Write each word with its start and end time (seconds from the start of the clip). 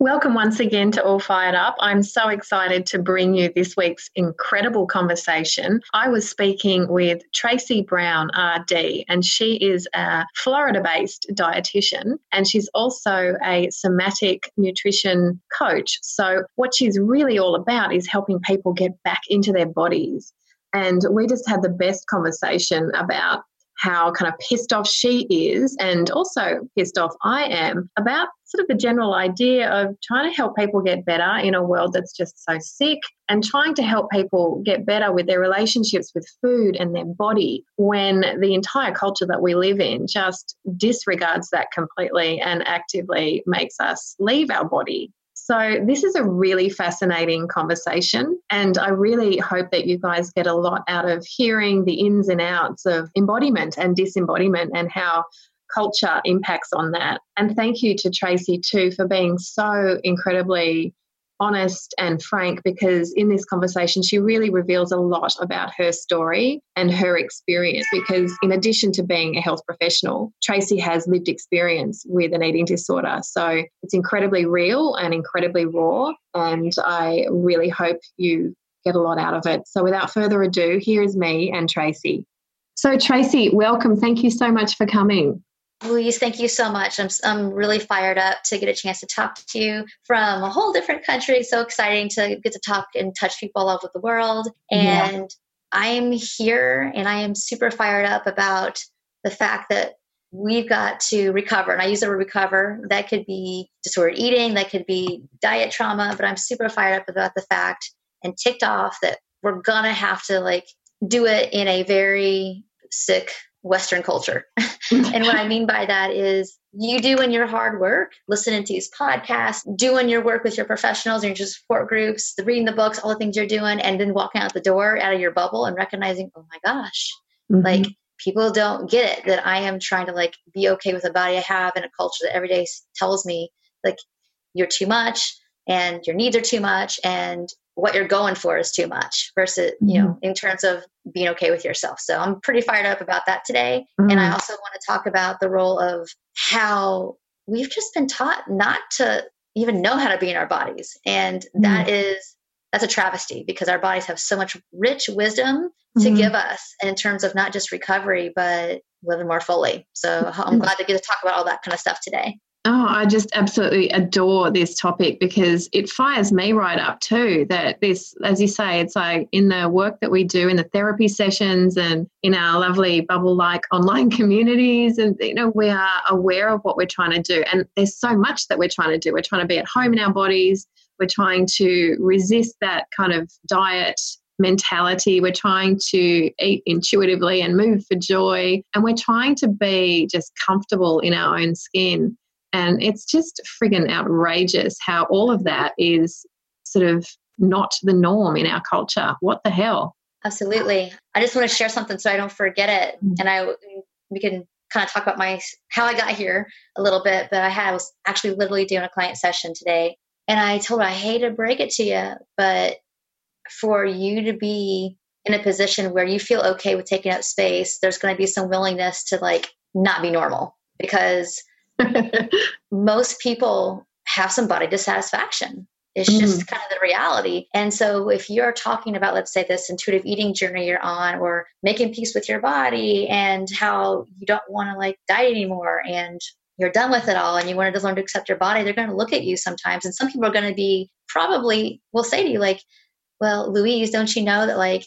Welcome 0.00 0.34
once 0.34 0.60
again 0.60 0.92
to 0.92 1.02
All 1.02 1.18
Fired 1.18 1.56
Up. 1.56 1.74
I'm 1.80 2.04
so 2.04 2.28
excited 2.28 2.86
to 2.86 3.00
bring 3.00 3.34
you 3.34 3.50
this 3.56 3.76
week's 3.76 4.08
incredible 4.14 4.86
conversation. 4.86 5.80
I 5.92 6.08
was 6.08 6.30
speaking 6.30 6.86
with 6.86 7.20
Tracy 7.34 7.82
Brown, 7.82 8.28
RD, 8.28 9.04
and 9.08 9.24
she 9.24 9.56
is 9.56 9.88
a 9.94 10.24
Florida 10.36 10.80
based 10.80 11.26
dietitian 11.32 12.18
and 12.30 12.46
she's 12.46 12.70
also 12.74 13.34
a 13.44 13.68
somatic 13.70 14.52
nutrition 14.56 15.40
coach. 15.58 15.98
So, 16.02 16.44
what 16.54 16.76
she's 16.76 16.96
really 16.96 17.40
all 17.40 17.56
about 17.56 17.92
is 17.92 18.06
helping 18.06 18.38
people 18.38 18.72
get 18.74 18.92
back 19.02 19.22
into 19.28 19.50
their 19.50 19.66
bodies. 19.66 20.32
And 20.72 21.02
we 21.10 21.26
just 21.26 21.48
had 21.48 21.62
the 21.62 21.70
best 21.70 22.06
conversation 22.06 22.92
about 22.94 23.42
how 23.78 24.10
kind 24.12 24.32
of 24.32 24.38
pissed 24.38 24.72
off 24.72 24.88
she 24.88 25.22
is 25.30 25.76
and 25.80 26.10
also 26.10 26.68
pissed 26.76 26.98
off 26.98 27.14
I 27.22 27.44
am 27.44 27.88
about 27.96 28.28
sort 28.44 28.62
of 28.62 28.68
the 28.68 28.74
general 28.74 29.14
idea 29.14 29.70
of 29.70 29.94
trying 30.02 30.28
to 30.28 30.34
help 30.34 30.56
people 30.56 30.80
get 30.80 31.04
better 31.04 31.38
in 31.38 31.54
a 31.54 31.62
world 31.62 31.92
that's 31.92 32.16
just 32.16 32.42
so 32.44 32.56
sick 32.60 32.98
and 33.28 33.44
trying 33.44 33.74
to 33.74 33.82
help 33.82 34.10
people 34.10 34.62
get 34.64 34.86
better 34.86 35.12
with 35.12 35.26
their 35.26 35.38
relationships 35.40 36.12
with 36.14 36.26
food 36.42 36.76
and 36.76 36.94
their 36.94 37.04
body 37.04 37.64
when 37.76 38.20
the 38.40 38.54
entire 38.54 38.92
culture 38.92 39.26
that 39.26 39.42
we 39.42 39.54
live 39.54 39.80
in 39.80 40.06
just 40.06 40.56
disregards 40.76 41.50
that 41.50 41.70
completely 41.72 42.40
and 42.40 42.66
actively 42.66 43.42
makes 43.46 43.78
us 43.80 44.16
leave 44.18 44.50
our 44.50 44.64
body 44.64 45.12
so, 45.50 45.82
this 45.86 46.04
is 46.04 46.14
a 46.14 46.22
really 46.22 46.68
fascinating 46.68 47.48
conversation, 47.48 48.38
and 48.50 48.76
I 48.76 48.90
really 48.90 49.38
hope 49.38 49.70
that 49.70 49.86
you 49.86 49.96
guys 49.96 50.30
get 50.30 50.46
a 50.46 50.52
lot 50.52 50.82
out 50.88 51.08
of 51.08 51.24
hearing 51.24 51.86
the 51.86 51.94
ins 51.94 52.28
and 52.28 52.38
outs 52.38 52.84
of 52.84 53.08
embodiment 53.16 53.78
and 53.78 53.96
disembodiment 53.96 54.72
and 54.74 54.92
how 54.92 55.24
culture 55.74 56.20
impacts 56.26 56.68
on 56.74 56.90
that. 56.90 57.22
And 57.38 57.56
thank 57.56 57.82
you 57.82 57.96
to 57.96 58.10
Tracy 58.10 58.60
too 58.62 58.90
for 58.90 59.08
being 59.08 59.38
so 59.38 59.98
incredibly 60.04 60.92
honest 61.40 61.94
and 61.98 62.22
frank 62.22 62.60
because 62.64 63.12
in 63.14 63.28
this 63.28 63.44
conversation 63.44 64.02
she 64.02 64.18
really 64.18 64.50
reveals 64.50 64.92
a 64.92 64.96
lot 64.96 65.32
about 65.40 65.72
her 65.76 65.92
story 65.92 66.60
and 66.76 66.92
her 66.92 67.16
experience 67.16 67.86
because 67.92 68.36
in 68.42 68.52
addition 68.52 68.92
to 68.92 69.02
being 69.02 69.36
a 69.36 69.40
health 69.40 69.60
professional 69.66 70.32
tracy 70.42 70.78
has 70.78 71.06
lived 71.06 71.28
experience 71.28 72.04
with 72.08 72.32
an 72.32 72.42
eating 72.42 72.64
disorder. 72.64 73.18
So 73.22 73.62
it's 73.82 73.94
incredibly 73.94 74.46
real 74.46 74.94
and 74.94 75.14
incredibly 75.14 75.66
raw 75.66 76.12
and 76.34 76.72
i 76.84 77.26
really 77.30 77.68
hope 77.68 77.98
you 78.16 78.54
get 78.84 78.94
a 78.94 79.00
lot 79.00 79.18
out 79.18 79.34
of 79.34 79.44
it. 79.46 79.66
So 79.66 79.82
without 79.82 80.12
further 80.12 80.42
ado 80.42 80.78
here 80.80 81.02
is 81.02 81.16
me 81.16 81.50
and 81.50 81.68
tracy. 81.68 82.24
So 82.74 82.96
tracy 82.96 83.50
welcome. 83.52 83.96
Thank 83.96 84.22
you 84.22 84.30
so 84.30 84.52
much 84.52 84.76
for 84.76 84.86
coming 84.86 85.42
Louise, 85.84 86.18
thank 86.18 86.40
you 86.40 86.48
so 86.48 86.70
much. 86.72 86.98
I'm, 86.98 87.08
I'm 87.24 87.50
really 87.50 87.78
fired 87.78 88.18
up 88.18 88.42
to 88.46 88.58
get 88.58 88.68
a 88.68 88.74
chance 88.74 89.00
to 89.00 89.06
talk 89.06 89.38
to 89.50 89.58
you 89.58 89.86
from 90.04 90.42
a 90.42 90.50
whole 90.50 90.72
different 90.72 91.04
country. 91.04 91.42
So 91.44 91.60
exciting 91.60 92.08
to 92.10 92.36
get 92.42 92.52
to 92.52 92.60
talk 92.66 92.88
and 92.96 93.14
touch 93.14 93.38
people 93.38 93.62
all 93.62 93.70
over 93.70 93.88
the 93.94 94.00
world. 94.00 94.48
And 94.70 95.16
yeah. 95.16 95.26
I'm 95.70 96.12
here 96.12 96.92
and 96.94 97.06
I 97.06 97.20
am 97.20 97.34
super 97.34 97.70
fired 97.70 98.06
up 98.06 98.26
about 98.26 98.80
the 99.22 99.30
fact 99.30 99.70
that 99.70 99.94
we've 100.32 100.68
got 100.68 101.00
to 101.00 101.30
recover. 101.30 101.72
And 101.72 101.80
I 101.80 101.86
use 101.86 102.00
the 102.00 102.08
word 102.08 102.18
recover. 102.18 102.84
That 102.90 103.08
could 103.08 103.24
be 103.24 103.70
disordered 103.82 104.18
eating, 104.18 104.54
that 104.54 104.70
could 104.70 104.84
be 104.86 105.22
diet 105.40 105.70
trauma, 105.70 106.14
but 106.16 106.26
I'm 106.26 106.36
super 106.36 106.68
fired 106.68 107.00
up 107.00 107.08
about 107.08 107.32
the 107.34 107.42
fact 107.42 107.92
and 108.24 108.36
ticked 108.36 108.62
off 108.62 108.98
that 109.02 109.18
we're 109.42 109.62
going 109.62 109.84
to 109.84 109.92
have 109.92 110.24
to 110.24 110.40
like 110.40 110.66
do 111.06 111.26
it 111.26 111.52
in 111.52 111.68
a 111.68 111.84
very 111.84 112.64
sick 112.90 113.30
Western 113.62 114.02
culture. 114.02 114.44
and 114.90 115.24
what 115.24 115.36
I 115.36 115.46
mean 115.46 115.66
by 115.66 115.84
that 115.86 116.12
is 116.12 116.56
you 116.72 117.00
doing 117.00 117.30
your 117.30 117.46
hard 117.46 117.80
work, 117.80 118.12
listening 118.26 118.64
to 118.64 118.72
these 118.72 118.90
podcasts, 118.90 119.60
doing 119.76 120.08
your 120.08 120.22
work 120.22 120.44
with 120.44 120.56
your 120.56 120.66
professionals 120.66 121.24
and 121.24 121.38
your 121.38 121.46
support 121.46 121.88
groups, 121.88 122.34
the 122.34 122.44
reading 122.44 122.64
the 122.64 122.72
books, 122.72 122.98
all 122.98 123.10
the 123.10 123.16
things 123.16 123.36
you're 123.36 123.46
doing, 123.46 123.80
and 123.80 124.00
then 124.00 124.14
walking 124.14 124.40
out 124.40 124.54
the 124.54 124.60
door 124.60 124.98
out 125.02 125.12
of 125.12 125.20
your 125.20 125.32
bubble 125.32 125.66
and 125.66 125.76
recognizing, 125.76 126.30
oh 126.36 126.46
my 126.50 126.58
gosh, 126.64 127.10
mm-hmm. 127.52 127.64
like 127.64 127.86
people 128.18 128.50
don't 128.50 128.90
get 128.90 129.18
it 129.18 129.26
that 129.26 129.46
I 129.46 129.58
am 129.60 129.78
trying 129.78 130.06
to 130.06 130.12
like 130.12 130.34
be 130.52 130.68
okay 130.70 130.92
with 130.92 131.02
the 131.02 131.12
body 131.12 131.36
I 131.36 131.40
have 131.40 131.72
in 131.76 131.84
a 131.84 131.90
culture 131.96 132.24
that 132.24 132.34
every 132.34 132.48
day 132.48 132.66
tells 132.96 133.26
me 133.26 133.50
like 133.84 133.96
you're 134.54 134.66
too 134.66 134.86
much 134.86 135.36
and 135.68 136.04
your 136.06 136.16
needs 136.16 136.36
are 136.36 136.40
too 136.40 136.60
much 136.60 136.98
and 137.04 137.48
what 137.78 137.94
you're 137.94 138.08
going 138.08 138.34
for 138.34 138.58
is 138.58 138.72
too 138.72 138.88
much 138.88 139.30
versus 139.36 139.70
you 139.80 140.00
know 140.00 140.08
mm-hmm. 140.08 140.18
in 140.22 140.34
terms 140.34 140.64
of 140.64 140.84
being 141.14 141.28
okay 141.28 141.50
with 141.50 141.64
yourself 141.64 142.00
so 142.00 142.18
i'm 142.18 142.40
pretty 142.40 142.60
fired 142.60 142.84
up 142.84 143.00
about 143.00 143.22
that 143.26 143.42
today 143.46 143.86
mm-hmm. 144.00 144.10
and 144.10 144.18
i 144.18 144.24
mm-hmm. 144.24 144.32
also 144.32 144.52
want 144.54 144.74
to 144.74 144.86
talk 144.86 145.06
about 145.06 145.38
the 145.38 145.48
role 145.48 145.78
of 145.78 146.08
how 146.34 147.14
we've 147.46 147.70
just 147.70 147.94
been 147.94 148.08
taught 148.08 148.42
not 148.48 148.80
to 148.90 149.24
even 149.54 149.80
know 149.80 149.96
how 149.96 150.08
to 150.08 150.18
be 150.18 150.28
in 150.28 150.36
our 150.36 150.46
bodies 150.46 150.96
and 151.06 151.42
mm-hmm. 151.42 151.62
that 151.62 151.88
is 151.88 152.36
that's 152.72 152.84
a 152.84 152.88
travesty 152.88 153.44
because 153.46 153.68
our 153.68 153.78
bodies 153.78 154.06
have 154.06 154.18
so 154.18 154.36
much 154.36 154.56
rich 154.72 155.08
wisdom 155.08 155.70
to 155.98 156.08
mm-hmm. 156.08 156.16
give 156.16 156.34
us 156.34 156.74
in 156.82 156.96
terms 156.96 157.22
of 157.22 157.34
not 157.36 157.52
just 157.52 157.70
recovery 157.70 158.32
but 158.34 158.80
living 159.04 159.28
more 159.28 159.40
fully 159.40 159.86
so 159.92 160.24
i'm 160.26 160.32
mm-hmm. 160.32 160.58
glad 160.58 160.76
to 160.76 160.84
get 160.84 161.00
to 161.00 161.06
talk 161.06 161.18
about 161.22 161.36
all 161.36 161.44
that 161.44 161.62
kind 161.62 161.72
of 161.72 161.78
stuff 161.78 162.00
today 162.02 162.36
Oh, 162.64 162.86
I 162.88 163.06
just 163.06 163.30
absolutely 163.34 163.88
adore 163.90 164.50
this 164.50 164.74
topic 164.74 165.20
because 165.20 165.68
it 165.72 165.88
fires 165.88 166.32
me 166.32 166.52
right 166.52 166.78
up 166.78 167.00
too. 167.00 167.46
That 167.48 167.80
this, 167.80 168.14
as 168.24 168.40
you 168.40 168.48
say, 168.48 168.80
it's 168.80 168.96
like 168.96 169.28
in 169.32 169.48
the 169.48 169.68
work 169.68 170.00
that 170.00 170.10
we 170.10 170.24
do 170.24 170.48
in 170.48 170.56
the 170.56 170.64
therapy 170.64 171.08
sessions 171.08 171.76
and 171.76 172.08
in 172.22 172.34
our 172.34 172.60
lovely 172.60 173.00
bubble 173.00 173.36
like 173.36 173.62
online 173.72 174.10
communities, 174.10 174.98
and 174.98 175.16
you 175.20 175.34
know, 175.34 175.48
we 175.54 175.70
are 175.70 176.00
aware 176.08 176.48
of 176.48 176.60
what 176.62 176.76
we're 176.76 176.86
trying 176.86 177.12
to 177.12 177.22
do. 177.22 177.44
And 177.52 177.64
there's 177.76 177.96
so 177.96 178.16
much 178.16 178.48
that 178.48 178.58
we're 178.58 178.68
trying 178.68 178.90
to 178.90 178.98
do. 178.98 179.12
We're 179.12 179.22
trying 179.22 179.42
to 179.42 179.48
be 179.48 179.58
at 179.58 179.68
home 179.68 179.92
in 179.92 180.00
our 180.00 180.12
bodies, 180.12 180.66
we're 180.98 181.06
trying 181.06 181.46
to 181.56 181.96
resist 182.00 182.56
that 182.60 182.86
kind 182.96 183.12
of 183.12 183.30
diet 183.46 184.00
mentality. 184.38 185.20
We're 185.20 185.32
trying 185.32 185.78
to 185.90 186.30
eat 186.40 186.62
intuitively 186.66 187.40
and 187.42 187.56
move 187.56 187.84
for 187.86 187.96
joy. 187.96 188.62
And 188.74 188.84
we're 188.84 188.96
trying 188.96 189.34
to 189.36 189.48
be 189.48 190.08
just 190.10 190.32
comfortable 190.44 191.00
in 191.00 191.12
our 191.12 191.38
own 191.38 191.54
skin. 191.54 192.16
And 192.52 192.82
it's 192.82 193.04
just 193.04 193.40
friggin' 193.60 193.90
outrageous 193.90 194.76
how 194.80 195.04
all 195.04 195.30
of 195.30 195.44
that 195.44 195.72
is 195.78 196.24
sort 196.64 196.86
of 196.86 197.06
not 197.38 197.72
the 197.82 197.92
norm 197.92 198.36
in 198.36 198.46
our 198.46 198.62
culture. 198.62 199.14
What 199.20 199.42
the 199.44 199.50
hell? 199.50 199.94
Absolutely. 200.24 200.92
I 201.14 201.20
just 201.20 201.36
want 201.36 201.48
to 201.48 201.54
share 201.54 201.68
something 201.68 201.98
so 201.98 202.10
I 202.10 202.16
don't 202.16 202.32
forget 202.32 202.68
it. 202.68 202.96
Mm-hmm. 202.96 203.14
And 203.20 203.28
I 203.28 203.54
we 204.10 204.20
can 204.20 204.46
kind 204.72 204.84
of 204.84 204.92
talk 204.92 205.04
about 205.04 205.18
my 205.18 205.40
how 205.70 205.84
I 205.84 205.94
got 205.94 206.10
here 206.10 206.48
a 206.76 206.82
little 206.82 207.02
bit. 207.02 207.28
But 207.30 207.42
I 207.42 207.48
had 207.48 207.70
I 207.70 207.72
was 207.72 207.92
actually 208.06 208.34
literally 208.34 208.64
doing 208.64 208.82
a 208.82 208.88
client 208.88 209.16
session 209.16 209.52
today, 209.54 209.96
and 210.26 210.40
I 210.40 210.58
told 210.58 210.80
her 210.80 210.86
I 210.86 210.92
hate 210.92 211.20
to 211.20 211.30
break 211.30 211.60
it 211.60 211.70
to 211.70 211.84
you, 211.84 212.14
but 212.36 212.76
for 213.60 213.84
you 213.84 214.24
to 214.24 214.32
be 214.34 214.98
in 215.24 215.34
a 215.34 215.42
position 215.42 215.92
where 215.92 216.04
you 216.04 216.18
feel 216.18 216.40
okay 216.40 216.74
with 216.74 216.86
taking 216.86 217.12
up 217.12 217.22
space, 217.22 217.78
there's 217.80 217.98
going 217.98 218.14
to 218.14 218.18
be 218.18 218.26
some 218.26 218.48
willingness 218.48 219.04
to 219.04 219.18
like 219.18 219.48
not 219.74 220.02
be 220.02 220.10
normal 220.10 220.56
because 220.78 221.42
most 222.70 223.20
people 223.20 223.86
have 224.04 224.32
some 224.32 224.48
body 224.48 224.66
dissatisfaction. 224.66 225.66
It's 225.94 226.10
mm-hmm. 226.10 226.20
just 226.20 226.46
kind 226.46 226.62
of 226.62 226.70
the 226.70 226.80
reality. 226.80 227.46
And 227.54 227.74
so, 227.74 228.08
if 228.08 228.30
you're 228.30 228.52
talking 228.52 228.94
about, 228.96 229.14
let's 229.14 229.32
say, 229.32 229.44
this 229.48 229.68
intuitive 229.68 230.06
eating 230.06 230.32
journey 230.32 230.66
you're 230.66 230.82
on, 230.82 231.16
or 231.16 231.46
making 231.62 231.92
peace 231.92 232.14
with 232.14 232.28
your 232.28 232.40
body 232.40 233.08
and 233.08 233.48
how 233.50 234.06
you 234.18 234.26
don't 234.26 234.48
want 234.48 234.70
to 234.70 234.78
like 234.78 234.98
diet 235.08 235.32
anymore 235.32 235.82
and 235.88 236.20
you're 236.58 236.70
done 236.70 236.90
with 236.90 237.08
it 237.08 237.16
all 237.16 237.36
and 237.36 237.48
you 237.48 237.56
want 237.56 237.74
to 237.74 237.80
learn 237.80 237.94
to 237.96 238.00
accept 238.00 238.28
your 238.28 238.38
body, 238.38 238.62
they're 238.62 238.72
going 238.72 238.88
to 238.88 238.96
look 238.96 239.12
at 239.12 239.24
you 239.24 239.36
sometimes. 239.36 239.84
And 239.84 239.94
some 239.94 240.10
people 240.10 240.26
are 240.26 240.32
going 240.32 240.48
to 240.48 240.54
be 240.54 240.90
probably 241.08 241.80
will 241.92 242.04
say 242.04 242.22
to 242.22 242.30
you, 242.30 242.38
like, 242.38 242.60
well, 243.20 243.52
Louise, 243.52 243.90
don't 243.90 244.14
you 244.14 244.22
know 244.22 244.46
that 244.46 244.58
like 244.58 244.86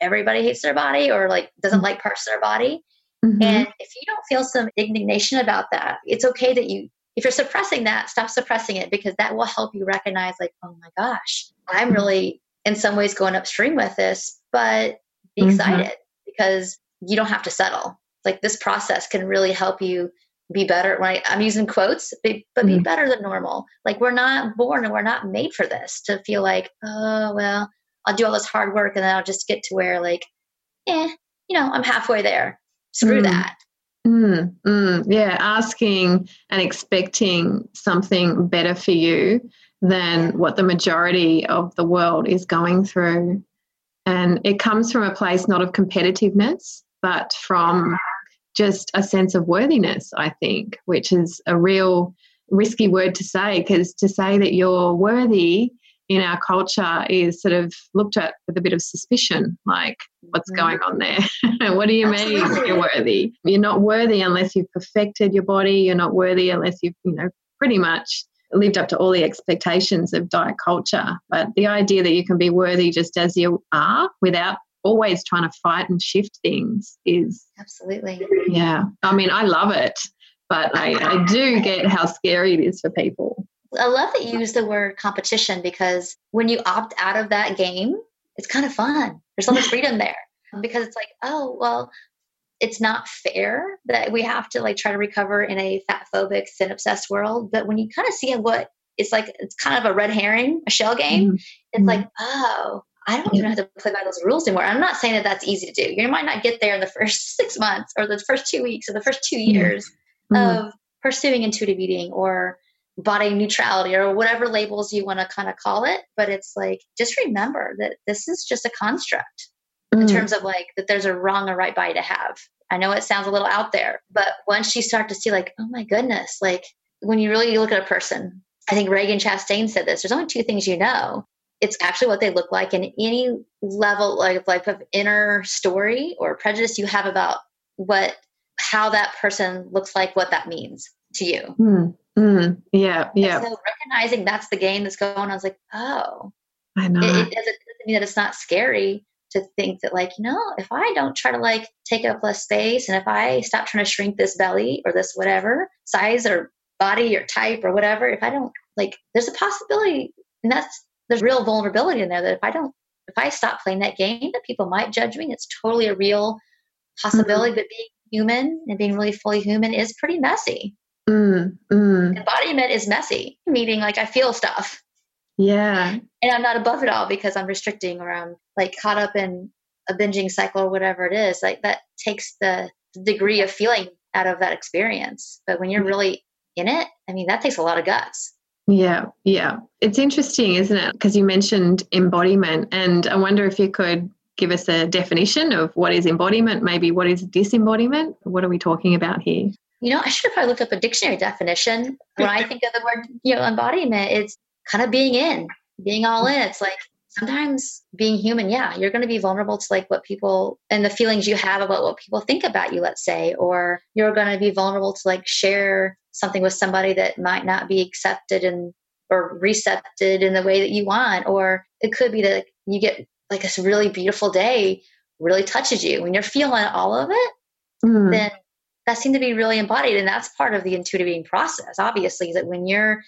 everybody 0.00 0.42
hates 0.42 0.62
their 0.62 0.74
body 0.74 1.10
or 1.10 1.28
like 1.28 1.50
doesn't 1.60 1.78
mm-hmm. 1.78 1.84
like 1.84 2.02
parts 2.02 2.26
of 2.26 2.32
their 2.32 2.40
body? 2.40 2.82
Mm-hmm. 3.26 3.42
And 3.42 3.68
if 3.78 3.90
you 3.96 4.02
don't 4.06 4.24
feel 4.28 4.44
some 4.44 4.68
indignation 4.76 5.38
about 5.38 5.66
that, 5.72 5.98
it's 6.06 6.24
okay 6.24 6.52
that 6.54 6.68
you, 6.68 6.88
if 7.16 7.24
you're 7.24 7.30
suppressing 7.32 7.84
that, 7.84 8.08
stop 8.10 8.30
suppressing 8.30 8.76
it 8.76 8.90
because 8.90 9.14
that 9.18 9.34
will 9.34 9.44
help 9.44 9.74
you 9.74 9.84
recognize, 9.84 10.34
like, 10.40 10.52
oh 10.64 10.76
my 10.80 10.88
gosh, 10.96 11.50
I'm 11.68 11.88
mm-hmm. 11.88 11.96
really 11.96 12.42
in 12.64 12.76
some 12.76 12.96
ways 12.96 13.14
going 13.14 13.34
upstream 13.34 13.76
with 13.76 13.96
this, 13.96 14.40
but 14.52 14.98
be 15.34 15.42
mm-hmm. 15.42 15.50
excited 15.50 15.92
because 16.24 16.78
you 17.00 17.16
don't 17.16 17.28
have 17.28 17.42
to 17.42 17.50
settle. 17.50 17.98
Like 18.24 18.40
this 18.40 18.56
process 18.56 19.06
can 19.06 19.26
really 19.26 19.52
help 19.52 19.80
you 19.80 20.10
be 20.52 20.64
better 20.64 20.96
right 21.00 21.22
i'm 21.26 21.40
using 21.40 21.66
quotes 21.66 22.14
but 22.22 22.66
be 22.66 22.78
mm. 22.78 22.84
better 22.84 23.08
than 23.08 23.20
normal 23.20 23.64
like 23.84 24.00
we're 24.00 24.12
not 24.12 24.56
born 24.56 24.84
and 24.84 24.92
we're 24.92 25.02
not 25.02 25.28
made 25.28 25.52
for 25.52 25.66
this 25.66 26.00
to 26.02 26.22
feel 26.24 26.40
like 26.40 26.70
oh 26.84 27.34
well 27.34 27.68
i'll 28.06 28.14
do 28.14 28.24
all 28.24 28.32
this 28.32 28.46
hard 28.46 28.72
work 28.74 28.94
and 28.94 29.04
then 29.04 29.16
i'll 29.16 29.24
just 29.24 29.48
get 29.48 29.62
to 29.64 29.74
where 29.74 30.00
like 30.00 30.24
eh 30.86 31.08
you 31.48 31.58
know 31.58 31.68
i'm 31.72 31.82
halfway 31.82 32.22
there 32.22 32.60
screw 32.96 33.20
mm. 33.20 33.24
that. 33.24 33.56
Mm, 34.06 34.54
mm, 34.64 35.04
yeah 35.08 35.36
asking 35.40 36.28
and 36.50 36.62
expecting 36.62 37.68
something 37.74 38.46
better 38.46 38.74
for 38.76 38.92
you 38.92 39.40
than 39.82 40.38
what 40.38 40.54
the 40.54 40.62
majority 40.62 41.44
of 41.46 41.74
the 41.74 41.84
world 41.84 42.28
is 42.28 42.46
going 42.46 42.84
through. 42.84 43.42
And 44.04 44.40
it 44.44 44.60
comes 44.60 44.92
from 44.92 45.02
a 45.02 45.14
place 45.14 45.48
not 45.48 45.60
of 45.60 45.72
competitiveness 45.72 46.82
but 47.02 47.32
from 47.34 47.96
just 48.56 48.90
a 48.94 49.02
sense 49.02 49.34
of 49.34 49.46
worthiness, 49.46 50.12
I 50.16 50.30
think, 50.30 50.78
which 50.86 51.12
is 51.12 51.40
a 51.46 51.56
real 51.56 52.14
risky 52.50 52.88
word 52.88 53.14
to 53.16 53.24
say 53.24 53.60
because 53.60 53.92
to 53.94 54.08
say 54.08 54.38
that 54.38 54.54
you're 54.54 54.94
worthy 54.94 55.72
in 56.08 56.22
our 56.22 56.38
culture 56.40 57.04
is 57.10 57.40
sort 57.42 57.52
of 57.52 57.72
looked 57.94 58.16
at 58.16 58.34
with 58.46 58.56
a 58.56 58.60
bit 58.60 58.72
of 58.72 58.80
suspicion 58.80 59.58
like 59.66 59.96
what's 60.20 60.50
mm. 60.50 60.56
going 60.56 60.78
on 60.80 60.98
there? 60.98 61.18
What 61.74 61.88
do 61.88 61.94
you 61.94 62.06
mean? 62.06 62.38
You're 62.66 62.78
worthy. 62.78 63.32
You're 63.44 63.60
not 63.60 63.80
worthy 63.80 64.20
unless 64.20 64.54
you've 64.54 64.70
perfected 64.72 65.34
your 65.34 65.42
body. 65.42 65.78
You're 65.78 65.94
not 65.94 66.14
worthy 66.14 66.50
unless 66.50 66.78
you've 66.82 66.94
you 67.04 67.12
know 67.12 67.28
pretty 67.58 67.78
much 67.78 68.24
lived 68.52 68.78
up 68.78 68.88
to 68.88 68.96
all 68.96 69.10
the 69.10 69.24
expectations 69.24 70.12
of 70.12 70.28
diet 70.28 70.56
culture. 70.64 71.16
But 71.28 71.48
the 71.56 71.66
idea 71.66 72.02
that 72.02 72.12
you 72.12 72.24
can 72.24 72.38
be 72.38 72.50
worthy 72.50 72.90
just 72.90 73.16
as 73.16 73.36
you 73.36 73.62
are 73.72 74.10
without 74.22 74.58
always 74.84 75.24
trying 75.24 75.42
to 75.42 75.50
fight 75.62 75.88
and 75.88 76.00
shift 76.00 76.38
things 76.42 76.96
is 77.04 77.44
absolutely. 77.58 78.24
Yeah. 78.48 78.84
I 79.02 79.14
mean 79.14 79.30
i 79.30 79.42
love 79.42 79.72
it 79.72 79.98
but 80.48 80.76
I, 80.76 80.94
I 80.94 81.24
do 81.24 81.60
get 81.60 81.86
how 81.86 82.06
scary 82.06 82.54
it 82.54 82.60
is 82.60 82.80
for 82.80 82.90
people 82.90 83.46
i 83.78 83.86
love 83.86 84.12
that 84.12 84.24
you 84.24 84.38
use 84.38 84.52
the 84.52 84.64
word 84.64 84.96
competition 84.96 85.62
because 85.62 86.16
when 86.30 86.48
you 86.48 86.60
opt 86.66 86.94
out 86.98 87.16
of 87.16 87.30
that 87.30 87.56
game 87.56 87.96
it's 88.36 88.46
kind 88.46 88.64
of 88.64 88.72
fun 88.72 89.20
there's 89.36 89.46
so 89.46 89.52
much 89.52 89.64
freedom 89.68 89.98
there 89.98 90.16
because 90.60 90.86
it's 90.86 90.96
like 90.96 91.08
oh 91.22 91.56
well 91.58 91.90
it's 92.58 92.80
not 92.80 93.06
fair 93.08 93.78
that 93.84 94.12
we 94.12 94.22
have 94.22 94.48
to 94.48 94.62
like 94.62 94.76
try 94.76 94.92
to 94.92 94.98
recover 94.98 95.42
in 95.42 95.58
a 95.58 95.82
fat 95.86 96.06
phobic 96.14 96.48
thin 96.56 96.70
obsessed 96.70 97.10
world 97.10 97.50
but 97.50 97.66
when 97.66 97.78
you 97.78 97.88
kind 97.88 98.08
of 98.08 98.14
see 98.14 98.34
what 98.34 98.70
it's 98.96 99.12
like 99.12 99.34
it's 99.38 99.54
kind 99.54 99.76
of 99.76 99.90
a 99.90 99.94
red 99.94 100.10
herring 100.10 100.62
a 100.66 100.70
shell 100.70 100.94
game 100.94 101.28
mm-hmm. 101.28 101.36
it's 101.72 101.84
like 101.84 102.00
mm-hmm. 102.00 102.24
oh 102.24 102.82
I 103.08 103.22
don't 103.22 103.34
even 103.34 103.50
have 103.50 103.58
to 103.58 103.70
play 103.78 103.92
by 103.92 104.02
those 104.04 104.20
rules 104.24 104.48
anymore. 104.48 104.64
I'm 104.64 104.80
not 104.80 104.96
saying 104.96 105.14
that 105.14 105.22
that's 105.22 105.46
easy 105.46 105.66
to 105.66 105.72
do. 105.72 105.94
You 105.96 106.08
might 106.08 106.24
not 106.24 106.42
get 106.42 106.60
there 106.60 106.74
in 106.74 106.80
the 106.80 106.88
first 106.88 107.36
six 107.36 107.58
months 107.58 107.92
or 107.96 108.06
the 108.06 108.18
first 108.18 108.48
two 108.48 108.62
weeks 108.62 108.88
or 108.88 108.94
the 108.94 109.02
first 109.02 109.20
two 109.22 109.38
years 109.38 109.88
mm-hmm. 110.32 110.66
of 110.66 110.72
pursuing 111.02 111.42
intuitive 111.42 111.78
eating 111.78 112.12
or 112.12 112.58
body 112.98 113.34
neutrality 113.34 113.94
or 113.94 114.14
whatever 114.14 114.48
labels 114.48 114.92
you 114.92 115.04
want 115.04 115.20
to 115.20 115.26
kind 115.26 115.48
of 115.48 115.56
call 115.56 115.84
it. 115.84 116.00
But 116.16 116.28
it's 116.28 116.52
like, 116.56 116.80
just 116.96 117.18
remember 117.18 117.74
that 117.78 117.96
this 118.06 118.28
is 118.28 118.44
just 118.44 118.64
a 118.64 118.70
construct 118.70 119.48
mm-hmm. 119.94 120.02
in 120.02 120.08
terms 120.08 120.32
of 120.32 120.42
like 120.42 120.68
that 120.76 120.86
there's 120.86 121.04
a 121.04 121.14
wrong 121.14 121.48
or 121.48 121.56
right 121.56 121.74
body 121.74 121.94
to 121.94 122.02
have. 122.02 122.38
I 122.70 122.78
know 122.78 122.90
it 122.92 123.04
sounds 123.04 123.26
a 123.26 123.30
little 123.30 123.46
out 123.46 123.72
there, 123.72 124.02
but 124.10 124.28
once 124.48 124.74
you 124.74 124.82
start 124.82 125.08
to 125.10 125.14
see, 125.14 125.30
like, 125.30 125.52
oh 125.60 125.68
my 125.70 125.84
goodness, 125.84 126.38
like 126.42 126.64
when 127.00 127.18
you 127.20 127.30
really 127.30 127.56
look 127.58 127.70
at 127.70 127.82
a 127.82 127.86
person, 127.86 128.42
I 128.68 128.74
think 128.74 128.88
Ragen 128.88 129.22
Chastain 129.22 129.68
said 129.68 129.86
this 129.86 130.02
there's 130.02 130.12
only 130.12 130.26
two 130.26 130.42
things 130.42 130.66
you 130.66 130.76
know 130.76 131.26
it's 131.60 131.76
actually 131.80 132.08
what 132.08 132.20
they 132.20 132.30
look 132.30 132.52
like 132.52 132.72
and 132.72 132.92
any 132.98 133.30
level 133.62 134.18
like, 134.18 134.46
like 134.46 134.66
of 134.66 134.82
inner 134.92 135.42
story 135.44 136.16
or 136.18 136.36
prejudice 136.36 136.78
you 136.78 136.86
have 136.86 137.06
about 137.06 137.38
what 137.76 138.16
how 138.58 138.90
that 138.90 139.14
person 139.20 139.68
looks 139.70 139.94
like 139.94 140.16
what 140.16 140.30
that 140.30 140.48
means 140.48 140.90
to 141.14 141.24
you 141.24 141.54
mm, 141.58 141.94
mm, 142.18 142.62
yeah 142.72 143.10
yeah 143.14 143.36
and 143.36 143.46
so 143.46 143.56
recognizing 143.66 144.24
that's 144.24 144.48
the 144.48 144.56
game 144.56 144.82
that's 144.82 144.96
going 144.96 145.16
on 145.16 145.30
i 145.30 145.34
was 145.34 145.44
like 145.44 145.58
oh 145.72 146.32
i 146.76 146.88
know 146.88 147.00
it, 147.00 147.10
it, 147.10 147.12
doesn't, 147.12 147.30
it 147.30 147.34
doesn't 147.34 147.86
mean 147.86 147.94
that 147.94 148.02
it's 148.02 148.16
not 148.16 148.34
scary 148.34 149.04
to 149.30 149.42
think 149.56 149.80
that 149.80 149.92
like 149.94 150.12
you 150.18 150.22
know 150.22 150.40
if 150.58 150.68
i 150.70 150.92
don't 150.94 151.16
try 151.16 151.30
to 151.30 151.38
like 151.38 151.68
take 151.84 152.04
up 152.04 152.22
less 152.22 152.44
space 152.44 152.88
and 152.88 152.96
if 152.96 153.06
i 153.06 153.40
stop 153.40 153.66
trying 153.66 153.84
to 153.84 153.90
shrink 153.90 154.16
this 154.16 154.36
belly 154.36 154.82
or 154.86 154.92
this 154.92 155.12
whatever 155.14 155.68
size 155.84 156.26
or 156.26 156.50
body 156.78 157.16
or 157.16 157.24
type 157.26 157.60
or 157.64 157.72
whatever 157.72 158.08
if 158.08 158.22
i 158.22 158.30
don't 158.30 158.52
like 158.76 158.96
there's 159.14 159.28
a 159.28 159.32
possibility 159.32 160.12
and 160.42 160.52
that's 160.52 160.86
there's 161.08 161.22
real 161.22 161.44
vulnerability 161.44 162.02
in 162.02 162.08
there 162.08 162.22
that 162.22 162.34
if 162.34 162.38
I 162.42 162.50
don't, 162.50 162.74
if 163.08 163.14
I 163.16 163.28
stop 163.28 163.62
playing 163.62 163.80
that 163.80 163.96
game, 163.96 164.30
that 164.32 164.44
people 164.44 164.66
might 164.66 164.92
judge 164.92 165.16
me. 165.16 165.32
It's 165.32 165.46
totally 165.62 165.86
a 165.86 165.94
real 165.94 166.38
possibility. 167.00 167.52
Mm-hmm. 167.52 167.60
But 167.60 167.68
being 167.70 167.88
human 168.12 168.64
and 168.66 168.78
being 168.78 168.94
really 168.94 169.12
fully 169.12 169.40
human 169.40 169.72
is 169.72 169.94
pretty 169.98 170.18
messy. 170.18 170.74
Mm, 171.08 171.56
mm. 171.72 172.16
Embodiment 172.16 172.70
is 172.70 172.88
messy, 172.88 173.38
meaning 173.46 173.80
like 173.80 173.98
I 173.98 174.06
feel 174.06 174.32
stuff. 174.32 174.82
Yeah. 175.38 175.98
And 176.22 176.32
I'm 176.32 176.42
not 176.42 176.56
above 176.56 176.82
it 176.82 176.88
all 176.88 177.06
because 177.06 177.36
I'm 177.36 177.46
restricting 177.46 178.00
or 178.00 178.10
I'm 178.10 178.36
like 178.56 178.74
caught 178.80 178.98
up 178.98 179.14
in 179.14 179.50
a 179.88 179.94
binging 179.94 180.30
cycle 180.30 180.62
or 180.62 180.70
whatever 180.70 181.06
it 181.06 181.12
is. 181.12 181.40
Like 181.42 181.62
that 181.62 181.80
takes 181.98 182.36
the 182.40 182.70
degree 183.04 183.42
of 183.42 183.50
feeling 183.50 183.88
out 184.14 184.26
of 184.26 184.40
that 184.40 184.52
experience. 184.52 185.40
But 185.46 185.60
when 185.60 185.70
you're 185.70 185.84
mm. 185.84 185.88
really 185.88 186.24
in 186.56 186.68
it, 186.68 186.88
I 187.08 187.12
mean, 187.12 187.26
that 187.26 187.42
takes 187.42 187.58
a 187.58 187.62
lot 187.62 187.78
of 187.78 187.84
guts. 187.84 188.32
Yeah, 188.66 189.06
yeah. 189.24 189.58
It's 189.80 189.98
interesting, 189.98 190.54
isn't 190.54 190.76
it? 190.76 190.92
Because 190.92 191.16
you 191.16 191.22
mentioned 191.22 191.84
embodiment, 191.92 192.68
and 192.72 193.06
I 193.06 193.14
wonder 193.14 193.44
if 193.44 193.60
you 193.60 193.70
could 193.70 194.10
give 194.36 194.50
us 194.50 194.68
a 194.68 194.88
definition 194.88 195.52
of 195.52 195.72
what 195.76 195.92
is 195.92 196.04
embodiment, 196.04 196.64
maybe 196.64 196.90
what 196.90 197.06
is 197.06 197.22
disembodiment? 197.22 198.16
What 198.22 198.44
are 198.44 198.48
we 198.48 198.58
talking 198.58 198.94
about 198.94 199.22
here? 199.22 199.50
You 199.80 199.90
know, 199.90 200.00
I 200.04 200.08
should 200.08 200.28
have 200.28 200.34
probably 200.34 200.48
looked 200.48 200.62
up 200.62 200.72
a 200.72 200.80
dictionary 200.80 201.16
definition. 201.16 201.98
When 202.16 202.28
I 202.28 202.44
think 202.44 202.62
of 202.62 202.72
the 202.72 202.82
word, 202.84 203.06
you 203.22 203.34
know, 203.34 203.42
embodiment, 203.42 204.10
it's 204.10 204.38
kind 204.70 204.82
of 204.82 204.90
being 204.90 205.14
in, 205.14 205.48
being 205.84 206.06
all 206.06 206.26
in. 206.26 206.40
It's 206.40 206.62
like 206.62 206.78
sometimes 207.10 207.82
being 207.94 208.16
human, 208.16 208.48
yeah, 208.48 208.76
you're 208.76 208.90
going 208.90 209.02
to 209.02 209.08
be 209.08 209.18
vulnerable 209.18 209.58
to 209.58 209.66
like 209.70 209.88
what 209.90 210.02
people 210.02 210.58
and 210.70 210.84
the 210.84 210.90
feelings 210.90 211.26
you 211.26 211.36
have 211.36 211.60
about 211.60 211.82
what 211.82 211.98
people 211.98 212.20
think 212.20 212.42
about 212.42 212.72
you, 212.72 212.80
let's 212.80 213.04
say, 213.04 213.34
or 213.34 213.80
you're 213.94 214.14
going 214.14 214.32
to 214.32 214.38
be 214.38 214.50
vulnerable 214.50 214.92
to 214.94 215.02
like 215.04 215.26
share 215.26 215.98
something 216.12 216.40
with 216.42 216.54
somebody 216.54 216.94
that 216.94 217.18
might 217.18 217.44
not 217.44 217.68
be 217.68 217.82
accepted 217.82 218.44
and 218.44 218.72
or 219.10 219.38
recepted 219.40 220.22
in 220.22 220.32
the 220.34 220.42
way 220.42 220.60
that 220.60 220.70
you 220.70 220.84
want 220.84 221.26
or 221.26 221.64
it 221.80 221.92
could 221.92 222.10
be 222.10 222.22
that 222.22 222.46
you 222.66 222.80
get 222.80 223.06
like 223.30 223.42
this 223.42 223.58
really 223.58 223.88
beautiful 223.88 224.30
day 224.30 224.82
really 225.20 225.44
touches 225.44 225.84
you 225.84 226.02
when 226.02 226.12
you're 226.12 226.22
feeling 226.22 226.64
all 226.64 226.94
of 226.94 227.08
it 227.10 227.32
mm. 227.84 228.10
then 228.10 228.30
that 228.86 228.98
seemed 228.98 229.14
to 229.14 229.20
be 229.20 229.32
really 229.32 229.58
embodied 229.58 229.96
and 229.96 230.08
that's 230.08 230.28
part 230.36 230.54
of 230.54 230.64
the 230.64 230.74
intuitive 230.74 231.06
eating 231.06 231.24
process 231.24 231.78
obviously 231.78 232.32
that 232.32 232.46
when 232.46 232.66
you're 232.66 233.02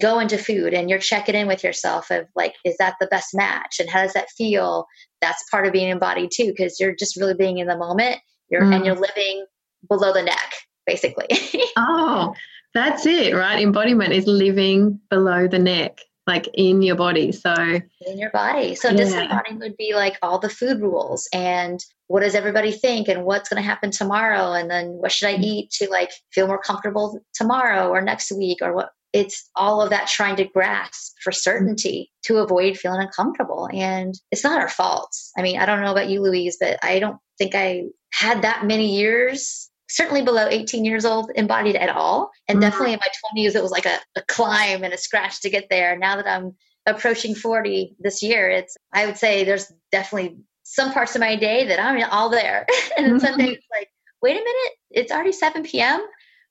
going 0.00 0.26
to 0.26 0.36
food 0.36 0.74
and 0.74 0.90
you're 0.90 0.98
checking 0.98 1.34
in 1.34 1.46
with 1.46 1.62
yourself 1.62 2.10
of 2.10 2.26
like 2.34 2.54
is 2.64 2.76
that 2.78 2.96
the 3.00 3.06
best 3.06 3.34
match 3.34 3.78
and 3.78 3.88
how 3.88 4.02
does 4.02 4.12
that 4.14 4.28
feel 4.30 4.86
that's 5.20 5.48
part 5.50 5.66
of 5.66 5.72
being 5.72 5.88
embodied 5.88 6.30
too 6.32 6.46
because 6.46 6.80
you're 6.80 6.94
just 6.94 7.16
really 7.16 7.34
being 7.34 7.58
in 7.58 7.68
the 7.68 7.76
moment 7.76 8.16
you're 8.48 8.62
mm. 8.62 8.74
and 8.74 8.84
you're 8.84 8.96
living 8.96 9.44
below 9.88 10.12
the 10.12 10.22
neck 10.22 10.52
basically. 10.86 11.26
oh, 11.76 12.34
that's 12.72 13.04
it, 13.04 13.34
right? 13.34 13.60
Embodiment 13.60 14.12
is 14.12 14.26
living 14.26 15.00
below 15.10 15.48
the 15.48 15.58
neck, 15.58 16.00
like 16.26 16.48
in 16.54 16.82
your 16.82 16.96
body. 16.96 17.32
So, 17.32 17.54
in 17.54 18.18
your 18.18 18.30
body. 18.30 18.74
So, 18.74 18.90
yeah. 18.90 19.40
would 19.52 19.76
be 19.76 19.94
like 19.94 20.18
all 20.22 20.38
the 20.38 20.48
food 20.48 20.80
rules 20.80 21.28
and 21.32 21.78
what 22.08 22.20
does 22.20 22.34
everybody 22.34 22.72
think 22.72 23.08
and 23.08 23.24
what's 23.24 23.48
going 23.48 23.62
to 23.62 23.68
happen 23.68 23.90
tomorrow 23.90 24.52
and 24.52 24.70
then 24.70 24.88
what 24.90 25.12
should 25.12 25.28
I 25.28 25.36
mm. 25.36 25.42
eat 25.42 25.70
to 25.72 25.88
like 25.90 26.10
feel 26.32 26.46
more 26.46 26.60
comfortable 26.60 27.20
tomorrow 27.34 27.88
or 27.88 28.00
next 28.00 28.32
week 28.32 28.58
or 28.62 28.74
what 28.74 28.90
it's 29.12 29.48
all 29.56 29.80
of 29.80 29.90
that 29.90 30.08
trying 30.08 30.36
to 30.36 30.44
grasp 30.44 31.14
for 31.22 31.32
certainty 31.32 32.12
to 32.24 32.38
avoid 32.38 32.76
feeling 32.76 33.00
uncomfortable. 33.00 33.68
And 33.72 34.14
it's 34.30 34.44
not 34.44 34.60
our 34.60 34.68
faults. 34.68 35.32
I 35.38 35.42
mean, 35.42 35.58
I 35.58 35.64
don't 35.64 35.80
know 35.80 35.92
about 35.92 36.10
you, 36.10 36.20
Louise, 36.20 36.58
but 36.60 36.78
I 36.82 36.98
don't 36.98 37.16
think 37.38 37.54
I 37.54 37.84
had 38.12 38.42
that 38.42 38.66
many 38.66 38.94
years 38.94 39.70
certainly 39.88 40.22
below 40.22 40.46
18 40.48 40.84
years 40.84 41.04
old 41.04 41.30
embodied 41.34 41.76
at 41.76 41.88
all. 41.88 42.30
And 42.48 42.56
mm-hmm. 42.56 42.62
definitely 42.62 42.92
in 42.94 43.00
my 43.00 43.42
20s, 43.42 43.54
it 43.54 43.62
was 43.62 43.70
like 43.70 43.86
a, 43.86 43.98
a 44.16 44.22
climb 44.22 44.84
and 44.84 44.92
a 44.92 44.98
scratch 44.98 45.40
to 45.42 45.50
get 45.50 45.68
there. 45.70 45.96
Now 45.96 46.16
that 46.16 46.26
I'm 46.26 46.54
approaching 46.86 47.34
40 47.34 47.96
this 47.98 48.22
year, 48.22 48.48
it's, 48.48 48.76
I 48.92 49.06
would 49.06 49.16
say 49.16 49.44
there's 49.44 49.72
definitely 49.92 50.38
some 50.64 50.92
parts 50.92 51.14
of 51.14 51.20
my 51.20 51.36
day 51.36 51.66
that 51.66 51.80
I'm 51.80 52.02
all 52.10 52.28
there. 52.28 52.66
and 52.98 53.06
then 53.06 53.20
some 53.20 53.38
days 53.38 53.58
like, 53.70 53.88
wait 54.22 54.32
a 54.32 54.40
minute, 54.40 54.72
it's 54.90 55.12
already 55.12 55.32
7 55.32 55.62
p.m 55.62 56.00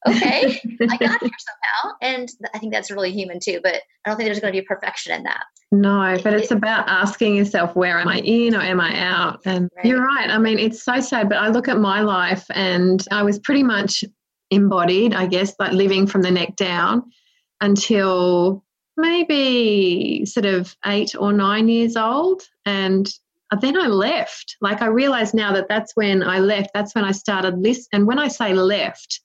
okay, 0.07 0.59
I 0.89 0.97
got 0.97 1.21
here 1.21 1.31
somehow. 1.39 1.95
And 2.01 2.29
I 2.53 2.59
think 2.59 2.73
that's 2.73 2.91
really 2.91 3.11
human 3.11 3.39
too, 3.39 3.59
but 3.63 3.75
I 4.05 4.09
don't 4.09 4.17
think 4.17 4.27
there's 4.27 4.39
going 4.39 4.53
to 4.53 4.61
be 4.61 4.65
perfection 4.65 5.13
in 5.13 5.23
that. 5.23 5.43
No, 5.71 6.17
but 6.23 6.33
it's 6.33 6.51
about 6.51 6.87
asking 6.87 7.35
yourself, 7.35 7.75
where 7.75 7.99
am 7.99 8.07
I 8.07 8.19
in 8.19 8.55
or 8.55 8.61
am 8.61 8.79
I 8.79 8.97
out? 8.99 9.41
And 9.45 9.69
right. 9.75 9.85
you're 9.85 10.05
right. 10.05 10.29
I 10.29 10.37
mean, 10.37 10.59
it's 10.59 10.83
so 10.83 10.99
sad, 10.99 11.27
but 11.27 11.37
I 11.37 11.49
look 11.49 11.67
at 11.67 11.77
my 11.77 12.01
life 12.01 12.45
and 12.51 13.03
I 13.11 13.23
was 13.23 13.39
pretty 13.39 13.63
much 13.63 14.03
embodied, 14.51 15.13
I 15.13 15.25
guess, 15.25 15.53
like 15.59 15.73
living 15.73 16.07
from 16.07 16.21
the 16.21 16.31
neck 16.31 16.55
down 16.55 17.11
until 17.61 18.63
maybe 18.97 20.25
sort 20.25 20.45
of 20.45 20.75
eight 20.85 21.15
or 21.17 21.33
nine 21.33 21.67
years 21.67 21.97
old. 21.97 22.43
And 22.65 23.11
then 23.59 23.77
I 23.77 23.87
left. 23.87 24.57
Like 24.61 24.81
I 24.81 24.87
realize 24.87 25.33
now 25.33 25.51
that 25.53 25.67
that's 25.67 25.95
when 25.95 26.23
I 26.23 26.39
left. 26.39 26.71
That's 26.73 26.93
when 26.95 27.03
I 27.03 27.11
started 27.11 27.59
list. 27.59 27.89
And 27.91 28.07
when 28.07 28.19
I 28.19 28.27
say 28.27 28.53
left, 28.53 29.21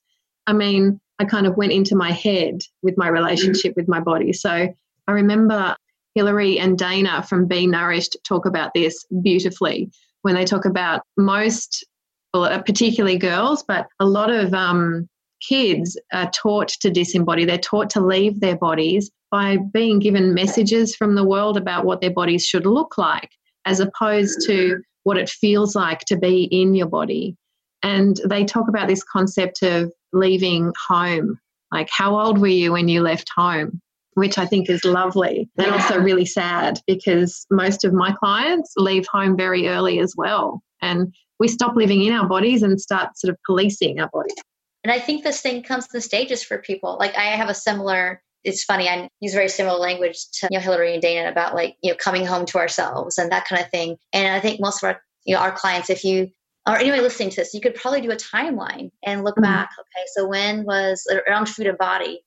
I 0.51 0.53
mean, 0.53 1.01
I 1.21 1.25
kind 1.27 1.47
of 1.47 1.57
went 1.57 1.73
into 1.73 1.95
my 1.95 2.11
head 2.11 2.63
with 2.83 2.99
my 2.99 3.07
relationship 3.07 3.75
with 3.77 3.87
my 3.87 4.01
body. 4.01 4.33
So 4.33 4.51
I 4.51 5.13
remember 5.13 5.77
Hilary 6.17 6.59
and 6.59 6.77
Dana 6.77 7.23
from 7.23 7.47
Be 7.47 7.69
Nourished 7.69 8.17
talk 8.27 8.47
about 8.47 8.75
this 8.75 9.07
beautifully 9.23 9.91
when 10.23 10.35
they 10.35 10.45
talk 10.45 10.65
about 10.65 11.03
most, 11.17 11.87
well, 12.35 12.45
uh, 12.45 12.61
particularly 12.63 13.17
girls, 13.17 13.63
but 13.63 13.87
a 14.01 14.05
lot 14.05 14.29
of 14.29 14.53
um, 14.53 15.09
kids 15.41 15.97
are 16.13 16.31
taught 16.33 16.69
to 16.81 16.91
disembody. 16.91 17.47
They're 17.47 17.59
taught 17.59 17.89
to 17.91 18.01
leave 18.01 18.41
their 18.41 18.57
bodies 18.57 19.09
by 19.31 19.59
being 19.73 20.01
given 20.01 20.35
messages 20.35 20.97
from 20.97 21.15
the 21.15 21.25
world 21.25 21.57
about 21.57 21.85
what 21.85 22.01
their 22.01 22.11
bodies 22.11 22.45
should 22.45 22.67
look 22.67 22.99
like, 22.99 23.31
as 23.67 23.79
opposed 23.79 24.45
to 24.47 24.83
what 25.05 25.17
it 25.17 25.31
feels 25.31 25.77
like 25.77 26.01
to 26.07 26.17
be 26.17 26.45
in 26.45 26.75
your 26.75 26.89
body. 26.89 27.37
And 27.83 28.21
they 28.27 28.45
talk 28.45 28.69
about 28.69 28.89
this 28.89 29.03
concept 29.03 29.63
of 29.63 29.93
leaving 30.13 30.73
home. 30.89 31.39
Like, 31.73 31.89
how 31.91 32.19
old 32.19 32.39
were 32.39 32.49
you 32.49 32.73
when 32.73 32.89
you 32.89 33.01
left 33.01 33.31
home? 33.35 33.81
Which 34.15 34.39
I 34.39 34.45
think 34.45 34.69
is 34.69 34.85
lovely 34.85 35.49
and 35.57 35.71
also 35.71 35.99
really 35.99 36.27
sad 36.27 36.81
because 36.87 37.47
most 37.51 37.85
of 37.85 37.93
my 37.93 38.13
clients 38.13 38.75
leave 38.77 39.07
home 39.07 39.37
very 39.37 39.69
early 39.69 40.01
as 40.01 40.15
well. 40.17 40.63
And 40.83 41.15
we 41.39 41.49
stop 41.49 41.77
living 41.77 42.03
in 42.03 42.13
our 42.13 42.29
bodies 42.29 42.63
and 42.63 42.81
start 42.81 43.17
sort 43.17 43.33
of 43.33 43.39
policing 43.47 44.01
our 44.01 44.11
bodies. 44.13 44.35
And 44.83 44.93
I 44.93 44.99
think 44.99 45.23
this 45.23 45.41
thing 45.41 45.63
comes 45.63 45.87
in 45.95 46.01
stages 46.01 46.43
for 46.43 46.59
people. 46.59 46.97
Like 46.99 47.17
I 47.17 47.23
have 47.23 47.49
a 47.49 47.55
similar 47.55 48.21
it's 48.43 48.65
funny. 48.65 48.89
I 48.89 49.09
use 49.21 49.35
very 49.35 49.49
similar 49.49 49.79
language 49.79 50.17
to 50.41 50.49
you 50.51 50.59
know 50.59 50.63
Hilary 50.63 50.95
and 50.95 51.03
Dana 51.03 51.29
about 51.31 51.55
like 51.55 51.77
you 51.83 51.91
know 51.91 51.97
coming 51.97 52.25
home 52.25 52.47
to 52.47 52.59
ourselves 52.59 53.19
and 53.19 53.31
that 53.33 53.47
kind 53.47 53.63
of 53.63 53.71
thing. 53.71 53.97
And 54.13 54.35
I 54.35 54.41
think 54.41 54.61
most 54.61 54.83
of 54.83 54.89
our 54.89 55.03
you 55.25 55.35
know 55.35 55.41
our 55.41 55.53
clients, 55.53 55.91
if 55.91 56.05
you 56.05 56.31
or 56.71 56.79
anyway 56.79 57.01
listening 57.01 57.31
to 57.31 57.37
this, 57.37 57.55
you 57.55 57.61
could 57.61 57.75
probably 57.75 58.01
do 58.01 58.11
a 58.11 58.17
timeline 58.17 58.91
and 59.05 59.25
look 59.25 59.37
mm-hmm. 59.37 59.45
back. 59.45 59.71
Okay, 59.79 60.07
so 60.15 60.27
when 60.27 60.65
was 60.65 61.05
around 61.27 61.49
food 61.49 61.67
and 61.67 61.79
body? 61.79 62.23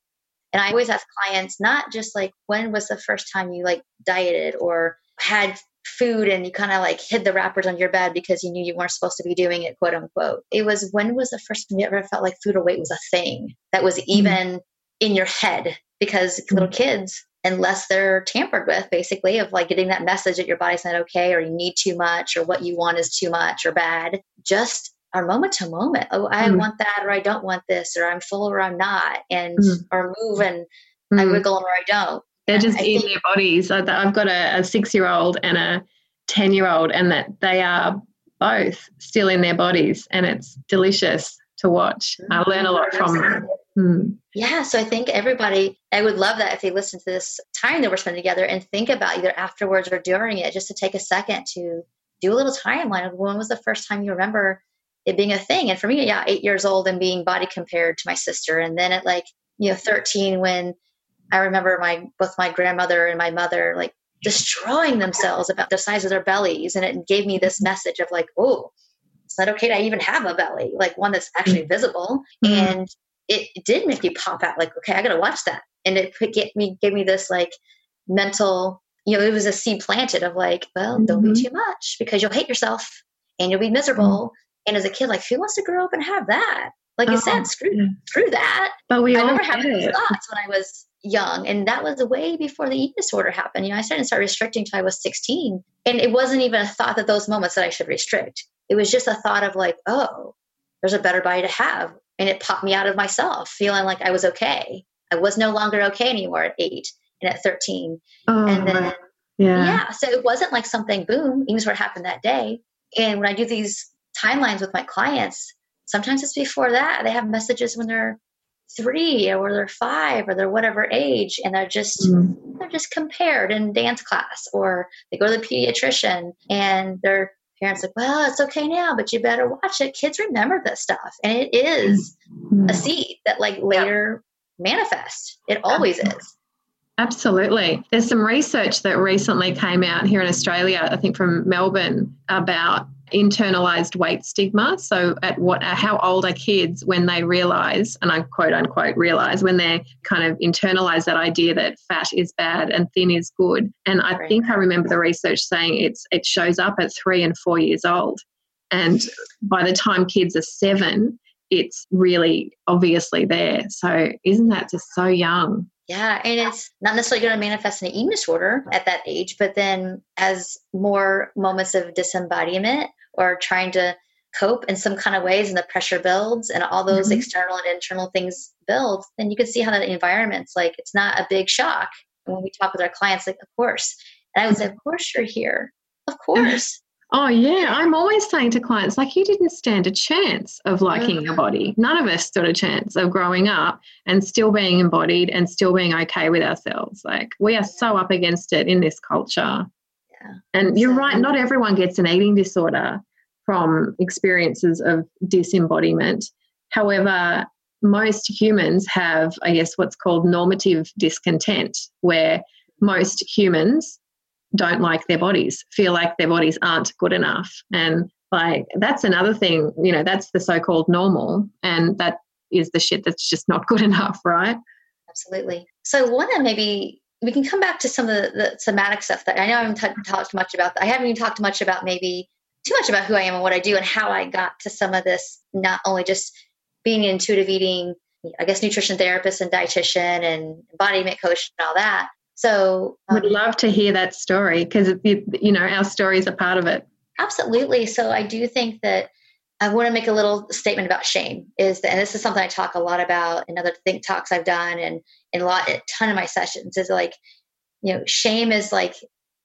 And 0.51 0.61
I 0.61 0.69
always 0.69 0.89
ask 0.89 1.05
clients 1.23 1.59
not 1.59 1.91
just 1.91 2.15
like 2.15 2.31
when 2.47 2.71
was 2.71 2.87
the 2.87 2.97
first 2.97 3.29
time 3.33 3.53
you 3.53 3.63
like 3.63 3.81
dieted 4.05 4.55
or 4.59 4.97
had 5.19 5.57
food 5.85 6.27
and 6.27 6.45
you 6.45 6.51
kind 6.51 6.71
of 6.71 6.79
like 6.79 6.99
hid 7.01 7.25
the 7.25 7.33
wrappers 7.33 7.65
on 7.65 7.77
your 7.77 7.89
bed 7.89 8.13
because 8.13 8.43
you 8.43 8.51
knew 8.51 8.63
you 8.63 8.75
weren't 8.75 8.91
supposed 8.91 9.17
to 9.17 9.23
be 9.23 9.33
doing 9.33 9.63
it, 9.63 9.77
quote 9.79 9.93
unquote. 9.93 10.43
It 10.51 10.65
was 10.65 10.89
when 10.91 11.15
was 11.15 11.29
the 11.29 11.39
first 11.39 11.69
time 11.69 11.79
you 11.79 11.85
ever 11.85 12.03
felt 12.03 12.23
like 12.23 12.35
food 12.43 12.55
or 12.55 12.63
weight 12.63 12.79
was 12.79 12.91
a 12.91 13.15
thing 13.15 13.55
that 13.71 13.83
was 13.83 13.95
mm-hmm. 13.95 14.11
even 14.11 14.47
mm-hmm. 14.47 14.57
in 14.99 15.15
your 15.15 15.25
head 15.25 15.77
because 15.99 16.39
mm-hmm. 16.39 16.55
little 16.55 16.69
kids 16.69 17.25
unless 17.43 17.87
they're 17.87 18.21
tampered 18.21 18.67
with 18.67 18.87
basically 18.89 19.39
of 19.39 19.51
like 19.51 19.67
getting 19.67 19.89
that 19.89 20.03
message 20.03 20.37
that 20.37 20.47
your 20.47 20.57
body's 20.57 20.85
not 20.85 20.95
okay 20.95 21.33
or 21.33 21.39
you 21.39 21.51
need 21.51 21.75
too 21.77 21.95
much 21.95 22.37
or 22.37 22.43
what 22.43 22.63
you 22.63 22.75
want 22.75 22.97
is 22.97 23.15
too 23.15 23.29
much 23.29 23.65
or 23.65 23.71
bad 23.71 24.21
just 24.43 24.93
our 25.13 25.25
moment 25.25 25.53
to 25.53 25.69
moment 25.69 26.07
oh 26.11 26.27
i 26.31 26.47
mm. 26.47 26.57
want 26.57 26.77
that 26.79 27.01
or 27.03 27.11
i 27.11 27.19
don't 27.19 27.43
want 27.43 27.63
this 27.67 27.95
or 27.97 28.05
i'm 28.05 28.21
full 28.21 28.49
or 28.49 28.59
i'm 28.59 28.77
not 28.77 29.19
and 29.29 29.57
mm. 29.57 29.77
or 29.91 30.13
move 30.21 30.39
and 30.41 30.65
mm. 31.13 31.19
i 31.19 31.25
wiggle 31.25 31.55
or 31.55 31.69
i 31.69 31.83
don't 31.87 32.23
they're 32.47 32.59
just 32.59 32.77
I 32.77 32.83
in 32.83 33.01
think, 33.01 33.11
their 33.11 33.21
bodies 33.23 33.71
i've 33.71 33.85
got 34.13 34.27
a, 34.27 34.59
a 34.59 34.63
six 34.63 34.93
year 34.93 35.07
old 35.07 35.37
and 35.43 35.57
a 35.57 35.83
10 36.27 36.53
year 36.53 36.67
old 36.67 36.91
and 36.91 37.11
that 37.11 37.39
they 37.41 37.61
are 37.61 38.01
both 38.39 38.89
still 38.99 39.27
in 39.29 39.41
their 39.41 39.55
bodies 39.55 40.07
and 40.11 40.25
it's 40.25 40.55
delicious 40.67 41.37
to 41.57 41.69
watch 41.69 42.17
i 42.31 42.39
learn 42.49 42.65
a 42.65 42.71
lot 42.71 42.93
from 42.93 43.17
them 43.17 43.47
Hmm. 43.75 44.11
Yeah, 44.35 44.63
so 44.63 44.79
I 44.79 44.83
think 44.83 45.09
everybody, 45.09 45.79
I 45.91 46.01
would 46.01 46.15
love 46.15 46.37
that 46.39 46.53
if 46.53 46.61
they 46.61 46.71
listen 46.71 46.99
to 46.99 47.05
this 47.05 47.39
time 47.55 47.81
that 47.81 47.91
we're 47.91 47.97
spending 47.97 48.23
together 48.23 48.45
and 48.45 48.63
think 48.63 48.89
about 48.89 49.17
either 49.17 49.31
afterwards 49.37 49.91
or 49.91 49.99
during 49.99 50.39
it, 50.39 50.53
just 50.53 50.67
to 50.69 50.73
take 50.73 50.95
a 50.95 50.99
second 50.99 51.45
to 51.53 51.83
do 52.21 52.33
a 52.33 52.35
little 52.35 52.53
timeline 52.53 53.07
of 53.07 53.13
when 53.13 53.37
was 53.37 53.49
the 53.49 53.61
first 53.63 53.87
time 53.87 54.01
you 54.01 54.11
remember 54.11 54.63
it 55.05 55.17
being 55.17 55.33
a 55.33 55.37
thing. 55.37 55.69
And 55.69 55.79
for 55.79 55.87
me, 55.87 56.05
yeah, 56.05 56.23
eight 56.25 56.43
years 56.43 56.65
old 56.65 56.87
and 56.87 56.99
being 56.99 57.23
body 57.23 57.45
compared 57.45 57.97
to 57.99 58.03
my 58.07 58.15
sister. 58.15 58.57
And 58.57 58.77
then 58.77 58.91
at 58.91 59.05
like, 59.05 59.25
you 59.59 59.69
know, 59.69 59.75
13, 59.75 60.39
when 60.39 60.73
I 61.31 61.39
remember 61.39 61.77
my, 61.79 62.05
both 62.17 62.33
my 62.37 62.51
grandmother 62.51 63.05
and 63.05 63.17
my 63.17 63.29
mother, 63.29 63.73
like 63.75 63.93
destroying 64.23 64.99
themselves 64.99 65.49
about 65.49 65.69
the 65.69 65.77
size 65.77 66.05
of 66.05 66.09
their 66.09 66.23
bellies. 66.23 66.75
And 66.75 66.85
it 66.85 67.05
gave 67.07 67.25
me 67.25 67.37
this 67.37 67.61
message 67.61 67.99
of 67.99 68.07
like, 68.11 68.27
oh, 68.37 68.71
it's 69.25 69.37
not 69.37 69.49
okay 69.49 69.67
to 69.67 69.81
even 69.81 69.99
have 69.99 70.25
a 70.25 70.33
belly, 70.33 70.71
like 70.75 70.97
one 70.97 71.11
that's 71.11 71.29
actually 71.37 71.63
mm. 71.63 71.69
visible. 71.69 72.23
Mm-hmm. 72.43 72.53
And 72.53 72.87
it, 73.27 73.49
did 73.65 73.87
make 73.87 74.03
me 74.03 74.11
pop 74.11 74.43
out 74.43 74.57
like, 74.57 74.75
okay, 74.77 74.93
I 74.93 75.01
got 75.01 75.13
to 75.13 75.19
watch 75.19 75.43
that. 75.45 75.61
And 75.85 75.97
it 75.97 76.15
put, 76.17 76.33
get 76.33 76.55
me, 76.55 76.77
gave 76.81 76.93
me 76.93 77.03
this 77.03 77.29
like 77.29 77.51
mental, 78.07 78.81
you 79.05 79.17
know, 79.17 79.23
it 79.23 79.33
was 79.33 79.45
a 79.45 79.51
seed 79.51 79.81
planted 79.81 80.23
of 80.23 80.35
like, 80.35 80.67
well, 80.75 80.95
mm-hmm. 80.95 81.05
don't 81.05 81.23
be 81.23 81.29
mm-hmm. 81.29 81.45
too 81.45 81.53
much 81.53 81.95
because 81.99 82.21
you'll 82.21 82.31
hate 82.31 82.49
yourself 82.49 82.89
and 83.39 83.51
you'll 83.51 83.59
be 83.59 83.69
miserable. 83.69 84.27
Mm-hmm. 84.27 84.67
And 84.67 84.77
as 84.77 84.85
a 84.85 84.89
kid, 84.89 85.07
like, 85.07 85.25
who 85.27 85.39
wants 85.39 85.55
to 85.55 85.63
grow 85.63 85.83
up 85.83 85.93
and 85.93 86.03
have 86.03 86.27
that? 86.27 86.71
Like 86.97 87.09
oh, 87.09 87.15
said, 87.15 87.47
screw, 87.47 87.71
yeah. 87.73 87.87
screw 88.05 88.29
that. 88.29 88.73
But 88.87 89.01
we 89.03 89.17
I 89.17 89.21
remember 89.21 89.43
having 89.43 89.73
those 89.73 89.85
thoughts 89.85 90.27
when 90.29 90.43
I 90.45 90.47
was 90.47 90.85
young, 91.03 91.47
and 91.47 91.67
that 91.67 91.83
was 91.83 92.03
way 92.03 92.37
before 92.37 92.69
the 92.69 92.75
eating 92.75 92.93
disorder 92.95 93.31
happened. 93.31 93.65
You 93.65 93.71
know, 93.71 93.79
I 93.79 93.81
started 93.81 94.03
to 94.03 94.07
start 94.07 94.19
restricting 94.19 94.61
until 94.61 94.79
I 94.79 94.83
was 94.83 95.01
16, 95.01 95.63
and 95.87 95.99
it 95.99 96.11
wasn't 96.11 96.43
even 96.43 96.61
a 96.61 96.67
thought 96.67 96.95
that 96.97 97.07
those 97.07 97.27
moments 97.27 97.55
that 97.55 97.65
I 97.65 97.69
should 97.69 97.87
restrict. 97.87 98.45
It 98.69 98.75
was 98.75 98.91
just 98.91 99.07
a 99.07 99.15
thought 99.15 99.43
of 99.43 99.55
like, 99.55 99.75
oh, 99.87 100.35
there's 100.81 100.93
a 100.93 100.99
better 100.99 101.21
body 101.21 101.41
to 101.41 101.47
have 101.47 101.93
and 102.19 102.29
it 102.29 102.39
popped 102.39 102.63
me 102.63 102.73
out 102.73 102.87
of 102.87 102.95
myself 102.95 103.49
feeling 103.49 103.85
like 103.85 104.01
i 104.01 104.11
was 104.11 104.25
okay 104.25 104.83
i 105.11 105.15
was 105.15 105.37
no 105.37 105.51
longer 105.51 105.81
okay 105.81 106.09
anymore 106.09 106.43
at 106.43 106.55
eight 106.59 106.87
and 107.21 107.33
at 107.33 107.43
13 107.43 107.99
oh, 108.27 108.47
and 108.47 108.67
then 108.67 108.93
yeah. 109.37 109.65
yeah 109.65 109.89
so 109.91 110.09
it 110.09 110.23
wasn't 110.23 110.51
like 110.53 110.65
something 110.65 111.05
boom 111.05 111.45
even 111.47 111.63
what 111.63 111.75
happened 111.75 112.05
that 112.05 112.21
day 112.21 112.59
and 112.97 113.19
when 113.19 113.29
i 113.29 113.33
do 113.33 113.45
these 113.45 113.89
timelines 114.17 114.61
with 114.61 114.73
my 114.73 114.83
clients 114.83 115.53
sometimes 115.85 116.23
it's 116.23 116.33
before 116.33 116.71
that 116.71 117.03
they 117.03 117.11
have 117.11 117.27
messages 117.27 117.77
when 117.77 117.87
they're 117.87 118.19
three 118.75 119.31
or 119.31 119.53
they're 119.53 119.67
five 119.67 120.27
or 120.27 120.35
they're 120.35 120.49
whatever 120.49 120.87
age 120.91 121.39
and 121.43 121.53
they're 121.53 121.67
just 121.67 122.07
mm-hmm. 122.07 122.57
they're 122.57 122.69
just 122.69 122.91
compared 122.91 123.51
in 123.51 123.73
dance 123.73 124.01
class 124.01 124.47
or 124.53 124.87
they 125.11 125.17
go 125.17 125.27
to 125.27 125.37
the 125.37 125.45
pediatrician 125.45 126.31
and 126.49 126.99
they're 127.03 127.31
parents 127.63 127.81
like, 127.83 127.93
well, 127.95 128.29
it's 128.29 128.41
okay 128.41 128.67
now, 128.67 128.95
but 128.95 129.13
you 129.13 129.21
better 129.21 129.47
watch 129.47 129.79
it. 129.79 129.93
Kids 129.93 130.19
remember 130.19 130.61
this 130.63 130.81
stuff. 130.81 131.15
And 131.23 131.37
it 131.37 131.53
is 131.53 132.17
mm-hmm. 132.29 132.69
a 132.69 132.73
seed 132.73 133.17
that 133.25 133.39
like 133.39 133.59
later 133.61 134.23
yeah. 134.57 134.71
manifests. 134.71 135.39
It 135.47 135.61
always 135.63 135.97
is. 135.99 136.37
Absolutely. 136.97 137.83
There's 137.89 138.07
some 138.07 138.21
research 138.21 138.83
that 138.83 138.97
recently 138.97 139.55
came 139.55 139.83
out 139.83 140.05
here 140.05 140.21
in 140.21 140.27
Australia, 140.27 140.87
I 140.91 140.97
think 140.97 141.17
from 141.17 141.47
Melbourne, 141.47 142.15
about 142.29 142.87
internalized 143.13 143.95
weight 143.95 144.25
stigma. 144.25 144.77
So, 144.77 145.15
at 145.23 145.39
what, 145.39 145.63
how 145.63 145.97
old 145.99 146.25
are 146.25 146.33
kids 146.33 146.85
when 146.85 147.05
they 147.05 147.23
realize, 147.23 147.97
and 148.01 148.11
I 148.11 148.21
quote 148.21 148.53
unquote 148.53 148.97
realize, 148.97 149.43
when 149.43 149.57
they 149.57 149.85
kind 150.03 150.23
of 150.23 150.37
internalize 150.39 151.05
that 151.05 151.17
idea 151.17 151.53
that 151.55 151.77
fat 151.87 152.07
is 152.13 152.33
bad 152.37 152.69
and 152.69 152.91
thin 152.93 153.11
is 153.11 153.31
good. 153.37 153.71
And 153.85 154.01
I 154.01 154.17
right. 154.17 154.29
think 154.29 154.49
I 154.49 154.55
remember 154.55 154.89
the 154.89 154.99
research 154.99 155.39
saying 155.39 155.77
it's 155.77 156.05
it 156.11 156.25
shows 156.25 156.59
up 156.59 156.75
at 156.79 156.91
three 156.93 157.23
and 157.23 157.37
four 157.37 157.59
years 157.59 157.85
old, 157.85 158.19
and 158.71 159.01
by 159.41 159.63
the 159.63 159.73
time 159.73 160.05
kids 160.05 160.35
are 160.35 160.41
seven, 160.41 161.19
it's 161.49 161.85
really 161.91 162.51
obviously 162.67 163.25
there. 163.25 163.63
So, 163.69 164.11
isn't 164.23 164.49
that 164.49 164.71
just 164.71 164.93
so 164.93 165.05
young? 165.05 165.67
Yeah, 165.87 166.21
and 166.23 166.39
it's 166.39 166.69
not 166.81 166.95
necessarily 166.95 167.27
going 167.27 167.39
to 167.39 167.45
manifest 167.45 167.81
in 167.81 167.89
an 167.89 167.93
eating 167.93 168.09
disorder 168.09 168.65
at 168.71 168.85
that 168.85 169.01
age, 169.05 169.35
but 169.37 169.55
then 169.55 170.01
as 170.17 170.57
more 170.73 171.31
moments 171.35 171.75
of 171.75 171.93
disembodiment 171.93 172.89
or 173.13 173.37
trying 173.41 173.71
to 173.71 173.95
cope 174.37 174.65
in 174.65 174.75
some 174.75 174.95
kind 174.95 175.15
of 175.15 175.23
ways 175.23 175.49
and 175.49 175.57
the 175.57 175.65
pressure 175.69 175.99
builds 175.99 176.49
and 176.49 176.63
all 176.63 176.83
those 176.83 177.09
mm-hmm. 177.09 177.19
external 177.19 177.57
and 177.57 177.67
internal 177.67 178.09
things 178.11 178.51
build, 178.67 179.05
then 179.17 179.29
you 179.29 179.37
can 179.37 179.45
see 179.45 179.61
how 179.61 179.71
that 179.71 179.87
environment's 179.87 180.53
like 180.55 180.75
it's 180.77 180.95
not 180.95 181.19
a 181.19 181.27
big 181.29 181.49
shock. 181.49 181.89
And 182.25 182.35
when 182.35 182.43
we 182.43 182.51
talk 182.59 182.73
with 182.73 182.81
our 182.81 182.91
clients, 182.93 183.27
like, 183.27 183.37
of 183.41 183.47
course. 183.55 183.95
And 184.35 184.43
I 184.43 184.47
would 184.47 184.57
say, 184.57 184.65
Of 184.65 184.75
course 184.83 185.13
you're 185.15 185.25
here. 185.25 185.71
Of 186.07 186.17
course. 186.19 186.79
Oh, 187.15 187.27
yeah. 187.27 187.67
I'm 187.69 187.93
always 187.93 188.27
saying 188.27 188.49
to 188.51 188.59
clients, 188.59 188.97
like, 188.97 189.15
you 189.15 189.23
didn't 189.23 189.51
stand 189.51 189.85
a 189.85 189.91
chance 189.91 190.59
of 190.65 190.81
liking 190.81 191.21
your 191.21 191.35
body. 191.35 191.75
None 191.77 191.95
of 191.97 192.07
us 192.07 192.25
stood 192.25 192.45
a 192.45 192.53
chance 192.53 192.95
of 192.95 193.11
growing 193.11 193.47
up 193.47 193.79
and 194.07 194.23
still 194.23 194.51
being 194.51 194.79
embodied 194.79 195.29
and 195.29 195.47
still 195.47 195.75
being 195.75 195.93
okay 195.93 196.31
with 196.31 196.41
ourselves. 196.41 197.03
Like, 197.05 197.29
we 197.39 197.55
are 197.55 197.63
so 197.63 197.97
up 197.97 198.09
against 198.09 198.51
it 198.51 198.67
in 198.67 198.79
this 198.79 198.99
culture. 198.99 199.67
And 200.53 200.77
you're 200.79 200.93
right, 200.93 201.17
not 201.17 201.35
everyone 201.35 201.75
gets 201.75 201.99
an 201.99 202.07
eating 202.07 202.35
disorder 202.35 202.99
from 203.45 203.95
experiences 203.99 204.81
of 204.81 205.05
disembodiment. 205.27 206.25
However, 206.69 207.45
most 207.81 208.29
humans 208.29 208.87
have, 208.87 209.33
I 209.43 209.53
guess, 209.53 209.77
what's 209.77 209.95
called 209.95 210.25
normative 210.25 210.91
discontent, 210.97 211.77
where 212.01 212.41
most 212.81 213.23
humans 213.37 213.99
don't 214.55 214.81
like 214.81 215.05
their 215.07 215.17
bodies, 215.17 215.65
feel 215.71 215.93
like 215.93 216.15
their 216.17 216.27
bodies 216.27 216.57
aren't 216.61 216.95
good 216.97 217.13
enough. 217.13 217.51
And 217.73 218.09
like 218.31 218.65
that's 218.79 219.03
another 219.03 219.33
thing, 219.33 219.71
you 219.81 219.91
know, 219.91 220.03
that's 220.03 220.31
the 220.31 220.39
so 220.39 220.59
called 220.59 220.87
normal. 220.87 221.47
And 221.61 221.97
that 221.97 222.17
is 222.51 222.69
the 222.71 222.79
shit 222.79 223.03
that's 223.03 223.29
just 223.29 223.47
not 223.49 223.67
good 223.67 223.81
enough, 223.89 224.19
right? 224.23 224.57
Absolutely. 225.09 225.65
So, 225.83 226.09
one 226.09 226.33
of 226.35 226.41
maybe 226.41 227.01
we 227.23 227.31
can 227.31 227.43
come 227.43 227.59
back 227.59 227.79
to 227.79 227.89
some 227.89 228.09
of 228.09 228.15
the, 228.15 228.31
the 228.31 228.59
somatic 228.59 229.01
stuff 229.01 229.25
that 229.25 229.39
I 229.39 229.47
know 229.47 229.57
I 229.57 229.63
haven't 229.63 229.75
t- 229.75 230.11
talked 230.11 230.33
much 230.33 230.53
about. 230.53 230.73
I 230.79 230.85
haven't 230.85 231.07
even 231.07 231.15
talked 231.15 231.39
much 231.39 231.61
about 231.61 231.83
maybe 231.83 232.29
too 232.67 232.75
much 232.79 232.89
about 232.89 233.05
who 233.05 233.15
I 233.15 233.21
am 233.21 233.35
and 233.35 233.43
what 233.43 233.53
I 233.53 233.59
do 233.59 233.75
and 233.75 233.85
how 233.85 234.09
I 234.09 234.25
got 234.25 234.59
to 234.61 234.69
some 234.69 234.93
of 234.93 235.03
this, 235.03 235.41
not 235.53 235.79
only 235.85 236.03
just 236.03 236.33
being 236.83 237.05
an 237.05 237.11
intuitive 237.11 237.49
eating 237.49 237.95
I 238.39 238.45
guess 238.45 238.63
nutrition 238.63 238.97
therapist 238.97 239.41
and 239.41 239.51
dietitian 239.51 240.23
and 240.23 240.63
embodiment 240.71 241.19
coach 241.21 241.51
and 241.57 241.67
all 241.67 241.73
that. 241.75 242.09
So 242.35 242.97
um, 243.09 243.15
would 243.15 243.29
love 243.29 243.55
to 243.57 243.69
hear 243.69 243.91
that 243.93 244.15
story 244.15 244.63
because 244.63 244.93
you 245.03 245.51
know 245.51 245.61
our 245.61 245.83
stories 245.83 246.27
are 246.27 246.35
part 246.35 246.57
of 246.57 246.65
it. 246.65 246.87
Absolutely. 247.19 247.85
So 247.85 248.09
I 248.09 248.23
do 248.23 248.47
think 248.47 248.81
that 248.81 249.09
I 249.59 249.69
want 249.69 249.87
to 249.87 249.93
make 249.93 250.07
a 250.07 250.11
little 250.11 250.47
statement 250.49 250.87
about 250.87 251.05
shame. 251.05 251.47
Is 251.57 251.81
that, 251.81 251.91
and 251.91 251.99
this 251.99 252.15
is 252.15 252.21
something 252.21 252.41
I 252.41 252.47
talk 252.47 252.75
a 252.75 252.79
lot 252.79 252.99
about 252.99 253.45
in 253.47 253.57
other 253.57 253.73
think 253.85 254.05
talks 254.05 254.31
I've 254.31 254.45
done 254.45 254.79
and 254.79 255.01
in 255.33 255.41
a 255.41 255.45
lot, 255.45 255.67
a 255.69 255.81
ton 255.97 256.09
of 256.09 256.15
my 256.15 256.25
sessions. 256.25 256.77
Is 256.77 256.89
like, 256.89 257.13
you 257.81 257.93
know, 257.93 258.03
shame 258.05 258.51
is 258.51 258.71
like 258.71 258.95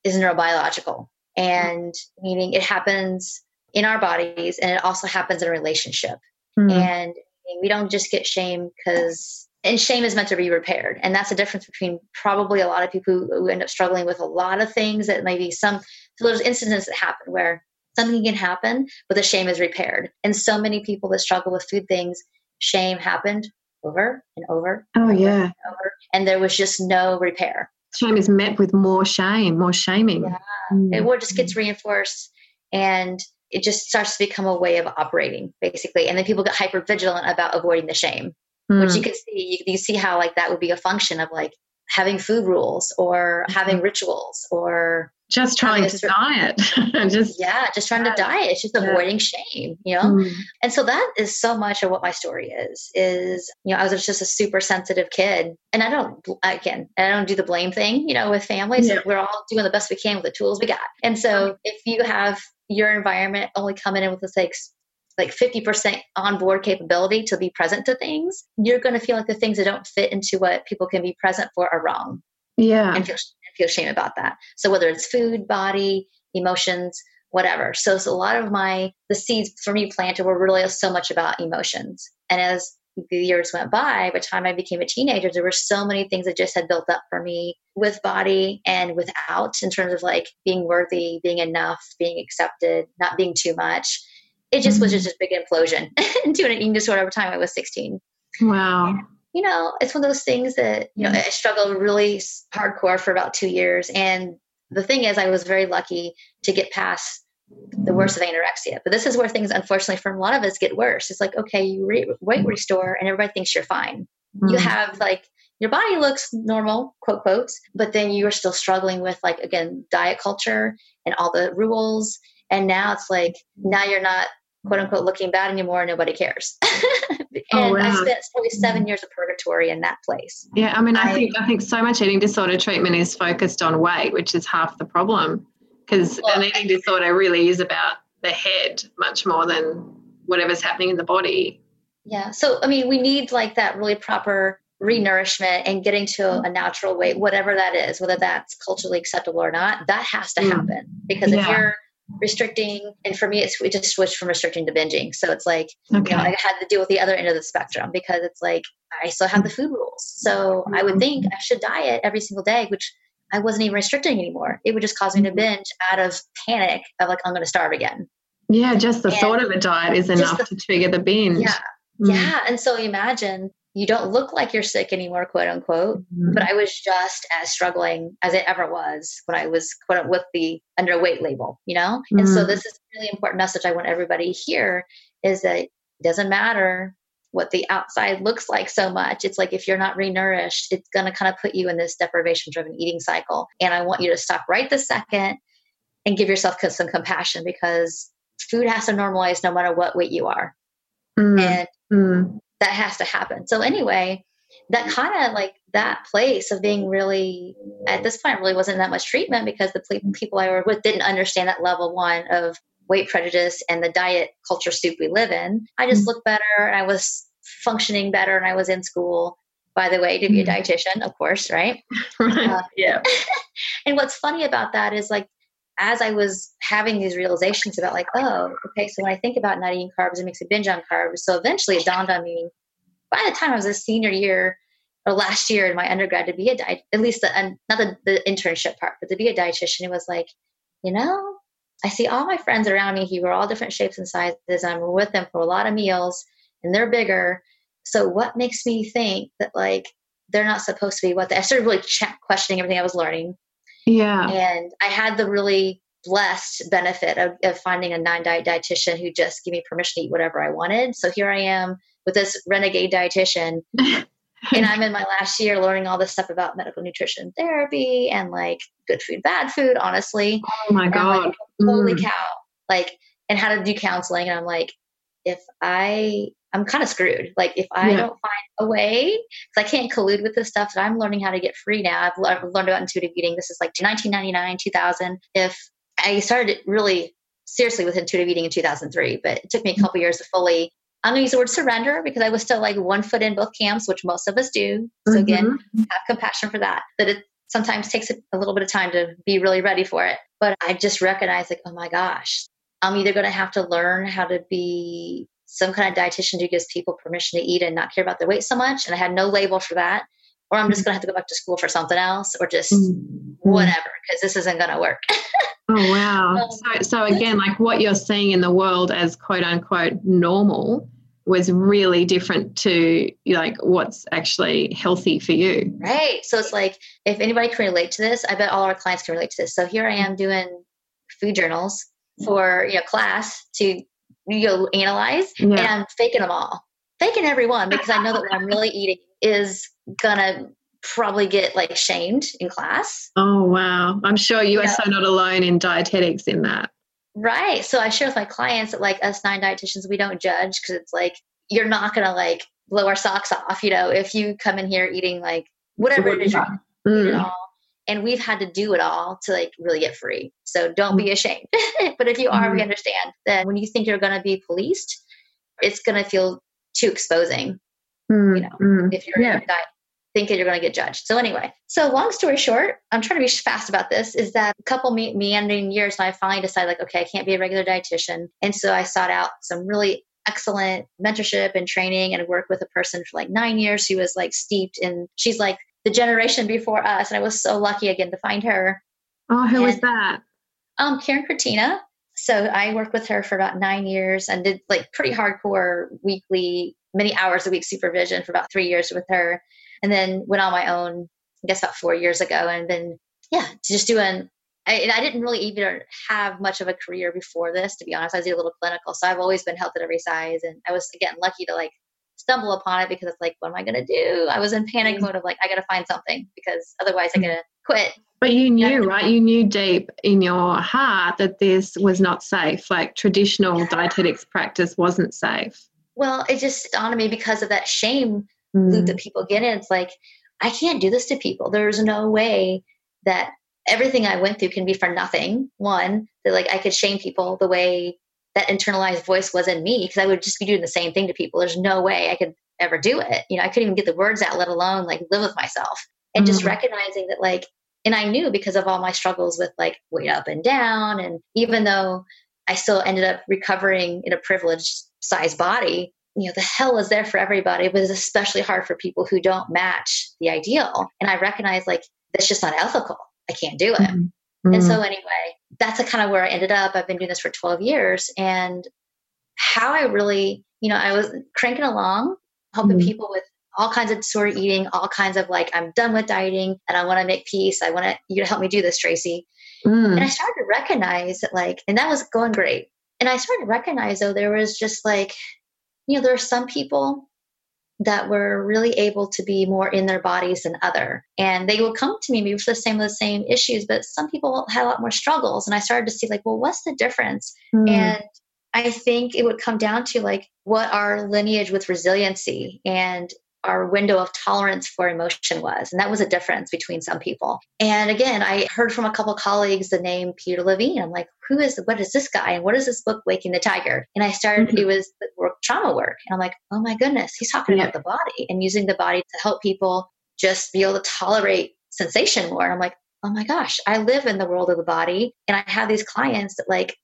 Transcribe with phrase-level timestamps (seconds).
[0.04, 3.42] is neurobiological, and meaning it happens
[3.75, 6.18] in our bodies, and it also happens in a relationship.
[6.59, 6.71] Mm-hmm.
[6.71, 7.14] And
[7.62, 11.30] we don't just get shame because and shame is meant to be repaired and that's
[11.30, 14.61] the difference between probably a lot of people who end up struggling with a lot
[14.61, 15.80] of things that maybe some
[16.18, 17.64] so there's instances that happen where
[17.99, 20.11] something can happen, but the shame is repaired.
[20.23, 22.21] And so many people that struggle with food things,
[22.59, 23.49] shame happened
[23.85, 24.87] over and over.
[24.97, 25.42] Oh, and yeah.
[25.42, 27.70] And, over, and there was just no repair.
[27.94, 30.23] Shame is met with more shame, more shaming.
[30.23, 30.38] Yeah.
[30.73, 31.14] Mm.
[31.14, 32.30] It just gets reinforced
[32.73, 33.18] and
[33.50, 36.08] it just starts to become a way of operating, basically.
[36.08, 38.32] And then people get hyper vigilant about avoiding the shame,
[38.70, 38.80] mm.
[38.80, 39.64] which you can see.
[39.66, 41.52] You, you see how like that would be a function of like
[41.88, 43.85] having food rules or having mm-hmm.
[43.85, 46.57] rituals or just trying to diet
[47.11, 48.83] just yeah just trying to diet it's just yeah.
[48.83, 50.33] avoiding shame you know mm.
[50.62, 53.87] and so that is so much of what my story is is you know i
[53.87, 57.71] was just a super sensitive kid and i don't again i don't do the blame
[57.71, 59.00] thing you know with families yeah.
[59.04, 61.83] we're all doing the best we can with the tools we got and so if
[61.85, 64.54] you have your environment only coming in with this like
[65.18, 69.26] like 50% on board capability to be present to things, you're going to feel like
[69.26, 72.22] the things that don't fit into what people can be present for are wrong.
[72.56, 72.94] Yeah.
[72.94, 74.37] And feel, and feel shame about that.
[74.56, 77.75] So whether it's food, body, emotions, whatever.
[77.75, 81.10] So, so a lot of my, the seeds for me planted were really so much
[81.10, 82.08] about emotions.
[82.30, 82.70] And as
[83.10, 86.08] the years went by, by the time I became a teenager, there were so many
[86.08, 90.02] things that just had built up for me with body and without in terms of
[90.02, 94.00] like being worthy, being enough, being accepted, not being too much
[94.50, 95.02] it just was mm-hmm.
[95.02, 95.90] just a big implosion
[96.25, 98.00] into an eating disorder over time I was 16.
[98.41, 98.89] Wow.
[98.89, 99.00] And,
[99.34, 102.21] you know, it's one of those things that, you know, I struggled really
[102.54, 103.91] hardcore for about two years.
[103.95, 104.37] And
[104.71, 107.25] the thing is, I was very lucky to get past
[107.73, 108.78] the worst of anorexia.
[108.84, 111.11] But this is where things, unfortunately, for a lot of us get worse.
[111.11, 114.06] It's like, okay, you re- weight restore and everybody thinks you're fine.
[114.37, 114.49] Mm-hmm.
[114.49, 115.28] You have like,
[115.61, 119.84] your body looks normal, quote quotes, but then you are still struggling with like, again,
[119.91, 122.19] diet culture and all the rules.
[122.50, 124.26] And now it's like, now you're not
[124.67, 126.56] quote unquote looking bad anymore nobody cares
[127.11, 127.80] and oh, wow.
[127.80, 131.15] i spent probably seven years of purgatory in that place yeah i mean I, I,
[131.15, 134.76] think i think so much eating disorder treatment is focused on weight which is half
[134.78, 135.47] the problem
[135.87, 139.95] because well, an eating disorder really is about the head much more than
[140.26, 141.61] whatever's happening in the body
[142.04, 146.50] yeah so i mean we need like that really proper renourishment and getting to a
[146.50, 150.50] natural weight whatever that is whether that's culturally acceptable or not that has to mm.
[150.50, 151.41] happen because yeah.
[151.41, 151.75] if you're
[152.21, 155.14] restricting and for me it's we just switched from restricting to binging.
[155.14, 156.10] So it's like okay.
[156.10, 158.40] you know i had to deal with the other end of the spectrum because it's
[158.40, 158.62] like
[159.02, 160.02] i still have the food rules.
[160.16, 162.92] So i would think i should diet every single day which
[163.32, 164.60] i wasn't even restricting anymore.
[164.64, 167.49] It would just cause me to binge out of panic of like i'm going to
[167.49, 168.08] starve again.
[168.49, 171.40] Yeah just the and thought of a diet is enough the, to trigger the binge.
[171.40, 171.54] Yeah.
[172.00, 172.14] Mm.
[172.14, 172.40] yeah.
[172.49, 175.99] And so imagine you don't look like you're sick anymore, quote unquote.
[176.00, 176.32] Mm-hmm.
[176.32, 180.25] But I was just as struggling as it ever was when I was quote with
[180.34, 182.02] the underweight label, you know?
[182.06, 182.19] Mm-hmm.
[182.19, 182.49] And so mm-hmm.
[182.49, 184.84] this is a really important message I want everybody to hear
[185.23, 185.71] is that it
[186.02, 186.97] doesn't matter
[187.30, 189.25] what the outside looks like so much.
[189.25, 191.95] It's like if you're not renourished, it's going to kind of put you in this
[191.95, 193.47] deprivation driven eating cycle.
[193.60, 195.38] And I want you to stop right the second
[196.04, 198.10] and give yourself some compassion because
[198.50, 200.56] food has to normalize no matter what weight you are.
[201.17, 201.41] Mm.
[201.41, 203.47] And mm that has to happen.
[203.47, 204.25] So anyway,
[204.71, 207.54] that kind of like that place of being really
[207.86, 211.02] at this point really wasn't that much treatment because the people I were with didn't
[211.02, 212.56] understand that level one of
[212.88, 215.66] weight prejudice and the diet culture soup we live in.
[215.76, 216.08] I just mm-hmm.
[216.08, 217.26] looked better and I was
[217.62, 219.38] functioning better and I was in school.
[219.75, 220.60] By the way, to be a mm-hmm.
[220.60, 221.82] dietitian, of course, right?
[222.21, 223.00] Uh, yeah.
[223.86, 225.28] and what's funny about that is like
[225.78, 229.60] as I was having these realizations about like, oh, okay, so when I think about
[229.60, 231.19] not eating carbs, it makes a binge on carbs.
[231.19, 232.50] So eventually it dawned on me
[233.10, 234.58] by the time I was a senior year
[235.06, 237.78] or last year in my undergrad to be a diet, at least the, um, not
[237.78, 240.26] the, the internship part, but to be a dietitian, it was like,
[240.82, 241.36] you know,
[241.84, 244.80] I see all my friends around me who are all different shapes and sizes, I'm
[244.93, 246.25] with them for a lot of meals,
[246.62, 247.43] and they're bigger.
[247.84, 249.86] So what makes me think that like
[250.28, 251.36] they're not supposed to be what they?
[251.36, 251.82] I started really
[252.21, 253.36] questioning everything I was learning
[253.88, 254.28] yeah.
[254.28, 259.12] And I had the really blessed benefit of, of finding a non diet dietitian who
[259.12, 260.94] just gave me permission to eat whatever I wanted.
[260.94, 263.62] So here I am with this renegade dietitian.
[263.78, 268.30] and I'm in my last year learning all this stuff about medical nutrition therapy and
[268.30, 270.42] like good food, bad food, honestly.
[270.70, 271.26] Oh my God.
[271.26, 272.02] Like, Holy mm.
[272.02, 272.26] cow.
[272.68, 272.92] Like,
[273.28, 274.28] and how to do counseling.
[274.28, 274.72] And I'm like,
[275.25, 277.33] if I I'm kind of screwed.
[277.37, 277.97] Like if I yeah.
[277.99, 279.19] don't find a way,
[279.54, 282.11] because I can't collude with this stuff that I'm learning how to get free now.
[282.11, 283.37] I've, I've learned about intuitive eating.
[283.37, 285.19] This is like 1999, 2000.
[285.35, 285.59] If
[286.02, 290.00] I started really seriously with intuitive eating in 2003, but it took me a couple
[290.00, 290.71] years to fully.
[291.04, 293.35] I'm going to use the word surrender because I was still like one foot in
[293.35, 294.91] both camps, which most of us do.
[295.07, 295.23] So mm-hmm.
[295.23, 296.83] again, have compassion for that.
[296.99, 300.19] That it sometimes takes a little bit of time to be really ready for it.
[300.41, 302.47] But I just recognize like, oh my gosh,
[302.82, 306.49] I'm either going to have to learn how to be some kind of dietitian who
[306.49, 308.86] gives people permission to eat and not care about their weight so much.
[308.86, 310.04] And I had no label for that.
[310.50, 312.47] Or I'm just going to have to go back to school for something else or
[312.47, 313.50] just mm-hmm.
[313.50, 315.02] whatever, because this isn't going to work.
[315.69, 316.36] oh, wow.
[316.36, 320.88] Um, so, so, again, like what you're seeing in the world as quote unquote normal
[321.26, 325.76] was really different to like what's actually healthy for you.
[325.78, 326.21] Right.
[326.23, 329.14] So it's like if anybody can relate to this, I bet all our clients can
[329.14, 329.54] relate to this.
[329.54, 330.49] So here I am doing
[331.21, 331.84] food journals
[332.25, 333.83] for you know class to
[334.26, 335.47] you know analyze yeah.
[335.47, 336.65] and I'm faking them all.
[336.99, 339.69] Faking every one because I know that what I'm really eating is
[340.02, 340.49] gonna
[340.83, 343.11] probably get like shamed in class.
[343.17, 344.00] Oh wow.
[344.04, 346.71] I'm sure you, are so not alone in dietetics in that.
[347.15, 347.65] Right.
[347.65, 350.61] So I share with my clients that like us non diet dietitians, we don't judge
[350.61, 351.17] because it's like
[351.50, 354.87] you're not gonna like blow our socks off, you know, if you come in here
[354.93, 357.33] eating like whatever it is you're mm.
[357.88, 360.32] And we've had to do it all to like really get free.
[360.44, 361.12] So don't be mm.
[361.12, 361.46] ashamed.
[361.98, 362.54] but if you are, mm.
[362.54, 365.02] we understand that when you think you're gonna be policed,
[365.62, 366.42] it's gonna feel
[366.78, 367.58] too exposing.
[368.10, 368.36] Mm.
[368.36, 368.94] You know, mm.
[368.94, 369.40] if you're yeah.
[370.14, 371.04] thinking you're going to get judged.
[371.04, 374.14] So anyway, so long story short, I'm trying to be fast about this.
[374.14, 377.26] Is that a couple me- meandering years, and I finally decided like, okay, I can't
[377.26, 382.14] be a regular dietitian, and so I sought out some really excellent mentorship and training,
[382.14, 385.06] and worked with a person for like nine years who was like steeped in.
[385.16, 388.82] She's like the generation before us, and I was so lucky again to find her.
[389.30, 390.20] Oh, who and, was that?
[390.78, 391.78] Um, Karin Kratina.
[392.14, 396.76] So I worked with her for about nine years and did like pretty hardcore weekly,
[396.94, 399.40] many hours a week supervision for about three years with her
[399.82, 401.08] and then went on my own
[401.44, 402.98] i guess about four years ago and then,
[403.30, 404.28] yeah just doing
[404.66, 407.94] I, and I didn't really even have much of a career before this, to be
[407.94, 408.14] honest.
[408.14, 410.72] I was a little clinical, so I've always been health at every size, and I
[410.72, 411.70] was again lucky to like
[412.19, 414.28] stumble upon it because it's like, what am I going to do?
[414.31, 417.23] I was in panic mode of like, I got to find something because otherwise I'm
[417.23, 417.99] going to quit.
[418.21, 419.07] But you knew, right?
[419.07, 422.69] You knew deep in your heart that this was not safe.
[422.69, 425.69] Like traditional dietetics practice wasn't safe.
[425.95, 428.73] Well, it just dawned on me because of that shame mm.
[428.73, 429.59] loop that people get in.
[429.59, 429.91] It's like,
[430.41, 431.50] I can't do this to people.
[431.50, 432.65] There's no way
[433.04, 433.31] that
[433.69, 435.50] everything I went through can be for nothing.
[435.57, 437.99] One, that like I could shame people the way
[438.34, 441.06] that internalized voice was in me because I would just be doing the same thing
[441.06, 441.41] to people.
[441.41, 443.25] There's no way I could ever do it.
[443.30, 445.78] You know, I couldn't even get the words out, let alone like live with myself.
[446.14, 447.47] And mm just recognizing that like,
[447.84, 451.00] and I knew because of all my struggles with like weight up and down.
[451.00, 452.04] And even though
[452.47, 456.88] I still ended up recovering in a privileged size body, you know the hell is
[456.88, 461.08] there for everybody but it's especially hard for people who don't match the ideal and
[461.08, 462.97] i recognize like that's just not ethical
[463.30, 464.06] i can't do it mm-hmm.
[464.54, 467.21] And so anyway that's a kind of where i ended up i've been doing this
[467.21, 468.65] for 12 years and
[469.37, 472.17] how i really you know i was cranking along
[472.54, 472.87] helping mm-hmm.
[472.87, 473.25] people with
[473.56, 476.84] all kinds of disorder eating all kinds of like i'm done with dieting and i
[476.84, 479.26] want to make peace i want you to help me do this tracy
[479.67, 479.93] mm.
[479.93, 482.69] and i started to recognize that like and that was going great
[483.00, 485.13] and i started to recognize though there was just like
[485.89, 487.07] you know, there are some people
[487.80, 491.04] that were really able to be more in their bodies than other.
[491.17, 494.10] And they will come to me maybe for the same the same issues, but some
[494.10, 495.47] people had a lot more struggles.
[495.47, 497.34] And I started to see like, well, what's the difference?
[497.54, 497.71] Mm.
[497.71, 498.02] And
[498.54, 503.10] I think it would come down to like what our lineage with resiliency and
[503.44, 505.72] our window of tolerance for emotion was.
[505.72, 507.38] And that was a difference between some people.
[507.60, 510.82] And again, I heard from a couple colleagues the name Peter Levine.
[510.82, 512.32] I'm like, who is, what is this guy?
[512.32, 513.86] And what is this book, Waking the Tiger?
[513.94, 514.58] And I started, mm-hmm.
[514.58, 515.96] it was the work, trauma work.
[516.06, 517.64] And I'm like, oh my goodness, he's talking yeah.
[517.64, 521.52] about the body and using the body to help people just be able to tolerate
[521.70, 522.50] sensation more.
[522.50, 522.74] I'm like,
[523.04, 525.14] oh my gosh, I live in the world of the body.
[525.28, 526.76] And I have these clients that like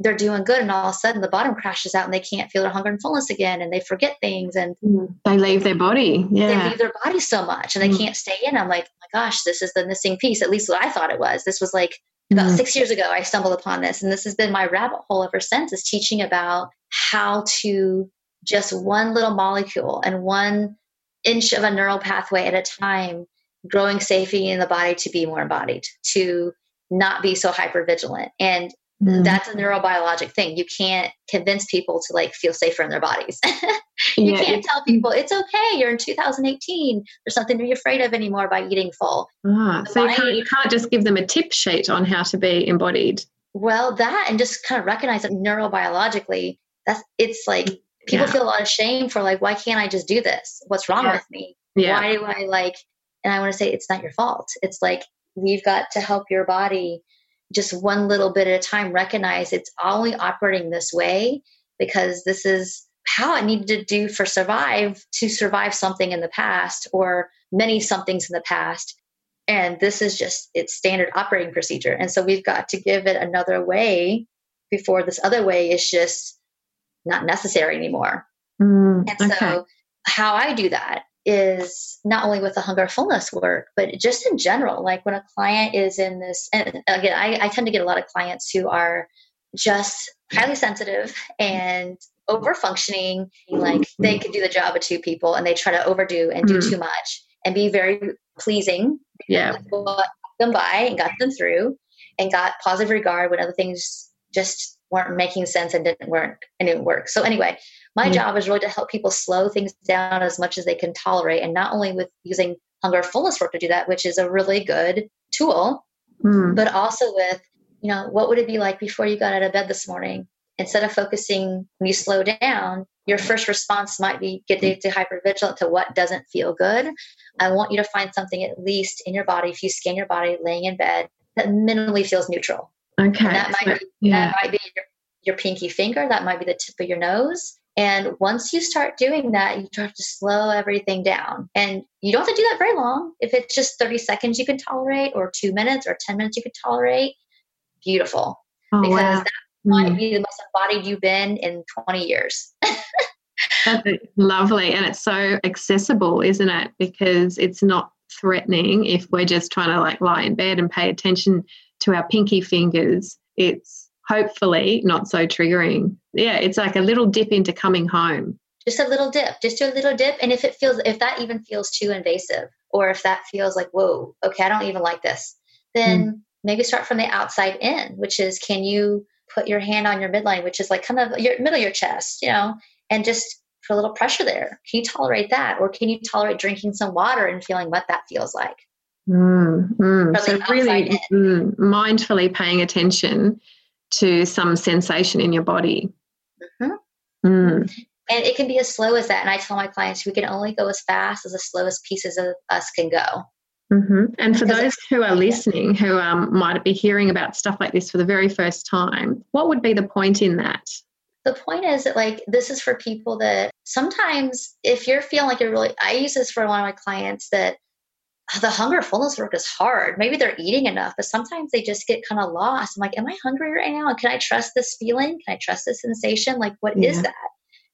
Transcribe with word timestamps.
they're 0.00 0.16
doing 0.16 0.44
good 0.44 0.60
and 0.60 0.70
all 0.70 0.88
of 0.88 0.94
a 0.94 0.98
sudden 0.98 1.20
the 1.20 1.28
bottom 1.28 1.54
crashes 1.54 1.94
out 1.94 2.04
and 2.04 2.14
they 2.14 2.20
can't 2.20 2.50
feel 2.50 2.62
their 2.62 2.70
hunger 2.70 2.90
and 2.90 3.00
fullness 3.00 3.30
again 3.30 3.60
and 3.60 3.72
they 3.72 3.80
forget 3.80 4.16
things 4.20 4.54
and 4.54 4.76
mm. 4.84 5.12
they 5.24 5.36
leave 5.36 5.64
their 5.64 5.74
body 5.74 6.26
yeah 6.30 6.46
they 6.46 6.68
leave 6.68 6.78
their 6.78 6.92
body 7.04 7.20
so 7.20 7.44
much 7.44 7.74
and 7.74 7.82
they 7.82 7.88
mm. 7.88 7.98
can't 7.98 8.16
stay 8.16 8.36
in 8.44 8.56
i'm 8.56 8.68
like 8.68 8.86
oh 8.88 9.06
my 9.12 9.20
gosh 9.20 9.42
this 9.42 9.62
is 9.62 9.72
the 9.74 9.86
missing 9.86 10.16
piece 10.18 10.42
at 10.42 10.50
least 10.50 10.68
what 10.68 10.84
i 10.84 10.90
thought 10.90 11.10
it 11.10 11.18
was 11.18 11.44
this 11.44 11.60
was 11.60 11.74
like 11.74 11.96
about 12.30 12.50
mm. 12.50 12.56
six 12.56 12.76
years 12.76 12.90
ago 12.90 13.10
i 13.10 13.22
stumbled 13.22 13.58
upon 13.58 13.80
this 13.80 14.02
and 14.02 14.12
this 14.12 14.24
has 14.24 14.34
been 14.34 14.52
my 14.52 14.66
rabbit 14.66 15.00
hole 15.08 15.24
ever 15.24 15.40
since 15.40 15.72
is 15.72 15.82
teaching 15.82 16.22
about 16.22 16.70
how 16.90 17.44
to 17.46 18.08
just 18.44 18.72
one 18.72 19.14
little 19.14 19.34
molecule 19.34 20.00
and 20.04 20.22
one 20.22 20.76
inch 21.24 21.52
of 21.52 21.64
a 21.64 21.70
neural 21.70 21.98
pathway 21.98 22.46
at 22.46 22.54
a 22.54 22.62
time 22.62 23.26
growing 23.68 23.98
safely 23.98 24.48
in 24.48 24.60
the 24.60 24.66
body 24.66 24.94
to 24.94 25.10
be 25.10 25.26
more 25.26 25.42
embodied 25.42 25.82
to 26.04 26.52
not 26.90 27.22
be 27.22 27.34
so 27.34 27.50
hyper 27.50 27.84
vigilant 27.84 28.30
and 28.38 28.72
Mm. 29.02 29.22
That's 29.22 29.48
a 29.48 29.54
neurobiologic 29.54 30.32
thing. 30.32 30.56
You 30.56 30.64
can't 30.64 31.12
convince 31.30 31.66
people 31.66 32.00
to 32.06 32.14
like 32.14 32.34
feel 32.34 32.52
safer 32.52 32.82
in 32.82 32.90
their 32.90 33.00
bodies. 33.00 33.38
you 34.16 34.32
yeah, 34.32 34.42
can't 34.42 34.64
tell 34.64 34.82
people 34.82 35.10
it's 35.10 35.30
okay. 35.30 35.78
You're 35.78 35.90
in 35.90 35.98
2018. 35.98 37.04
There's 37.24 37.34
something 37.34 37.58
to 37.58 37.64
be 37.64 37.72
afraid 37.72 38.00
of 38.00 38.12
anymore 38.12 38.48
by 38.48 38.66
eating 38.66 38.90
full. 38.98 39.28
Ah, 39.46 39.84
so 39.88 40.02
body, 40.06 40.12
you, 40.12 40.16
can't, 40.16 40.36
you 40.36 40.44
can't 40.44 40.70
just 40.70 40.90
give 40.90 41.04
them 41.04 41.16
a 41.16 41.24
tip 41.24 41.52
sheet 41.52 41.88
on 41.88 42.04
how 42.04 42.24
to 42.24 42.38
be 42.38 42.66
embodied. 42.66 43.22
Well, 43.54 43.94
that 43.94 44.26
and 44.28 44.38
just 44.38 44.66
kind 44.66 44.80
of 44.80 44.86
recognize 44.86 45.22
that 45.22 45.32
neurobiologically, 45.32 46.58
that's 46.84 47.02
it's 47.18 47.44
like 47.46 47.66
people 48.06 48.26
yeah. 48.26 48.32
feel 48.32 48.42
a 48.42 48.44
lot 48.44 48.60
of 48.60 48.68
shame 48.68 49.08
for 49.08 49.22
like, 49.22 49.40
why 49.40 49.54
can't 49.54 49.80
I 49.80 49.86
just 49.86 50.08
do 50.08 50.20
this? 50.20 50.60
What's 50.66 50.88
wrong 50.88 51.04
yeah. 51.04 51.12
with 51.12 51.24
me? 51.30 51.56
Why 51.74 52.12
do 52.12 52.24
I 52.24 52.46
like? 52.46 52.74
And 53.22 53.32
I 53.32 53.38
want 53.38 53.52
to 53.52 53.58
say 53.58 53.72
it's 53.72 53.88
not 53.88 54.02
your 54.02 54.12
fault. 54.12 54.48
It's 54.62 54.78
like 54.82 55.04
we've 55.36 55.64
got 55.64 55.86
to 55.92 56.00
help 56.00 56.24
your 56.30 56.44
body 56.44 57.02
just 57.54 57.82
one 57.82 58.08
little 58.08 58.32
bit 58.32 58.46
at 58.46 58.64
a 58.64 58.66
time 58.66 58.92
recognize 58.92 59.52
it's 59.52 59.70
only 59.82 60.14
operating 60.14 60.70
this 60.70 60.92
way 60.92 61.42
because 61.78 62.24
this 62.24 62.44
is 62.44 62.86
how 63.06 63.34
I 63.34 63.40
needed 63.40 63.68
to 63.68 63.84
do 63.84 64.08
for 64.08 64.26
survive 64.26 65.02
to 65.14 65.28
survive 65.28 65.74
something 65.74 66.12
in 66.12 66.20
the 66.20 66.28
past 66.28 66.88
or 66.92 67.30
many 67.50 67.80
somethings 67.80 68.28
in 68.28 68.34
the 68.34 68.42
past. 68.42 68.94
And 69.46 69.80
this 69.80 70.02
is 70.02 70.18
just 70.18 70.50
its 70.52 70.74
standard 70.74 71.08
operating 71.14 71.52
procedure. 71.52 71.92
And 71.92 72.10
so 72.10 72.22
we've 72.22 72.44
got 72.44 72.68
to 72.70 72.80
give 72.80 73.06
it 73.06 73.16
another 73.16 73.64
way 73.64 74.26
before 74.70 75.02
this 75.02 75.18
other 75.24 75.42
way 75.42 75.70
is 75.70 75.88
just 75.88 76.38
not 77.06 77.24
necessary 77.24 77.76
anymore. 77.76 78.26
Mm, 78.60 79.08
and 79.20 79.32
so 79.32 79.64
how 80.04 80.34
I 80.34 80.52
do 80.52 80.68
that 80.68 81.04
is 81.28 82.00
not 82.06 82.24
only 82.24 82.40
with 82.40 82.54
the 82.54 82.62
hunger 82.62 82.88
fullness 82.88 83.30
work, 83.32 83.66
but 83.76 83.92
just 83.98 84.26
in 84.26 84.38
general, 84.38 84.82
like 84.82 85.04
when 85.04 85.14
a 85.14 85.22
client 85.34 85.74
is 85.74 85.98
in 85.98 86.20
this, 86.20 86.48
and 86.54 86.82
again, 86.88 87.12
I, 87.14 87.38
I 87.42 87.48
tend 87.48 87.66
to 87.66 87.70
get 87.70 87.82
a 87.82 87.84
lot 87.84 87.98
of 87.98 88.06
clients 88.06 88.50
who 88.50 88.66
are 88.66 89.08
just 89.54 90.10
highly 90.32 90.54
sensitive 90.54 91.14
and 91.38 91.98
over 92.28 92.54
functioning 92.54 93.30
like 93.50 93.88
they 93.98 94.18
could 94.18 94.32
do 94.32 94.40
the 94.40 94.48
job 94.48 94.74
of 94.76 94.82
two 94.82 94.98
people 94.98 95.34
and 95.34 95.46
they 95.46 95.54
try 95.54 95.72
to 95.72 95.84
overdo 95.84 96.30
and 96.30 96.46
do 96.46 96.58
mm. 96.58 96.70
too 96.70 96.76
much 96.76 97.24
and 97.44 97.54
be 97.54 97.70
very 97.70 97.98
pleasing 98.38 98.98
yeah 99.28 99.56
got 99.70 100.06
them 100.38 100.52
by 100.52 100.84
and 100.86 100.98
got 100.98 101.10
them 101.18 101.30
through 101.30 101.74
and 102.18 102.30
got 102.30 102.52
positive 102.62 102.90
regard 102.90 103.30
when 103.30 103.40
other 103.40 103.52
things 103.52 104.10
just 104.34 104.76
weren't 104.90 105.16
making 105.16 105.46
sense 105.46 105.72
and 105.72 105.86
didn't 105.86 106.10
work 106.10 106.42
and 106.60 106.66
didn't 106.66 106.84
work 106.84 107.08
so 107.08 107.22
anyway 107.22 107.56
my 107.96 108.08
mm. 108.08 108.12
job 108.12 108.36
is 108.36 108.48
really 108.48 108.60
to 108.60 108.68
help 108.68 108.90
people 108.90 109.10
slow 109.10 109.48
things 109.48 109.72
down 109.86 110.22
as 110.22 110.38
much 110.38 110.58
as 110.58 110.64
they 110.64 110.74
can 110.74 110.92
tolerate 110.94 111.42
and 111.42 111.54
not 111.54 111.72
only 111.72 111.92
with 111.92 112.08
using 112.24 112.56
hunger 112.82 113.02
fullness 113.02 113.40
work 113.40 113.52
to 113.52 113.58
do 113.58 113.68
that 113.68 113.88
which 113.88 114.06
is 114.06 114.18
a 114.18 114.30
really 114.30 114.62
good 114.64 115.08
tool 115.30 115.84
mm. 116.24 116.54
but 116.54 116.72
also 116.72 117.12
with 117.14 117.40
you 117.80 117.90
know 117.90 118.08
what 118.10 118.28
would 118.28 118.38
it 118.38 118.46
be 118.46 118.58
like 118.58 118.78
before 118.78 119.06
you 119.06 119.18
got 119.18 119.32
out 119.32 119.42
of 119.42 119.52
bed 119.52 119.68
this 119.68 119.88
morning 119.88 120.26
instead 120.58 120.84
of 120.84 120.92
focusing 120.92 121.66
when 121.78 121.86
you 121.86 121.92
slow 121.92 122.22
down 122.22 122.86
your 123.06 123.18
first 123.18 123.48
response 123.48 123.98
might 123.98 124.20
be 124.20 124.42
get 124.46 124.60
to 124.60 124.90
hypervigilant 124.90 125.56
to 125.56 125.68
what 125.68 125.94
doesn't 125.94 126.26
feel 126.32 126.54
good 126.54 126.90
i 127.40 127.50
want 127.50 127.70
you 127.70 127.76
to 127.76 127.84
find 127.84 128.12
something 128.14 128.42
at 128.42 128.62
least 128.62 129.02
in 129.06 129.14
your 129.14 129.24
body 129.24 129.50
if 129.50 129.62
you 129.62 129.70
scan 129.70 129.96
your 129.96 130.06
body 130.06 130.36
laying 130.42 130.64
in 130.64 130.76
bed 130.76 131.08
that 131.36 131.48
minimally 131.48 132.06
feels 132.06 132.28
neutral 132.28 132.72
okay 133.00 133.26
and 133.26 133.34
that 133.34 133.54
might 133.64 133.78
be, 133.78 133.86
yeah. 134.00 134.26
that 134.26 134.36
might 134.42 134.52
be 134.52 134.58
your, 134.74 134.84
your 135.22 135.36
pinky 135.36 135.68
finger 135.68 136.06
that 136.08 136.24
might 136.24 136.38
be 136.38 136.44
the 136.44 136.58
tip 136.58 136.74
of 136.80 136.88
your 136.88 136.98
nose 136.98 137.58
and 137.78 138.16
once 138.18 138.52
you 138.52 138.60
start 138.60 138.96
doing 138.96 139.30
that, 139.30 139.58
you 139.60 139.68
have 139.76 139.94
to 139.94 140.02
slow 140.02 140.50
everything 140.50 141.04
down. 141.04 141.48
And 141.54 141.84
you 142.00 142.10
don't 142.10 142.26
have 142.26 142.34
to 142.34 142.34
do 142.34 142.42
that 142.50 142.58
very 142.58 142.74
long. 142.74 143.12
If 143.20 143.32
it's 143.32 143.54
just 143.54 143.78
30 143.78 143.98
seconds 143.98 144.36
you 144.36 144.44
can 144.44 144.58
tolerate, 144.58 145.12
or 145.14 145.30
two 145.32 145.52
minutes, 145.52 145.86
or 145.86 145.96
10 146.00 146.16
minutes 146.16 146.36
you 146.36 146.42
can 146.42 146.50
tolerate, 146.64 147.14
beautiful. 147.84 148.36
Oh, 148.72 148.80
because 148.80 148.96
wow. 148.96 149.22
that 149.22 149.30
might 149.64 149.92
mm. 149.92 149.96
be 149.96 150.12
the 150.14 150.18
most 150.18 150.42
embodied 150.52 150.88
you've 150.88 151.00
been 151.00 151.36
in 151.36 151.62
20 151.86 152.04
years. 152.04 152.52
Lovely. 154.16 154.72
And 154.72 154.84
it's 154.84 155.00
so 155.00 155.38
accessible, 155.44 156.20
isn't 156.20 156.48
it? 156.48 156.72
Because 156.80 157.38
it's 157.38 157.62
not 157.62 157.92
threatening 158.10 158.86
if 158.86 159.06
we're 159.12 159.24
just 159.24 159.52
trying 159.52 159.68
to 159.68 159.80
like 159.80 160.00
lie 160.00 160.22
in 160.22 160.34
bed 160.34 160.58
and 160.58 160.68
pay 160.68 160.90
attention 160.90 161.44
to 161.82 161.94
our 161.94 162.08
pinky 162.08 162.40
fingers. 162.40 163.16
It's 163.36 163.87
hopefully 164.08 164.82
not 164.84 165.08
so 165.08 165.26
triggering. 165.26 165.96
Yeah, 166.14 166.36
it's 166.36 166.58
like 166.58 166.76
a 166.76 166.80
little 166.80 167.06
dip 167.06 167.28
into 167.28 167.52
coming 167.52 167.86
home. 167.86 168.38
Just 168.66 168.80
a 168.80 168.88
little 168.88 169.10
dip, 169.10 169.40
just 169.40 169.60
a 169.60 169.68
little 169.68 169.96
dip. 169.96 170.16
And 170.20 170.32
if 170.32 170.44
it 170.44 170.54
feels, 170.54 170.80
if 170.84 170.98
that 170.98 171.20
even 171.20 171.44
feels 171.44 171.70
too 171.70 171.90
invasive, 171.90 172.48
or 172.70 172.90
if 172.90 173.02
that 173.02 173.24
feels 173.30 173.56
like, 173.56 173.68
whoa, 173.70 174.14
okay, 174.24 174.44
I 174.44 174.48
don't 174.48 174.68
even 174.68 174.82
like 174.82 175.02
this, 175.02 175.36
then 175.74 176.04
mm. 176.04 176.20
maybe 176.44 176.64
start 176.64 176.86
from 176.86 176.96
the 176.98 177.06
outside 177.06 177.58
in, 177.60 177.96
which 177.96 178.18
is 178.18 178.38
can 178.38 178.64
you 178.64 179.06
put 179.32 179.48
your 179.48 179.60
hand 179.60 179.86
on 179.86 180.00
your 180.00 180.10
midline, 180.10 180.44
which 180.44 180.60
is 180.60 180.70
like 180.70 180.82
kind 180.82 181.00
of 181.00 181.18
your 181.18 181.38
middle 181.38 181.54
of 181.54 181.62
your 181.62 181.70
chest, 181.70 182.22
you 182.22 182.28
know, 182.28 182.54
and 182.90 183.04
just 183.04 183.42
put 183.66 183.74
a 183.74 183.76
little 183.76 183.92
pressure 183.92 184.24
there. 184.24 184.60
Can 184.70 184.80
you 184.80 184.84
tolerate 184.84 185.30
that? 185.30 185.58
Or 185.60 185.68
can 185.68 185.88
you 185.88 186.00
tolerate 186.00 186.38
drinking 186.38 186.74
some 186.74 186.94
water 186.94 187.26
and 187.26 187.44
feeling 187.44 187.70
what 187.70 187.84
that 187.88 188.02
feels 188.08 188.34
like? 188.34 188.56
Mm, 189.08 189.76
mm. 189.76 190.18
So, 190.20 190.38
really 190.50 190.98
mm, 191.10 191.56
mindfully 191.56 192.32
paying 192.32 192.60
attention 192.60 193.40
to 193.90 194.24
some 194.26 194.56
sensation 194.56 195.20
in 195.20 195.32
your 195.32 195.42
body. 195.42 195.92
Mm-hmm. 196.62 197.26
Mm. 197.26 197.84
And 198.10 198.24
it 198.24 198.36
can 198.36 198.48
be 198.48 198.58
as 198.58 198.74
slow 198.74 198.94
as 198.94 199.08
that. 199.08 199.20
And 199.20 199.30
I 199.30 199.36
tell 199.36 199.56
my 199.56 199.66
clients 199.66 200.06
we 200.06 200.12
can 200.12 200.24
only 200.24 200.54
go 200.54 200.66
as 200.68 200.80
fast 200.82 201.26
as 201.26 201.32
the 201.32 201.38
slowest 201.38 201.84
pieces 201.84 202.16
of 202.16 202.34
us 202.50 202.70
can 202.70 202.88
go. 202.88 203.04
Mm-hmm. 203.72 204.14
And 204.18 204.38
for 204.38 204.46
those 204.46 204.74
who 204.88 205.02
are 205.02 205.14
listening, 205.14 205.74
who 205.74 205.98
um, 205.98 206.32
might 206.32 206.64
be 206.64 206.72
hearing 206.72 207.10
about 207.10 207.36
stuff 207.36 207.58
like 207.60 207.72
this 207.72 207.90
for 207.90 207.98
the 207.98 208.04
very 208.04 208.28
first 208.28 208.66
time, 208.66 209.22
what 209.32 209.48
would 209.48 209.60
be 209.60 209.74
the 209.74 209.82
point 209.82 210.22
in 210.22 210.36
that? 210.36 210.64
The 211.26 211.34
point 211.34 211.66
is 211.66 211.84
that, 211.84 211.96
like, 211.96 212.22
this 212.26 212.48
is 212.48 212.62
for 212.62 212.76
people 212.76 213.18
that 213.18 213.50
sometimes, 213.64 214.56
if 214.62 214.86
you're 214.86 215.02
feeling 215.02 215.28
like 215.28 215.40
you're 215.40 215.50
really, 215.50 215.74
I 215.82 215.92
use 215.92 216.14
this 216.14 216.30
for 216.30 216.46
one 216.46 216.60
of 216.60 216.64
my 216.64 216.72
clients 216.72 217.28
that 217.30 217.58
the 218.40 218.50
hunger 218.50 218.82
fullness 218.82 219.18
work 219.18 219.34
is 219.34 219.46
hard. 219.46 219.98
Maybe 219.98 220.16
they're 220.16 220.36
eating 220.38 220.66
enough, 220.66 220.94
but 220.96 221.06
sometimes 221.06 221.50
they 221.50 221.62
just 221.62 221.86
get 221.86 222.06
kind 222.08 222.20
of 222.20 222.32
lost. 222.32 222.76
I'm 222.76 222.80
like, 222.80 222.96
am 222.98 223.06
I 223.06 223.16
hungry 223.22 223.50
right 223.52 223.72
now? 223.72 223.94
Can 223.94 224.10
I 224.10 224.18
trust 224.18 224.52
this 224.54 224.76
feeling? 224.78 225.18
Can 225.26 225.34
I 225.34 225.38
trust 225.40 225.64
this 225.66 225.82
sensation? 225.82 226.38
Like, 226.38 226.54
what 226.60 226.76
yeah. 226.76 226.90
is 226.90 227.02
that? 227.02 227.14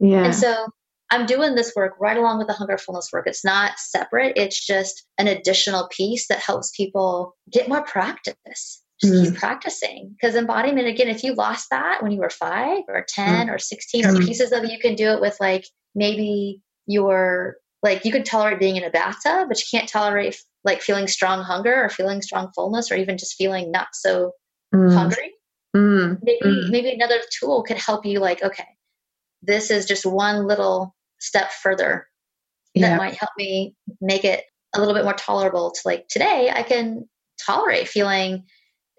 Yeah. 0.00 0.24
And 0.24 0.34
so 0.34 0.66
I'm 1.10 1.26
doing 1.26 1.54
this 1.54 1.72
work 1.76 1.94
right 2.00 2.16
along 2.16 2.38
with 2.38 2.46
the 2.46 2.54
hunger 2.54 2.78
fullness 2.78 3.10
work. 3.12 3.26
It's 3.26 3.44
not 3.44 3.78
separate, 3.78 4.36
it's 4.36 4.64
just 4.64 5.06
an 5.18 5.28
additional 5.28 5.88
piece 5.90 6.28
that 6.28 6.40
helps 6.40 6.70
people 6.76 7.36
get 7.50 7.68
more 7.68 7.84
practice. 7.84 8.82
Just 9.00 9.12
mm. 9.12 9.24
keep 9.24 9.34
practicing. 9.34 10.14
Because 10.16 10.36
embodiment, 10.36 10.86
again, 10.86 11.08
if 11.08 11.24
you 11.24 11.34
lost 11.34 11.66
that 11.70 12.00
when 12.00 12.12
you 12.12 12.20
were 12.20 12.30
five 12.30 12.82
or 12.88 13.04
10 13.08 13.48
mm. 13.48 13.52
or 13.52 13.58
16 13.58 14.06
or 14.06 14.12
mm. 14.12 14.24
pieces 14.24 14.52
of 14.52 14.64
it, 14.64 14.70
you 14.70 14.78
can 14.78 14.94
do 14.94 15.08
it 15.10 15.20
with 15.20 15.36
like 15.40 15.64
maybe 15.94 16.60
your 16.86 17.56
like 17.84 18.04
you 18.04 18.10
could 18.10 18.24
tolerate 18.24 18.58
being 18.58 18.76
in 18.76 18.82
a 18.82 18.90
bathtub, 18.90 19.46
but 19.46 19.58
you 19.60 19.66
can't 19.70 19.88
tolerate 19.88 20.36
like 20.64 20.80
feeling 20.80 21.06
strong 21.06 21.44
hunger 21.44 21.84
or 21.84 21.90
feeling 21.90 22.22
strong 22.22 22.50
fullness 22.54 22.90
or 22.90 22.96
even 22.96 23.18
just 23.18 23.36
feeling 23.36 23.70
not 23.70 23.88
so 23.92 24.32
mm. 24.74 24.92
hungry. 24.92 25.30
Mm. 25.76 26.18
Maybe 26.22 26.40
mm. 26.44 26.70
maybe 26.70 26.90
another 26.90 27.20
tool 27.38 27.62
could 27.62 27.76
help 27.76 28.06
you 28.06 28.20
like, 28.20 28.42
okay, 28.42 28.66
this 29.42 29.70
is 29.70 29.84
just 29.84 30.06
one 30.06 30.46
little 30.46 30.96
step 31.20 31.52
further 31.52 32.08
that 32.74 32.80
yeah. 32.80 32.96
might 32.96 33.14
help 33.14 33.30
me 33.36 33.76
make 34.00 34.24
it 34.24 34.44
a 34.74 34.78
little 34.78 34.94
bit 34.94 35.04
more 35.04 35.14
tolerable 35.14 35.70
to 35.70 35.80
like 35.84 36.08
today 36.08 36.50
I 36.52 36.62
can 36.62 37.08
tolerate 37.44 37.86
feeling 37.86 38.44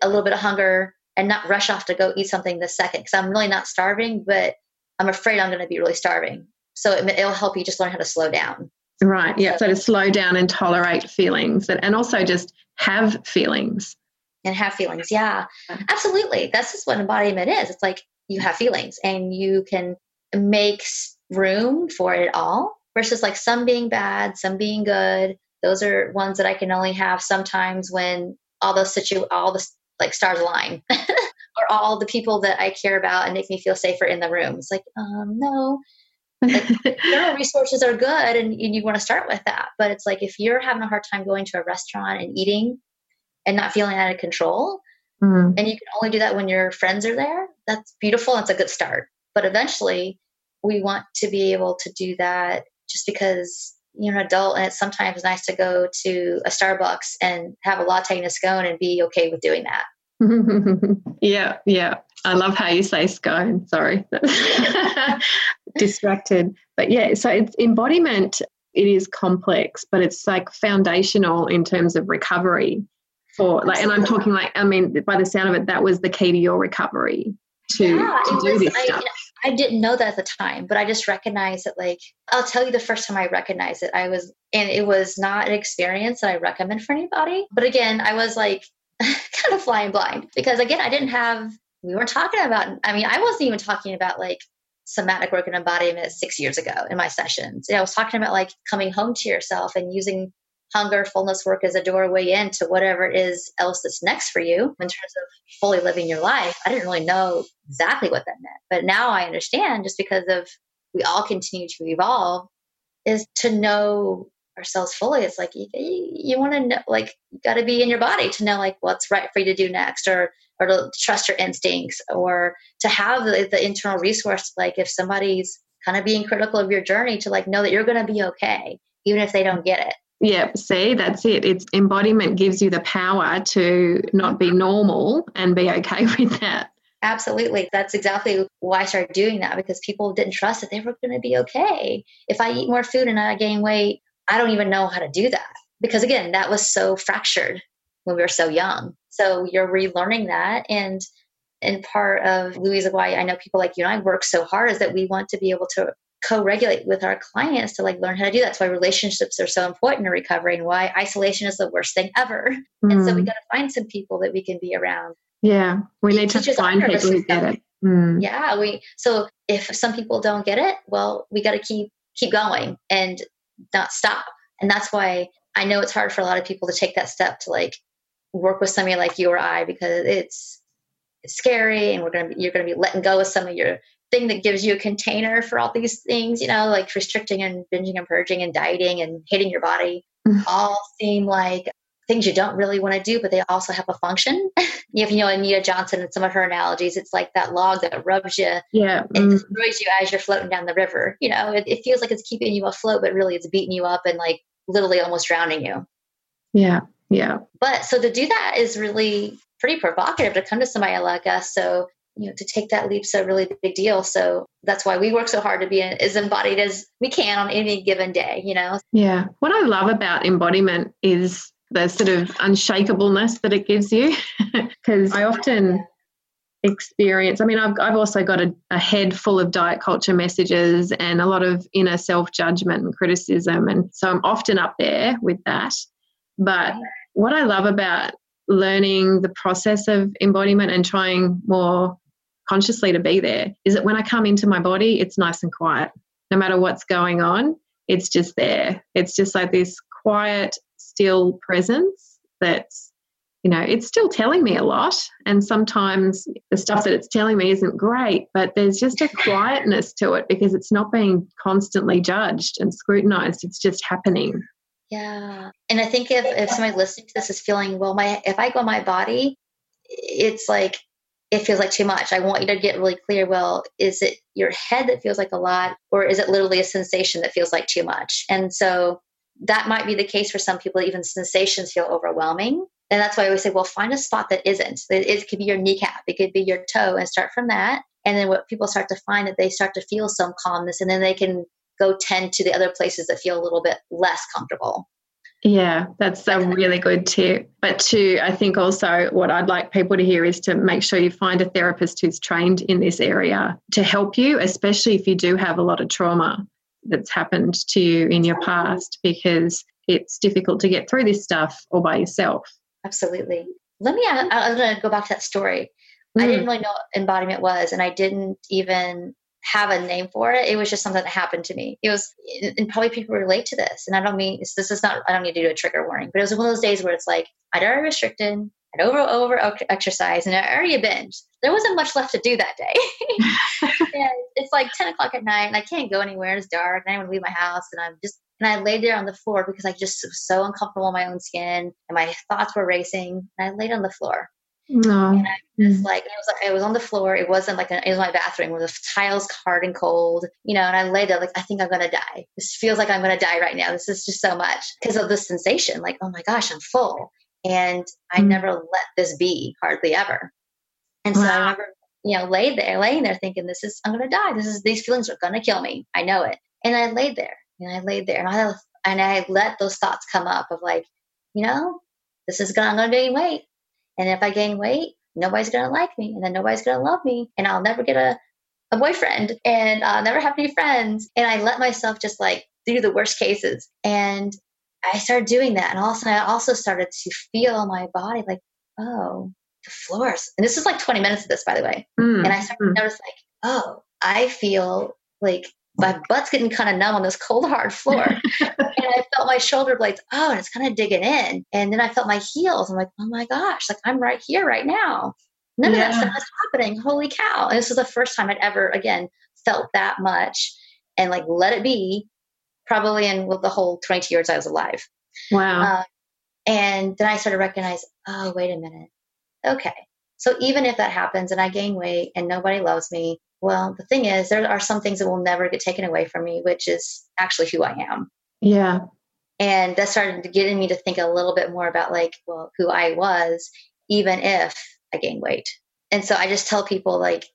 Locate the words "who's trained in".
302.01-302.79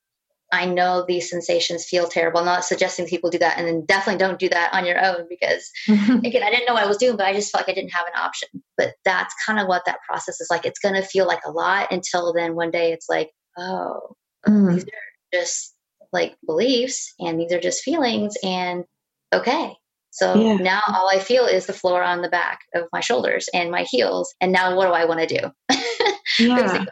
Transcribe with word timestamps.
I 0.53 0.67
know 0.67 1.05
these 1.07 1.31
sensations 1.31 1.85
feel 1.85 2.09
terrible. 2.09 2.41
I'm 2.41 2.47
not 2.47 2.65
suggesting 2.65 3.07
people 3.07 3.31
do 3.31 3.39
that, 3.39 3.57
and 3.57 3.69
then 3.69 3.85
definitely 3.87 4.19
don't 4.19 4.41
do 4.41 4.49
that 4.49 4.75
on 4.75 4.85
your 4.85 5.01
own 5.01 5.27
because, 5.29 5.71
again, 5.89 6.43
I 6.43 6.51
didn't 6.51 6.67
know 6.67 6.75
what 6.75 6.83
I 6.83 6.89
was 6.89 6.97
doing, 6.97 7.17
but 7.17 7.27
I 7.27 7.33
just 7.33 7.53
felt 7.53 7.69
like 7.69 7.73
I 7.73 7.81
didn't 7.81 7.95
have 7.95 8.09
an 8.09 8.21
option. 8.21 8.49
But 8.77 8.95
that's 9.05 9.33
kind 9.47 9.61
of 9.61 9.69
what 9.69 9.85
that 9.87 10.01
process 10.09 10.41
is 10.41 10.49
like. 10.51 10.67
It's 10.67 10.81
going 10.81 10.97
to 10.97 11.03
feel 11.03 11.29
like 11.29 11.43
a 11.47 11.53
lot 11.53 11.93
until 11.93 12.33
then 12.33 12.57
one 12.57 12.73
day 12.73 12.91
it's 12.93 13.09
like, 13.09 13.31
oh, 13.57 14.17
mm. 14.45 14.75
these 14.75 14.83
are 14.83 15.33
just 15.33 15.77
like 16.13 16.37
beliefs, 16.47 17.15
and 17.19 17.41
these 17.41 17.53
are 17.53 17.61
just 17.61 17.83
feelings, 17.83 18.37
and 18.43 18.85
okay. 19.33 19.75
So 20.11 20.35
yeah. 20.35 20.57
now 20.57 20.81
all 20.89 21.09
I 21.09 21.19
feel 21.19 21.47
is 21.47 21.67
the 21.67 21.73
floor 21.73 22.03
on 22.03 22.21
the 22.21 22.29
back 22.29 22.61
of 22.75 22.89
my 22.93 23.01
shoulders 23.01 23.49
and 23.55 23.71
my 23.71 23.85
heels. 23.89 24.35
And 24.41 24.53
now 24.53 24.77
what 24.77 24.87
do 24.87 24.93
I 24.93 25.05
want 25.05 25.21
to 25.21 25.27
do? 25.27 25.77
yeah. 26.39 26.85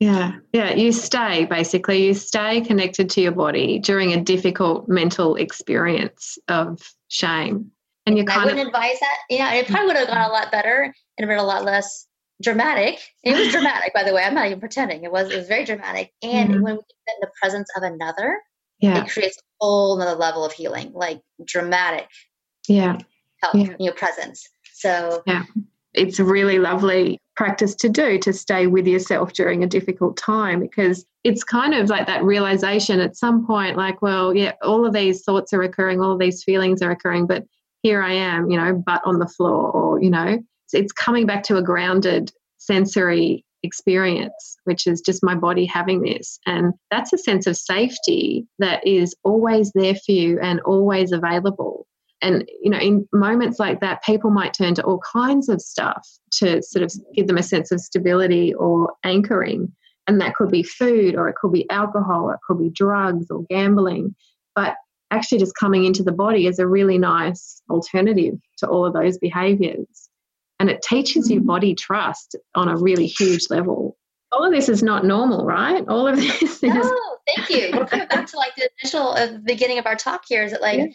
Yeah, 0.00 0.32
yeah. 0.52 0.74
You 0.74 0.92
stay 0.92 1.46
basically, 1.46 2.04
you 2.04 2.14
stay 2.14 2.60
connected 2.60 3.08
to 3.10 3.20
your 3.20 3.32
body 3.32 3.78
during 3.78 4.12
a 4.12 4.20
difficult 4.20 4.88
mental 4.88 5.36
experience 5.36 6.36
of 6.48 6.80
shame. 7.08 7.70
And 8.06 8.18
you 8.18 8.24
kind 8.24 8.42
I 8.42 8.44
wouldn't 8.44 8.60
of, 8.60 8.66
advise 8.66 9.00
that. 9.00 9.16
Yeah, 9.30 9.54
it 9.54 9.66
probably 9.66 9.86
would 9.86 9.96
have 9.96 10.08
gone 10.08 10.28
a 10.28 10.32
lot 10.32 10.52
better 10.52 10.94
and 11.16 11.28
been 11.28 11.38
a 11.38 11.44
lot 11.44 11.64
less 11.64 12.06
dramatic. 12.42 13.00
It 13.22 13.36
was 13.36 13.48
dramatic, 13.52 13.92
by 13.94 14.04
the 14.04 14.12
way. 14.12 14.22
I'm 14.22 14.34
not 14.34 14.46
even 14.46 14.60
pretending. 14.60 15.04
It 15.04 15.12
was 15.12 15.30
it 15.30 15.36
was 15.36 15.48
very 15.48 15.64
dramatic. 15.64 16.12
And 16.22 16.50
mm-hmm. 16.50 16.62
when 16.62 16.74
we 16.74 16.80
get 16.80 17.14
in 17.16 17.20
the 17.20 17.30
presence 17.40 17.68
of 17.76 17.82
another, 17.82 18.40
yeah. 18.78 19.02
it 19.02 19.10
creates 19.10 19.38
a 19.38 19.42
whole 19.60 20.00
another 20.00 20.18
level 20.18 20.44
of 20.44 20.52
healing, 20.52 20.92
like 20.92 21.20
dramatic 21.44 22.08
yeah 22.68 22.98
help, 23.42 23.54
yeah. 23.54 23.74
you 23.78 23.86
know, 23.86 23.92
presence. 23.92 24.48
So 24.72 25.22
yeah 25.26 25.44
it's 25.94 26.18
a 26.18 26.24
really 26.24 26.58
lovely 26.58 27.20
practice 27.36 27.74
to 27.74 27.88
do 27.88 28.18
to 28.18 28.32
stay 28.32 28.66
with 28.66 28.86
yourself 28.86 29.32
during 29.32 29.64
a 29.64 29.66
difficult 29.66 30.16
time 30.16 30.60
because 30.60 31.06
it's 31.24 31.42
kind 31.42 31.74
of 31.74 31.88
like 31.88 32.06
that 32.06 32.22
realization 32.22 33.00
at 33.00 33.16
some 33.16 33.46
point 33.46 33.76
like 33.76 34.00
well 34.02 34.34
yeah 34.34 34.52
all 34.62 34.84
of 34.84 34.92
these 34.92 35.22
thoughts 35.22 35.52
are 35.52 35.62
occurring 35.62 36.00
all 36.00 36.12
of 36.12 36.18
these 36.18 36.44
feelings 36.44 36.82
are 36.82 36.90
occurring 36.90 37.26
but 37.26 37.44
here 37.82 38.02
i 38.02 38.12
am 38.12 38.50
you 38.50 38.56
know 38.56 38.74
butt 38.74 39.02
on 39.04 39.18
the 39.18 39.26
floor 39.26 39.70
or 39.70 40.02
you 40.02 40.10
know 40.10 40.38
it's 40.74 40.92
coming 40.92 41.26
back 41.26 41.42
to 41.44 41.56
a 41.56 41.62
grounded 41.62 42.30
sensory 42.58 43.44
experience 43.62 44.54
which 44.64 44.86
is 44.86 45.00
just 45.00 45.22
my 45.22 45.34
body 45.34 45.64
having 45.64 46.02
this. 46.02 46.38
And 46.46 46.74
that's 46.90 47.12
a 47.12 47.18
sense 47.18 47.46
of 47.46 47.56
safety 47.56 48.46
that 48.58 48.86
is 48.86 49.14
always 49.24 49.70
there 49.74 49.94
for 49.94 50.12
you 50.12 50.38
and 50.40 50.60
always 50.60 51.12
available. 51.12 51.86
And 52.20 52.48
you 52.62 52.70
know 52.70 52.78
in 52.78 53.06
moments 53.12 53.58
like 53.58 53.80
that 53.80 54.02
people 54.02 54.30
might 54.30 54.54
turn 54.54 54.74
to 54.74 54.84
all 54.84 55.00
kinds 55.12 55.48
of 55.48 55.60
stuff 55.60 56.06
to 56.38 56.62
sort 56.62 56.82
of 56.82 56.92
give 57.14 57.26
them 57.26 57.38
a 57.38 57.42
sense 57.42 57.70
of 57.70 57.80
stability 57.80 58.54
or 58.54 58.92
anchoring. 59.04 59.72
And 60.06 60.20
that 60.20 60.34
could 60.34 60.50
be 60.50 60.62
food 60.62 61.14
or 61.14 61.28
it 61.28 61.36
could 61.36 61.52
be 61.52 61.68
alcohol 61.70 62.24
or 62.24 62.34
it 62.34 62.40
could 62.46 62.58
be 62.58 62.70
drugs 62.70 63.30
or 63.30 63.44
gambling. 63.48 64.14
But 64.54 64.76
actually 65.10 65.38
just 65.38 65.56
coming 65.56 65.84
into 65.84 66.02
the 66.02 66.12
body 66.12 66.46
is 66.46 66.58
a 66.58 66.66
really 66.66 66.98
nice 66.98 67.62
alternative 67.70 68.34
to 68.58 68.68
all 68.68 68.84
of 68.84 68.94
those 68.94 69.18
behaviors 69.18 70.08
and 70.60 70.70
it 70.70 70.82
teaches 70.82 71.30
your 71.30 71.42
body 71.42 71.74
trust 71.74 72.36
on 72.54 72.68
a 72.68 72.76
really 72.76 73.06
huge 73.06 73.46
level. 73.50 73.96
All 74.32 74.44
of 74.44 74.52
this 74.52 74.68
is 74.68 74.82
not 74.82 75.04
normal 75.04 75.44
right? 75.44 75.84
All 75.88 76.06
of 76.06 76.16
this 76.16 76.62
is 76.62 76.62
oh 76.64 77.18
thank 77.26 77.50
you. 77.50 77.70
Coming 77.86 78.08
back 78.08 78.26
to 78.26 78.36
like 78.36 78.54
the 78.56 78.68
initial 78.80 79.08
uh, 79.08 79.38
beginning 79.44 79.78
of 79.78 79.86
our 79.86 79.96
talk 79.96 80.22
here 80.26 80.42
is 80.42 80.52
that 80.52 80.62
like 80.62 80.78
yeah. 80.78 80.86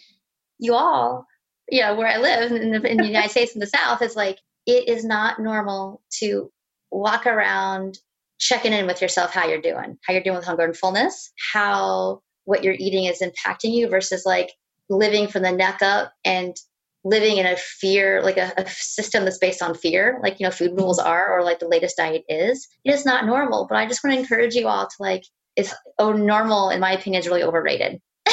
you 0.60 0.74
all, 0.74 1.26
you 1.70 1.82
know, 1.82 1.95
where 1.95 2.07
I 2.07 2.18
live 2.18 2.51
in 2.51 2.72
the, 2.72 2.89
in 2.89 2.97
the 2.97 3.07
United 3.07 3.32
States 3.32 3.53
in 3.53 3.60
the 3.60 3.68
South, 3.68 4.01
is 4.01 4.16
like 4.16 4.39
it 4.66 4.88
is 4.88 5.03
not 5.03 5.39
normal 5.39 6.01
to 6.20 6.51
walk 6.91 7.26
around 7.26 7.97
checking 8.39 8.74
in 8.74 8.88
with 8.88 9.01
yourself 9.01 9.34
how 9.34 9.47
you're 9.47 9.62
doing, 9.62 9.97
how 10.05 10.14
you're 10.14 10.24
doing 10.24 10.38
with 10.38 10.45
hunger 10.45 10.64
and 10.64 10.78
fullness, 10.78 11.32
how 11.53 12.22
what 12.45 12.64
you're 12.64 12.76
eating 12.78 13.05
is 13.05 13.22
impacting 13.22 13.74
you 13.74 13.88
versus 13.89 14.24
like 14.26 14.51
living 14.89 15.28
from 15.28 15.43
the 15.43 15.51
neck 15.51 15.82
up 15.82 16.14
and 16.26 16.55
living 17.04 17.38
in 17.38 17.45
a 17.45 17.56
fear, 17.56 18.22
like 18.22 18.38
a, 18.38 18.52
a, 18.58 18.68
system 18.68 19.24
that's 19.24 19.38
based 19.38 19.62
on 19.62 19.74
fear, 19.74 20.20
like, 20.22 20.39
you 20.39 20.45
know, 20.45 20.52
food 20.52 20.72
mm-hmm. 20.72 20.82
rules 20.82 21.00
are, 21.00 21.32
or 21.32 21.43
like 21.43 21.60
the 21.60 21.68
latest 21.68 21.97
diet 21.97 22.24
is. 22.28 22.68
It 22.84 22.93
is 22.93 23.06
not 23.06 23.26
normal. 23.26 23.68
But 23.68 23.78
I 23.78 23.86
just 23.88 24.04
want 24.04 24.14
to 24.16 24.20
encourage 24.20 24.56
you 24.56 24.68
all 24.68 24.86
to 24.86 24.95
like, 25.00 25.24
it's 25.56 25.74
oh, 25.97 26.12
normal, 26.12 26.70
in 26.70 26.80
my 26.80 26.91
opinion, 26.91 27.22
is 27.22 27.28
really 27.28 27.43
overrated. 27.43 28.02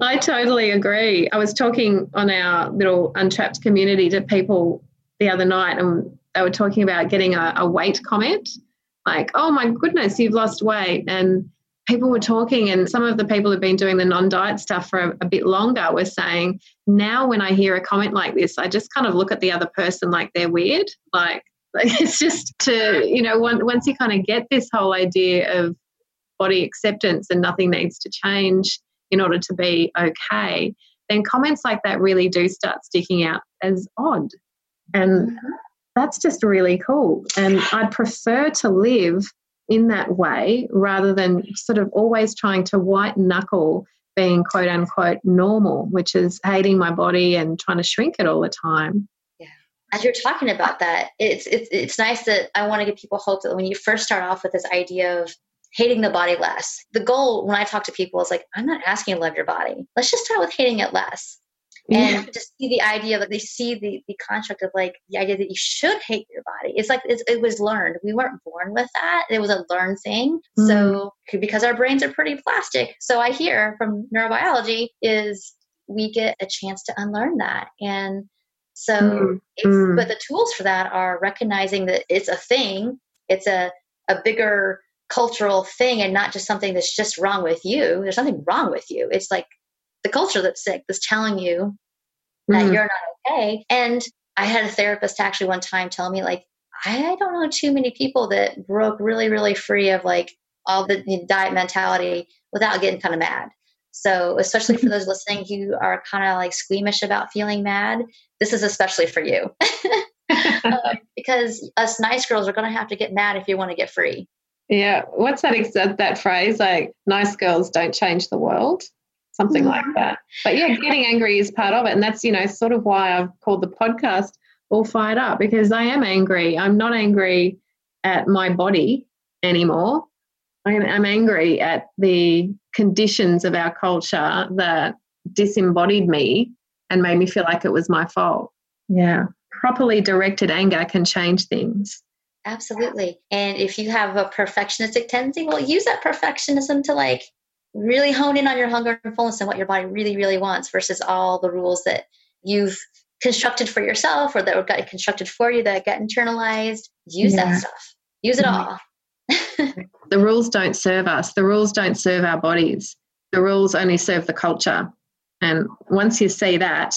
I 0.00 0.18
totally 0.20 0.70
agree. 0.70 1.28
I 1.30 1.36
was 1.36 1.52
talking 1.52 2.10
on 2.14 2.30
our 2.30 2.70
little 2.70 3.12
untrapped 3.14 3.62
community 3.62 4.08
to 4.10 4.22
people 4.22 4.82
the 5.20 5.28
other 5.30 5.44
night, 5.44 5.78
and 5.78 6.18
they 6.34 6.40
were 6.42 6.50
talking 6.50 6.82
about 6.82 7.10
getting 7.10 7.34
a, 7.34 7.54
a 7.56 7.68
weight 7.68 8.00
comment 8.04 8.48
like, 9.06 9.30
oh 9.34 9.50
my 9.50 9.68
goodness, 9.68 10.18
you've 10.18 10.32
lost 10.32 10.62
weight. 10.62 11.04
And 11.08 11.50
people 11.86 12.10
were 12.10 12.18
talking, 12.18 12.70
and 12.70 12.88
some 12.88 13.02
of 13.02 13.16
the 13.16 13.24
people 13.24 13.50
who've 13.50 13.60
been 13.60 13.76
doing 13.76 13.96
the 13.96 14.04
non 14.04 14.28
diet 14.28 14.60
stuff 14.60 14.88
for 14.88 14.98
a, 14.98 15.16
a, 15.20 15.26
bit 15.26 15.46
longer 15.46 15.88
were 15.92 16.04
saying, 16.04 16.60
now 16.86 17.26
when 17.26 17.40
I 17.40 17.52
hear 17.52 17.74
a 17.76 17.80
comment 17.80 18.14
like 18.14 18.34
this, 18.34 18.58
I 18.58 18.68
just 18.68 18.92
kind 18.92 19.06
of 19.06 19.14
look 19.14 19.32
at 19.32 19.40
the 19.40 19.52
other 19.52 19.70
person 19.74 20.10
like 20.10 20.30
they're 20.34 20.50
weird. 20.50 20.86
Like, 21.12 21.42
like 21.74 22.00
it's 22.00 22.18
just 22.18 22.54
to, 22.60 23.06
you 23.06 23.22
know, 23.22 23.38
once 23.38 23.86
you 23.86 23.96
kind 23.96 24.12
of 24.12 24.26
get 24.26 24.46
this 24.50 24.68
whole 24.72 24.92
idea 24.94 25.60
of 25.60 25.74
body 26.38 26.64
acceptance 26.64 27.28
and 27.30 27.40
nothing 27.40 27.70
needs 27.70 27.98
to 28.00 28.10
change 28.10 28.78
in 29.10 29.20
order 29.20 29.38
to 29.38 29.54
be 29.54 29.90
okay, 29.98 30.74
then 31.08 31.22
comments 31.22 31.62
like 31.64 31.80
that 31.84 32.00
really 32.00 32.28
do 32.28 32.48
start 32.48 32.84
sticking 32.84 33.24
out 33.24 33.42
as 33.62 33.88
odd. 33.96 34.28
And 34.94 35.30
mm-hmm. 35.30 35.48
that's 35.96 36.18
just 36.18 36.42
really 36.42 36.78
cool. 36.78 37.24
And 37.36 37.60
I'd 37.72 37.90
prefer 37.90 38.50
to 38.50 38.68
live 38.68 39.24
in 39.72 39.88
that 39.88 40.16
way 40.16 40.68
rather 40.70 41.14
than 41.14 41.42
sort 41.54 41.78
of 41.78 41.88
always 41.92 42.34
trying 42.34 42.64
to 42.64 42.78
white 42.78 43.16
knuckle 43.16 43.86
being 44.14 44.44
quote 44.44 44.68
unquote 44.68 45.18
normal, 45.24 45.86
which 45.86 46.14
is 46.14 46.38
hating 46.44 46.76
my 46.76 46.90
body 46.90 47.34
and 47.36 47.58
trying 47.58 47.78
to 47.78 47.82
shrink 47.82 48.16
it 48.18 48.26
all 48.26 48.40
the 48.40 48.50
time. 48.50 49.08
Yeah. 49.38 49.46
As 49.92 50.04
you're 50.04 50.12
talking 50.12 50.50
about 50.50 50.78
that, 50.80 51.10
it's 51.18 51.46
it's 51.46 51.68
it's 51.72 51.98
nice 51.98 52.24
that 52.24 52.50
I 52.54 52.66
want 52.66 52.80
to 52.80 52.86
give 52.86 52.96
people 52.96 53.18
hope 53.18 53.42
that 53.42 53.56
when 53.56 53.64
you 53.64 53.74
first 53.74 54.04
start 54.04 54.22
off 54.22 54.42
with 54.42 54.52
this 54.52 54.66
idea 54.72 55.22
of 55.22 55.34
hating 55.74 56.02
the 56.02 56.10
body 56.10 56.36
less. 56.38 56.84
The 56.92 57.00
goal 57.00 57.46
when 57.46 57.56
I 57.56 57.64
talk 57.64 57.84
to 57.84 57.92
people 57.92 58.20
is 58.20 58.30
like, 58.30 58.44
I'm 58.54 58.66
not 58.66 58.82
asking 58.84 59.12
you 59.12 59.16
to 59.16 59.22
love 59.22 59.34
your 59.34 59.46
body. 59.46 59.86
Let's 59.96 60.10
just 60.10 60.26
start 60.26 60.40
with 60.40 60.52
hating 60.52 60.80
it 60.80 60.92
less. 60.92 61.38
Yeah. 61.88 62.20
And 62.20 62.32
just 62.32 62.56
see 62.58 62.68
the 62.68 62.82
idea 62.82 63.18
that 63.18 63.28
they 63.28 63.38
see 63.38 63.74
the, 63.74 64.02
the 64.06 64.16
construct 64.26 64.62
of 64.62 64.70
like 64.72 64.94
the 65.08 65.18
idea 65.18 65.36
that 65.36 65.48
you 65.50 65.56
should 65.56 66.00
hate 66.06 66.26
your 66.30 66.42
body. 66.44 66.74
It's 66.76 66.88
like 66.88 67.02
it's, 67.04 67.22
it 67.26 67.40
was 67.40 67.60
learned. 67.60 67.96
We 68.04 68.12
weren't 68.12 68.42
born 68.44 68.72
with 68.72 68.88
that. 68.94 69.24
It 69.30 69.40
was 69.40 69.50
a 69.50 69.64
learned 69.68 69.98
thing. 70.02 70.40
Mm. 70.58 70.66
So 70.68 71.12
because 71.38 71.64
our 71.64 71.74
brains 71.74 72.02
are 72.02 72.12
pretty 72.12 72.40
plastic. 72.42 72.94
So 73.00 73.20
I 73.20 73.32
hear 73.32 73.74
from 73.78 74.08
neurobiology 74.14 74.88
is 75.02 75.54
we 75.88 76.12
get 76.12 76.36
a 76.40 76.46
chance 76.48 76.84
to 76.84 76.94
unlearn 76.96 77.38
that. 77.38 77.68
And 77.80 78.28
so, 78.74 78.94
mm. 78.94 79.40
Mm. 79.64 79.96
but 79.96 80.08
the 80.08 80.20
tools 80.26 80.52
for 80.54 80.62
that 80.62 80.92
are 80.92 81.18
recognizing 81.20 81.86
that 81.86 82.04
it's 82.08 82.28
a 82.28 82.36
thing. 82.36 82.98
It's 83.28 83.46
a 83.46 83.70
a 84.08 84.20
bigger 84.24 84.80
cultural 85.08 85.64
thing 85.64 86.00
and 86.00 86.12
not 86.12 86.32
just 86.32 86.46
something 86.46 86.74
that's 86.74 86.96
just 86.96 87.18
wrong 87.18 87.42
with 87.42 87.64
you. 87.64 88.00
There's 88.02 88.16
nothing 88.16 88.44
wrong 88.46 88.70
with 88.70 88.90
you. 88.90 89.08
It's 89.10 89.30
like 89.30 89.46
the 90.02 90.10
culture 90.10 90.42
that's 90.42 90.64
sick 90.64 90.82
that's 90.88 91.06
telling 91.06 91.38
you 91.38 91.76
that 92.48 92.66
mm. 92.66 92.72
you're 92.72 92.82
not 92.82 93.34
okay. 93.38 93.64
And 93.70 94.02
I 94.36 94.46
had 94.46 94.64
a 94.64 94.68
therapist 94.68 95.20
actually 95.20 95.48
one 95.48 95.60
time 95.60 95.90
tell 95.90 96.10
me, 96.10 96.22
like, 96.22 96.44
I 96.84 97.16
don't 97.18 97.32
know 97.32 97.48
too 97.48 97.72
many 97.72 97.90
people 97.92 98.28
that 98.28 98.66
broke 98.66 98.98
really, 98.98 99.28
really 99.28 99.54
free 99.54 99.90
of 99.90 100.04
like 100.04 100.32
all 100.66 100.86
the 100.86 101.24
diet 101.28 101.52
mentality 101.52 102.28
without 102.52 102.80
getting 102.80 103.00
kind 103.00 103.14
of 103.14 103.20
mad. 103.20 103.50
So, 103.92 104.38
especially 104.38 104.78
for 104.78 104.88
those 104.88 105.06
listening 105.06 105.44
who 105.44 105.74
are 105.74 106.02
kind 106.10 106.24
of 106.24 106.36
like 106.36 106.52
squeamish 106.52 107.02
about 107.02 107.30
feeling 107.30 107.62
mad, 107.62 108.04
this 108.40 108.52
is 108.52 108.62
especially 108.62 109.06
for 109.06 109.22
you. 109.22 109.54
uh, 110.30 110.94
because 111.16 111.70
us 111.76 112.00
nice 112.00 112.26
girls 112.26 112.48
are 112.48 112.52
going 112.52 112.70
to 112.70 112.76
have 112.76 112.88
to 112.88 112.96
get 112.96 113.12
mad 113.12 113.36
if 113.36 113.46
you 113.48 113.56
want 113.56 113.70
to 113.70 113.76
get 113.76 113.90
free. 113.90 114.26
Yeah. 114.68 115.02
What's 115.12 115.42
that 115.42 115.96
that 115.98 116.18
phrase? 116.18 116.58
Like, 116.58 116.92
nice 117.06 117.36
girls 117.36 117.70
don't 117.70 117.94
change 117.94 118.28
the 118.28 118.38
world, 118.38 118.82
something 119.32 119.64
like 119.64 119.82
mm-hmm. 119.82 119.94
that. 119.94 120.18
But 120.44 120.56
yeah, 120.56 120.68
getting 120.76 121.04
angry 121.04 121.38
is 121.38 121.50
part 121.50 121.74
of 121.74 121.86
it. 121.86 121.92
And 121.92 122.02
that's, 122.02 122.22
you 122.22 122.32
know, 122.32 122.46
sort 122.46 122.72
of 122.72 122.84
why 122.84 123.18
I've 123.18 123.28
called 123.40 123.62
the 123.62 123.68
podcast 123.68 124.32
All 124.70 124.84
Fired 124.84 125.18
Up 125.18 125.38
because 125.38 125.72
I 125.72 125.82
am 125.82 126.02
angry. 126.02 126.56
I'm 126.56 126.76
not 126.76 126.94
angry 126.94 127.58
at 128.04 128.28
my 128.28 128.50
body 128.50 129.06
anymore. 129.42 130.04
I'm 130.64 131.04
angry 131.04 131.60
at 131.60 131.88
the 131.98 132.54
conditions 132.72 133.44
of 133.44 133.54
our 133.54 133.74
culture 133.74 134.48
that 134.52 134.94
disembodied 135.32 136.06
me 136.06 136.52
and 136.88 137.02
made 137.02 137.18
me 137.18 137.26
feel 137.26 137.42
like 137.42 137.64
it 137.64 137.72
was 137.72 137.88
my 137.88 138.06
fault. 138.06 138.52
Yeah. 138.88 139.26
Properly 139.50 140.00
directed 140.00 140.50
anger 140.50 140.84
can 140.84 141.04
change 141.04 141.46
things. 141.46 142.02
Absolutely. 142.44 143.18
And 143.30 143.56
if 143.56 143.78
you 143.78 143.90
have 143.90 144.16
a 144.16 144.24
perfectionistic 144.24 145.08
tendency, 145.08 145.46
well, 145.46 145.60
use 145.60 145.84
that 145.84 146.02
perfectionism 146.02 146.82
to 146.84 146.94
like 146.94 147.22
really 147.74 148.12
hone 148.12 148.36
in 148.36 148.46
on 148.46 148.58
your 148.58 148.68
hunger 148.68 149.00
and 149.04 149.14
fullness 149.14 149.40
and 149.40 149.48
what 149.48 149.56
your 149.56 149.66
body 149.66 149.86
really, 149.86 150.16
really 150.16 150.38
wants 150.38 150.70
versus 150.70 151.00
all 151.00 151.38
the 151.38 151.50
rules 151.50 151.84
that 151.84 152.04
you've 152.42 152.78
constructed 153.22 153.68
for 153.68 153.82
yourself 153.82 154.34
or 154.34 154.42
that 154.42 154.66
got 154.66 154.86
constructed 154.88 155.28
for 155.28 155.50
you 155.50 155.62
that 155.62 155.84
get 155.84 156.00
internalized. 156.00 156.88
Use 157.06 157.34
yeah. 157.34 157.44
that 157.44 157.60
stuff. 157.60 157.94
Use 158.22 158.38
it 158.38 158.44
all. 158.44 158.78
the 160.10 160.18
rules 160.18 160.48
don't 160.48 160.76
serve 160.76 161.06
us. 161.06 161.32
The 161.32 161.44
rules 161.44 161.72
don't 161.72 161.96
serve 161.96 162.24
our 162.24 162.40
bodies. 162.40 162.96
The 163.32 163.40
rules 163.40 163.74
only 163.74 163.96
serve 163.96 164.26
the 164.26 164.32
culture. 164.32 164.90
And 165.40 165.66
once 165.88 166.20
you 166.20 166.28
see 166.28 166.56
that, 166.58 166.94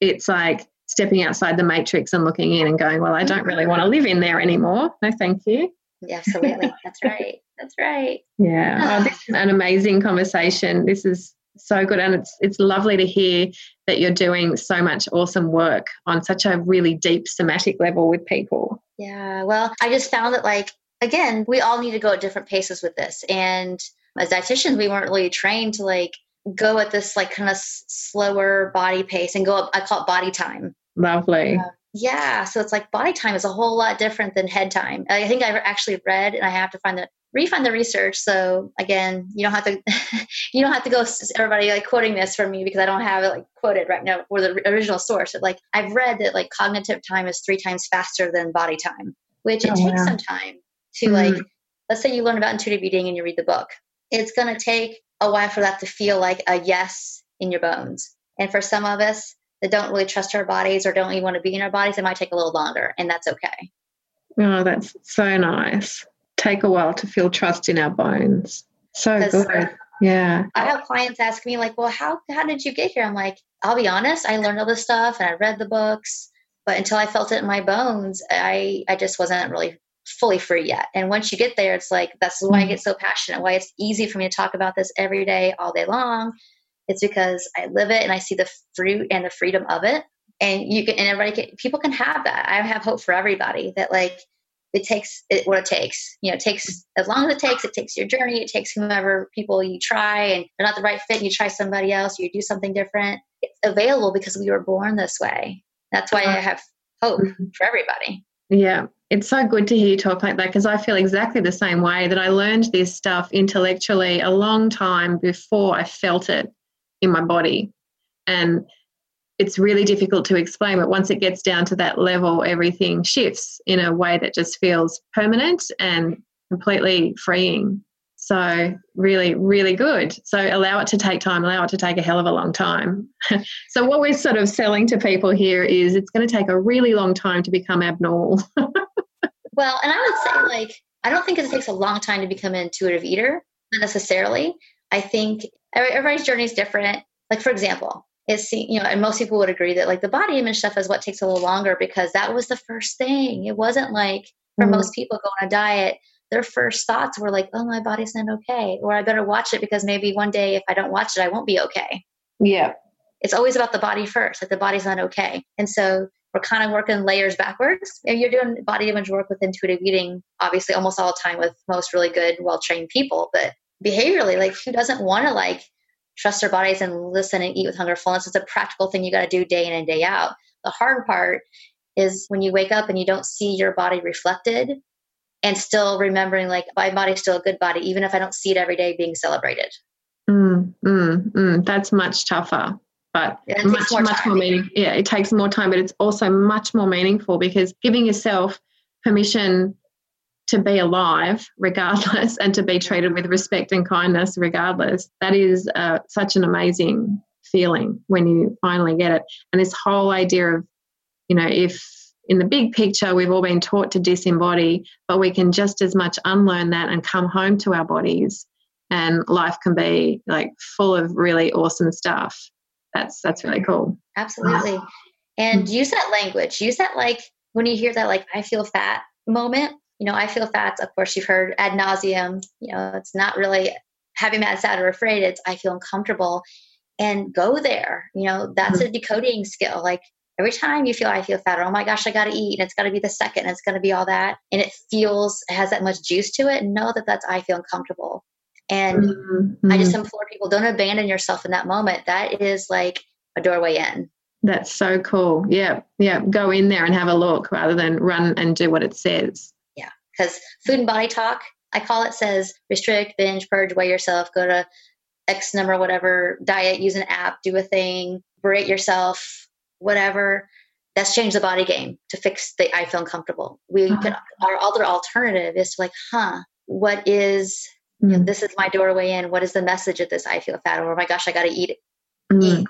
it's 0.00 0.28
like 0.28 0.66
stepping 0.86 1.22
outside 1.22 1.56
the 1.56 1.64
matrix 1.64 2.12
and 2.12 2.24
looking 2.24 2.52
in 2.52 2.66
and 2.66 2.78
going, 2.78 3.00
well, 3.00 3.14
I 3.14 3.24
don't 3.24 3.44
really 3.44 3.66
want 3.66 3.82
to 3.82 3.88
live 3.88 4.06
in 4.06 4.20
there 4.20 4.40
anymore. 4.40 4.94
No, 5.02 5.10
thank 5.18 5.42
you. 5.46 5.72
Yeah, 6.00 6.18
absolutely. 6.18 6.72
That's 6.84 7.00
right. 7.04 7.36
That's 7.58 7.74
right. 7.78 8.20
Yeah. 8.38 8.98
Oh, 9.00 9.04
this 9.04 9.28
is 9.28 9.34
an 9.34 9.50
amazing 9.50 10.02
conversation. 10.02 10.86
This 10.86 11.04
is 11.04 11.34
so 11.58 11.86
good 11.86 11.98
and 11.98 12.14
it's 12.14 12.36
it's 12.40 12.58
lovely 12.58 12.98
to 12.98 13.06
hear 13.06 13.46
that 13.86 13.98
you're 13.98 14.10
doing 14.10 14.58
so 14.58 14.82
much 14.82 15.08
awesome 15.12 15.50
work 15.50 15.86
on 16.04 16.22
such 16.22 16.44
a 16.44 16.60
really 16.60 16.94
deep 16.94 17.26
somatic 17.26 17.76
level 17.80 18.08
with 18.08 18.26
people. 18.26 18.82
Yeah. 18.98 19.42
Well, 19.44 19.72
I 19.80 19.88
just 19.88 20.10
found 20.10 20.34
that 20.34 20.44
like 20.44 20.70
again, 21.00 21.44
we 21.48 21.60
all 21.60 21.80
need 21.80 21.92
to 21.92 21.98
go 21.98 22.12
at 22.12 22.20
different 22.20 22.48
paces 22.48 22.82
with 22.82 22.94
this. 22.96 23.24
And 23.28 23.80
as 24.18 24.30
dietitians, 24.30 24.76
we 24.76 24.88
weren't 24.88 25.04
really 25.04 25.30
trained 25.30 25.74
to 25.74 25.84
like 25.84 26.12
go 26.54 26.78
at 26.78 26.90
this 26.90 27.16
like 27.16 27.32
kind 27.32 27.50
of 27.50 27.56
slower 27.58 28.70
body 28.72 29.02
pace 29.02 29.34
and 29.34 29.44
go 29.44 29.56
up, 29.56 29.70
I 29.74 29.80
call 29.80 30.02
it 30.02 30.06
body 30.06 30.30
time. 30.30 30.74
Lovely. 30.94 31.56
Uh, 31.56 31.70
yeah. 31.96 32.44
So 32.44 32.60
it's 32.60 32.72
like 32.72 32.90
body 32.90 33.12
time 33.12 33.34
is 33.34 33.44
a 33.44 33.52
whole 33.52 33.76
lot 33.76 33.98
different 33.98 34.34
than 34.34 34.48
head 34.48 34.70
time. 34.70 35.04
I 35.08 35.26
think 35.26 35.42
I've 35.42 35.56
actually 35.56 36.00
read 36.06 36.34
and 36.34 36.44
I 36.44 36.50
have 36.50 36.70
to 36.70 36.78
find 36.78 36.98
the 36.98 37.08
refund 37.32 37.64
the 37.64 37.72
research. 37.72 38.18
So 38.18 38.72
again, 38.78 39.28
you 39.34 39.42
don't 39.42 39.54
have 39.54 39.64
to 39.64 39.82
you 40.52 40.62
don't 40.62 40.72
have 40.72 40.84
to 40.84 40.90
go 40.90 41.04
everybody 41.36 41.70
like 41.70 41.86
quoting 41.86 42.14
this 42.14 42.36
from 42.36 42.50
me 42.50 42.64
because 42.64 42.80
I 42.80 42.86
don't 42.86 43.02
have 43.02 43.24
it 43.24 43.28
like 43.28 43.44
quoted 43.56 43.88
right 43.88 44.04
now 44.04 44.24
or 44.30 44.40
the 44.40 44.68
original 44.68 44.98
source. 44.98 45.32
But, 45.32 45.42
like 45.42 45.58
I've 45.74 45.92
read 45.92 46.18
that 46.20 46.34
like 46.34 46.50
cognitive 46.50 47.00
time 47.06 47.26
is 47.26 47.40
three 47.40 47.56
times 47.56 47.86
faster 47.90 48.30
than 48.32 48.52
body 48.52 48.76
time, 48.76 49.14
which 49.42 49.64
it 49.64 49.72
oh, 49.72 49.76
takes 49.76 50.04
some 50.04 50.16
time 50.16 50.56
to 50.96 51.06
mm-hmm. 51.06 51.14
like 51.14 51.42
let's 51.88 52.02
say 52.02 52.14
you 52.14 52.22
learn 52.22 52.38
about 52.38 52.52
intuitive 52.52 52.82
eating 52.82 53.08
and 53.08 53.16
you 53.16 53.22
read 53.22 53.36
the 53.36 53.44
book 53.44 53.68
it's 54.10 54.32
going 54.32 54.52
to 54.52 54.60
take 54.60 55.00
a 55.20 55.30
while 55.30 55.48
for 55.48 55.60
that 55.60 55.80
to 55.80 55.86
feel 55.86 56.20
like 56.20 56.42
a 56.48 56.60
yes 56.62 57.22
in 57.40 57.50
your 57.50 57.60
bones 57.60 58.14
and 58.38 58.50
for 58.50 58.60
some 58.60 58.84
of 58.84 59.00
us 59.00 59.34
that 59.70 59.82
don't 59.82 59.90
really 59.90 60.06
trust 60.06 60.34
our 60.34 60.44
bodies 60.44 60.86
or 60.86 60.92
don't 60.92 61.12
even 61.12 61.22
want 61.22 61.36
to 61.36 61.42
be 61.42 61.54
in 61.54 61.62
our 61.62 61.70
bodies 61.70 61.98
it 61.98 62.04
might 62.04 62.16
take 62.16 62.32
a 62.32 62.36
little 62.36 62.52
longer 62.52 62.94
and 62.98 63.08
that's 63.08 63.26
okay 63.26 63.70
oh 64.40 64.62
that's 64.62 64.96
so 65.02 65.36
nice 65.36 66.06
take 66.36 66.62
a 66.62 66.70
while 66.70 66.94
to 66.94 67.06
feel 67.06 67.30
trust 67.30 67.68
in 67.68 67.78
our 67.78 67.90
bones 67.90 68.64
so 68.94 69.18
good 69.30 69.70
yeah 70.00 70.44
i 70.54 70.64
have 70.64 70.82
clients 70.82 71.20
ask 71.20 71.44
me 71.46 71.56
like 71.56 71.76
well 71.76 71.88
how 71.88 72.18
how 72.30 72.44
did 72.44 72.64
you 72.64 72.72
get 72.72 72.90
here 72.90 73.04
i'm 73.04 73.14
like 73.14 73.38
i'll 73.62 73.76
be 73.76 73.88
honest 73.88 74.26
i 74.28 74.36
learned 74.36 74.58
all 74.58 74.66
this 74.66 74.82
stuff 74.82 75.18
and 75.20 75.28
i 75.28 75.32
read 75.34 75.58
the 75.58 75.68
books 75.68 76.30
but 76.64 76.76
until 76.76 76.98
i 76.98 77.06
felt 77.06 77.32
it 77.32 77.40
in 77.40 77.46
my 77.46 77.60
bones 77.60 78.22
i 78.30 78.84
i 78.88 78.96
just 78.96 79.18
wasn't 79.18 79.50
really 79.50 79.78
fully 80.06 80.38
free 80.38 80.66
yet. 80.66 80.86
And 80.94 81.08
once 81.08 81.32
you 81.32 81.38
get 81.38 81.56
there, 81.56 81.74
it's 81.74 81.90
like 81.90 82.12
that's 82.20 82.40
why 82.40 82.60
I 82.60 82.64
mm. 82.64 82.68
get 82.68 82.80
so 82.80 82.94
passionate, 82.94 83.42
why 83.42 83.52
it's 83.52 83.72
easy 83.78 84.06
for 84.06 84.18
me 84.18 84.28
to 84.28 84.34
talk 84.34 84.54
about 84.54 84.74
this 84.76 84.92
every 84.96 85.24
day, 85.24 85.54
all 85.58 85.72
day 85.72 85.84
long. 85.84 86.32
It's 86.88 87.00
because 87.00 87.48
I 87.56 87.66
live 87.66 87.90
it 87.90 88.02
and 88.02 88.12
I 88.12 88.18
see 88.18 88.34
the 88.34 88.48
fruit 88.74 89.08
and 89.10 89.24
the 89.24 89.30
freedom 89.30 89.64
of 89.68 89.84
it. 89.84 90.04
And 90.40 90.72
you 90.72 90.84
can, 90.84 90.96
and 90.96 91.08
everybody 91.08 91.42
can, 91.48 91.56
people 91.56 91.80
can 91.80 91.92
have 91.92 92.24
that. 92.24 92.46
I 92.48 92.60
have 92.66 92.82
hope 92.82 93.00
for 93.00 93.14
everybody 93.14 93.72
that 93.76 93.90
like 93.90 94.20
it 94.72 94.84
takes 94.84 95.24
it, 95.30 95.46
what 95.46 95.58
it 95.58 95.64
takes. 95.64 96.18
You 96.20 96.30
know, 96.30 96.34
it 96.34 96.40
takes 96.40 96.84
as 96.98 97.08
long 97.08 97.30
as 97.30 97.36
it 97.36 97.38
takes. 97.38 97.64
It 97.64 97.72
takes 97.72 97.96
your 97.96 98.06
journey. 98.06 98.42
It 98.42 98.48
takes 98.48 98.72
whomever 98.72 99.30
people 99.34 99.62
you 99.62 99.78
try, 99.80 100.24
and 100.24 100.44
they're 100.58 100.66
not 100.66 100.76
the 100.76 100.82
right 100.82 101.00
fit. 101.08 101.18
And 101.18 101.24
you 101.24 101.30
try 101.30 101.48
somebody 101.48 101.92
else. 101.92 102.18
You 102.18 102.30
do 102.30 102.42
something 102.42 102.74
different. 102.74 103.20
It's 103.40 103.58
available 103.64 104.12
because 104.12 104.36
we 104.36 104.50
were 104.50 104.60
born 104.60 104.96
this 104.96 105.18
way. 105.20 105.64
That's 105.92 106.12
why 106.12 106.24
I 106.24 106.40
have 106.40 106.60
hope 107.02 107.20
mm-hmm. 107.20 107.46
for 107.56 107.64
everybody. 107.66 108.24
Yeah, 108.50 108.86
it's 109.10 109.28
so 109.28 109.46
good 109.46 109.66
to 109.68 109.76
hear 109.76 109.88
you 109.88 109.96
talk 109.96 110.22
like 110.22 110.36
that 110.36 110.48
because 110.48 110.66
I 110.66 110.76
feel 110.76 110.96
exactly 110.96 111.40
the 111.40 111.52
same 111.52 111.80
way 111.80 112.06
that 112.06 112.18
I 112.18 112.28
learned 112.28 112.70
this 112.72 112.94
stuff 112.94 113.32
intellectually 113.32 114.20
a 114.20 114.30
long 114.30 114.68
time 114.68 115.18
before 115.18 115.74
I 115.74 115.84
felt 115.84 116.28
it 116.28 116.52
in 117.00 117.10
my 117.10 117.20
body. 117.20 117.72
And 118.26 118.64
it's 119.38 119.58
really 119.58 119.84
difficult 119.84 120.24
to 120.26 120.36
explain, 120.36 120.78
but 120.78 120.88
once 120.88 121.10
it 121.10 121.20
gets 121.20 121.42
down 121.42 121.64
to 121.66 121.76
that 121.76 121.98
level, 121.98 122.42
everything 122.42 123.02
shifts 123.02 123.60
in 123.66 123.80
a 123.80 123.92
way 123.92 124.18
that 124.18 124.34
just 124.34 124.58
feels 124.58 125.00
permanent 125.12 125.62
and 125.78 126.22
completely 126.50 127.14
freeing. 127.22 127.82
So, 128.18 128.74
really, 128.96 129.34
really 129.34 129.76
good. 129.76 130.16
So, 130.26 130.38
allow 130.38 130.80
it 130.80 130.86
to 130.88 130.96
take 130.96 131.20
time, 131.20 131.44
allow 131.44 131.64
it 131.64 131.68
to 131.68 131.76
take 131.76 131.98
a 131.98 132.02
hell 132.02 132.18
of 132.18 132.26
a 132.26 132.32
long 132.32 132.52
time. 132.52 133.08
so, 133.68 133.84
what 133.84 134.00
we're 134.00 134.14
sort 134.14 134.36
of 134.36 134.48
selling 134.48 134.86
to 134.88 134.98
people 134.98 135.30
here 135.30 135.62
is 135.62 135.94
it's 135.94 136.10
going 136.10 136.26
to 136.26 136.34
take 136.34 136.48
a 136.48 136.58
really 136.58 136.94
long 136.94 137.12
time 137.12 137.42
to 137.42 137.50
become 137.50 137.82
abnormal. 137.82 138.42
well, 138.56 139.80
and 139.82 139.92
I 139.92 140.00
would 140.00 140.32
say, 140.32 140.58
like, 140.58 140.74
I 141.04 141.10
don't 141.10 141.24
think 141.26 141.38
it 141.38 141.50
takes 141.50 141.68
a 141.68 141.72
long 141.72 142.00
time 142.00 142.22
to 142.22 142.26
become 142.26 142.54
an 142.54 142.62
intuitive 142.62 143.04
eater, 143.04 143.44
necessarily. 143.74 144.54
I 144.90 145.02
think 145.02 145.42
everybody's 145.84 146.26
journey 146.26 146.44
is 146.44 146.52
different. 146.52 147.02
Like, 147.30 147.40
for 147.40 147.50
example, 147.50 148.06
it's, 148.28 148.52
you 148.52 148.80
know, 148.80 148.86
and 148.86 149.00
most 149.00 149.18
people 149.18 149.38
would 149.38 149.50
agree 149.50 149.74
that, 149.74 149.88
like, 149.88 150.00
the 150.00 150.08
body 150.08 150.38
image 150.38 150.58
stuff 150.58 150.76
is 150.76 150.88
what 150.88 151.02
takes 151.02 151.22
a 151.22 151.26
little 151.26 151.42
longer 151.42 151.76
because 151.78 152.12
that 152.12 152.34
was 152.34 152.48
the 152.48 152.56
first 152.56 152.98
thing. 152.98 153.44
It 153.46 153.56
wasn't 153.56 153.92
like, 153.92 154.26
for 154.56 154.66
mm 154.66 154.70
most 154.70 154.94
people, 154.94 155.20
go 155.22 155.30
on 155.40 155.46
a 155.46 155.50
diet 155.50 155.98
their 156.30 156.42
first 156.42 156.86
thoughts 156.86 157.18
were 157.18 157.30
like, 157.30 157.48
oh, 157.54 157.64
my 157.64 157.80
body's 157.80 158.14
not 158.14 158.26
okay. 158.38 158.78
Or 158.82 158.92
I 158.92 159.02
better 159.02 159.24
watch 159.24 159.54
it 159.54 159.60
because 159.60 159.84
maybe 159.84 160.12
one 160.12 160.30
day 160.30 160.56
if 160.56 160.62
I 160.68 160.74
don't 160.74 160.90
watch 160.90 161.16
it, 161.16 161.22
I 161.22 161.28
won't 161.28 161.46
be 161.46 161.60
okay. 161.60 162.04
Yeah. 162.40 162.72
It's 163.20 163.34
always 163.34 163.56
about 163.56 163.72
the 163.72 163.78
body 163.78 164.06
first, 164.06 164.42
like 164.42 164.50
the 164.50 164.56
body's 164.56 164.84
not 164.84 164.98
okay. 164.98 165.42
And 165.56 165.68
so 165.68 166.08
we're 166.34 166.40
kind 166.40 166.64
of 166.64 166.70
working 166.70 167.04
layers 167.04 167.36
backwards. 167.36 168.00
And 168.06 168.18
you're 168.18 168.30
doing 168.30 168.62
body 168.64 168.88
image 168.88 169.08
work 169.08 169.30
with 169.30 169.38
intuitive 169.40 169.78
eating, 169.80 170.22
obviously, 170.40 170.74
almost 170.74 171.00
all 171.00 171.08
the 171.08 171.20
time 171.22 171.38
with 171.38 171.54
most 171.68 171.94
really 171.94 172.10
good, 172.10 172.36
well 172.40 172.60
trained 172.62 172.88
people. 172.88 173.30
But 173.32 173.52
behaviorally, 173.84 174.38
like, 174.38 174.54
who 174.64 174.72
doesn't 174.72 175.02
want 175.02 175.26
to 175.26 175.32
like 175.32 175.62
trust 176.16 176.40
their 176.40 176.50
bodies 176.50 176.80
and 176.80 177.12
listen 177.12 177.42
and 177.42 177.56
eat 177.56 177.66
with 177.66 177.76
hunger 177.76 177.96
fullness? 177.96 178.26
It's 178.26 178.36
a 178.36 178.44
practical 178.46 178.90
thing 178.90 179.04
you 179.04 179.12
got 179.12 179.22
to 179.22 179.28
do 179.28 179.44
day 179.44 179.66
in 179.66 179.72
and 179.72 179.86
day 179.86 180.02
out. 180.02 180.34
The 180.64 180.70
hard 180.70 181.06
part 181.06 181.42
is 181.96 182.26
when 182.28 182.42
you 182.42 182.52
wake 182.52 182.72
up 182.72 182.88
and 182.88 182.98
you 182.98 183.06
don't 183.06 183.26
see 183.26 183.54
your 183.54 183.72
body 183.72 184.00
reflected 184.00 184.70
and 185.42 185.56
still 185.56 185.98
remembering 185.98 186.48
like 186.48 186.66
my 186.76 186.92
body's 186.92 187.20
still 187.20 187.36
a 187.36 187.42
good 187.42 187.58
body, 187.58 187.80
even 187.80 188.04
if 188.04 188.14
I 188.14 188.18
don't 188.18 188.34
see 188.34 188.50
it 188.50 188.56
every 188.56 188.76
day 188.76 188.96
being 188.96 189.14
celebrated. 189.14 189.72
Mm, 190.28 190.74
mm, 190.84 191.32
mm. 191.32 191.64
That's 191.64 191.92
much 191.92 192.26
tougher, 192.28 192.78
but 193.12 193.38
much, 193.64 193.90
more 193.92 194.02
much 194.02 194.26
more 194.26 194.34
meaning. 194.34 194.68
Yeah, 194.74 194.92
it 194.92 195.06
takes 195.06 195.32
more 195.32 195.48
time, 195.48 195.70
but 195.70 195.78
it's 195.78 195.92
also 196.00 196.28
much 196.28 196.74
more 196.74 196.86
meaningful 196.86 197.38
because 197.38 197.72
giving 197.82 198.06
yourself 198.06 198.60
permission 199.04 199.76
to 200.48 200.58
be 200.58 200.78
alive 200.78 201.46
regardless 201.58 202.36
and 202.38 202.54
to 202.54 202.62
be 202.62 202.78
treated 202.78 203.12
with 203.12 203.26
respect 203.26 203.72
and 203.72 203.88
kindness 203.88 204.36
regardless 204.38 205.08
that 205.20 205.34
is 205.34 205.68
uh, 205.74 205.98
such 206.08 206.36
an 206.36 206.44
amazing 206.44 207.20
feeling 207.44 208.00
when 208.08 208.26
you 208.26 208.56
finally 208.60 208.96
get 208.96 209.12
it 209.12 209.22
and 209.52 209.60
this 209.60 209.72
whole 209.72 210.10
idea 210.10 210.56
of 210.56 210.66
you 211.28 211.36
know 211.36 211.46
if 211.46 211.80
in 212.28 212.38
the 212.38 212.44
big 212.44 212.72
picture, 212.72 213.14
we've 213.14 213.30
all 213.30 213.42
been 213.42 213.60
taught 213.60 213.92
to 213.92 214.00
disembody, 214.00 214.84
but 215.08 215.20
we 215.20 215.30
can 215.30 215.52
just 215.52 215.80
as 215.80 215.94
much 215.94 216.18
unlearn 216.24 216.70
that 216.70 216.88
and 216.88 217.02
come 217.02 217.28
home 217.28 217.56
to 217.58 217.74
our 217.74 217.84
bodies, 217.84 218.46
and 218.90 219.22
life 219.28 219.56
can 219.62 219.74
be 219.74 220.22
like 220.26 220.50
full 220.76 220.94
of 220.94 221.16
really 221.16 221.52
awesome 221.52 221.92
stuff. 221.92 222.50
That's 222.94 223.20
that's 223.20 223.44
really 223.44 223.62
cool. 223.62 223.98
Absolutely, 224.16 224.78
and 225.38 225.68
use 225.68 225.90
that 225.90 226.10
language. 226.22 226.60
Use 226.60 226.76
that 226.76 226.96
like 226.96 227.20
when 227.52 227.66
you 227.66 227.76
hear 227.76 227.92
that 227.94 228.06
like 228.06 228.26
I 228.34 228.42
feel 228.42 228.64
fat 228.64 229.02
moment. 229.26 229.74
You 229.98 230.06
know, 230.06 230.14
I 230.14 230.26
feel 230.26 230.46
fats, 230.46 230.82
of 230.82 230.94
course, 230.94 231.16
you've 231.16 231.26
heard 231.26 231.54
ad 231.58 231.72
nauseum. 231.72 232.44
You 232.60 232.74
know, 232.74 232.92
it's 232.94 233.14
not 233.14 233.36
really 233.36 233.74
happy, 234.14 234.38
mad, 234.38 234.58
sad, 234.58 234.78
or 234.78 234.88
afraid. 234.88 235.22
It's 235.22 235.40
I 235.46 235.56
feel 235.56 235.72
uncomfortable 235.72 236.42
and 236.98 237.32
go 237.32 237.60
there. 237.60 238.10
You 238.14 238.26
know, 238.26 238.52
that's 238.54 238.78
mm-hmm. 238.78 238.88
a 238.88 238.90
decoding 238.90 239.44
skill. 239.44 239.82
Like 239.82 240.02
every 240.38 240.52
time 240.52 240.84
you 240.86 240.94
feel 240.94 241.08
I 241.08 241.22
feel 241.22 241.38
fat, 241.38 241.58
or 241.58 241.64
oh 241.64 241.70
my 241.70 241.84
gosh, 241.84 242.06
I 242.06 242.12
got 242.12 242.24
to 242.24 242.36
eat, 242.36 242.58
and 242.58 242.66
it's 242.66 242.74
got 242.74 242.84
to 242.84 242.90
be 242.90 243.00
the 243.00 243.08
second, 243.08 243.44
and 243.44 243.50
it's 243.50 243.62
going 243.62 243.74
to 243.74 243.80
be 243.80 243.92
all 243.92 244.06
that, 244.06 244.38
and 244.52 244.60
it 244.60 244.72
feels 244.90 245.42
it 245.48 245.54
has 245.54 245.70
that 245.70 245.82
much 245.82 246.02
juice 246.02 246.30
to 246.32 246.48
it. 246.48 246.64
Know 246.64 246.92
that 246.94 247.06
that's 247.06 247.26
I 247.26 247.40
feel 247.40 247.56
uncomfortable. 247.56 248.24
And 248.68 249.04
mm-hmm. 249.04 249.72
I 249.72 249.78
just 249.78 249.92
mm-hmm. 249.92 250.00
implore 250.00 250.26
people 250.30 250.48
don't 250.48 250.66
abandon 250.66 251.06
yourself 251.06 251.44
in 251.44 251.52
that 251.52 251.66
moment. 251.66 252.02
That 252.06 252.40
is 252.40 252.66
like 252.68 253.02
a 253.36 253.40
doorway 253.40 253.76
in. 253.76 254.10
That's 254.42 254.72
so 254.72 254.98
cool. 255.00 255.44
Yeah. 255.48 255.82
Yeah. 255.98 256.20
Go 256.20 256.50
in 256.50 256.68
there 256.68 256.84
and 256.84 256.94
have 256.94 257.08
a 257.08 257.14
look 257.14 257.50
rather 257.52 257.74
than 257.74 257.96
run 257.96 258.34
and 258.36 258.56
do 258.56 258.70
what 258.70 258.82
it 258.82 258.96
says. 258.96 259.52
Yeah. 260.18 260.26
Because 260.26 260.40
food 260.66 260.78
and 260.78 260.86
body 260.86 261.08
talk, 261.08 261.42
I 261.72 261.80
call 261.80 262.04
it 262.04 262.14
says 262.14 262.54
restrict, 262.70 263.14
binge, 263.18 263.48
purge, 263.48 263.74
weigh 263.74 263.90
yourself, 263.90 264.30
go 264.34 264.46
to 264.46 264.66
X 265.28 265.54
number, 265.54 265.78
whatever 265.78 266.38
diet, 266.44 266.80
use 266.80 266.96
an 266.96 267.04
app, 267.04 267.38
do 267.42 267.56
a 267.56 267.62
thing, 267.62 268.22
berate 268.42 268.66
yourself, 268.66 269.48
whatever. 269.78 270.48
That's 270.94 271.14
changed 271.14 271.36
the 271.36 271.40
body 271.40 271.64
game 271.64 271.98
to 272.08 272.16
fix 272.16 272.54
the 272.56 272.74
I 272.74 272.86
feel 272.86 273.00
uncomfortable. 273.00 273.60
We 273.68 273.90
uh-huh. 273.90 274.16
our 274.40 274.58
other 274.62 274.84
alternative 274.84 275.54
is 275.56 275.74
to 275.74 275.82
like, 275.82 275.92
huh, 276.10 276.40
what 276.64 277.06
is 277.06 277.68
mm. 278.02 278.12
you 278.12 278.18
know, 278.18 278.24
this 278.24 278.42
is 278.42 278.54
my 278.56 278.68
doorway 278.70 279.10
in. 279.10 279.30
What 279.30 279.42
is 279.42 279.52
the 279.52 279.60
message 279.60 280.00
of 280.00 280.08
this? 280.08 280.26
I 280.26 280.40
feel 280.40 280.58
fat, 280.64 280.82
or 280.82 280.92
oh 280.92 280.96
my 280.96 281.04
gosh, 281.04 281.28
I 281.28 281.32
got 281.32 281.42
to 281.42 281.50
eat, 281.50 281.76
mm. 282.32 282.42
eat, 282.42 282.66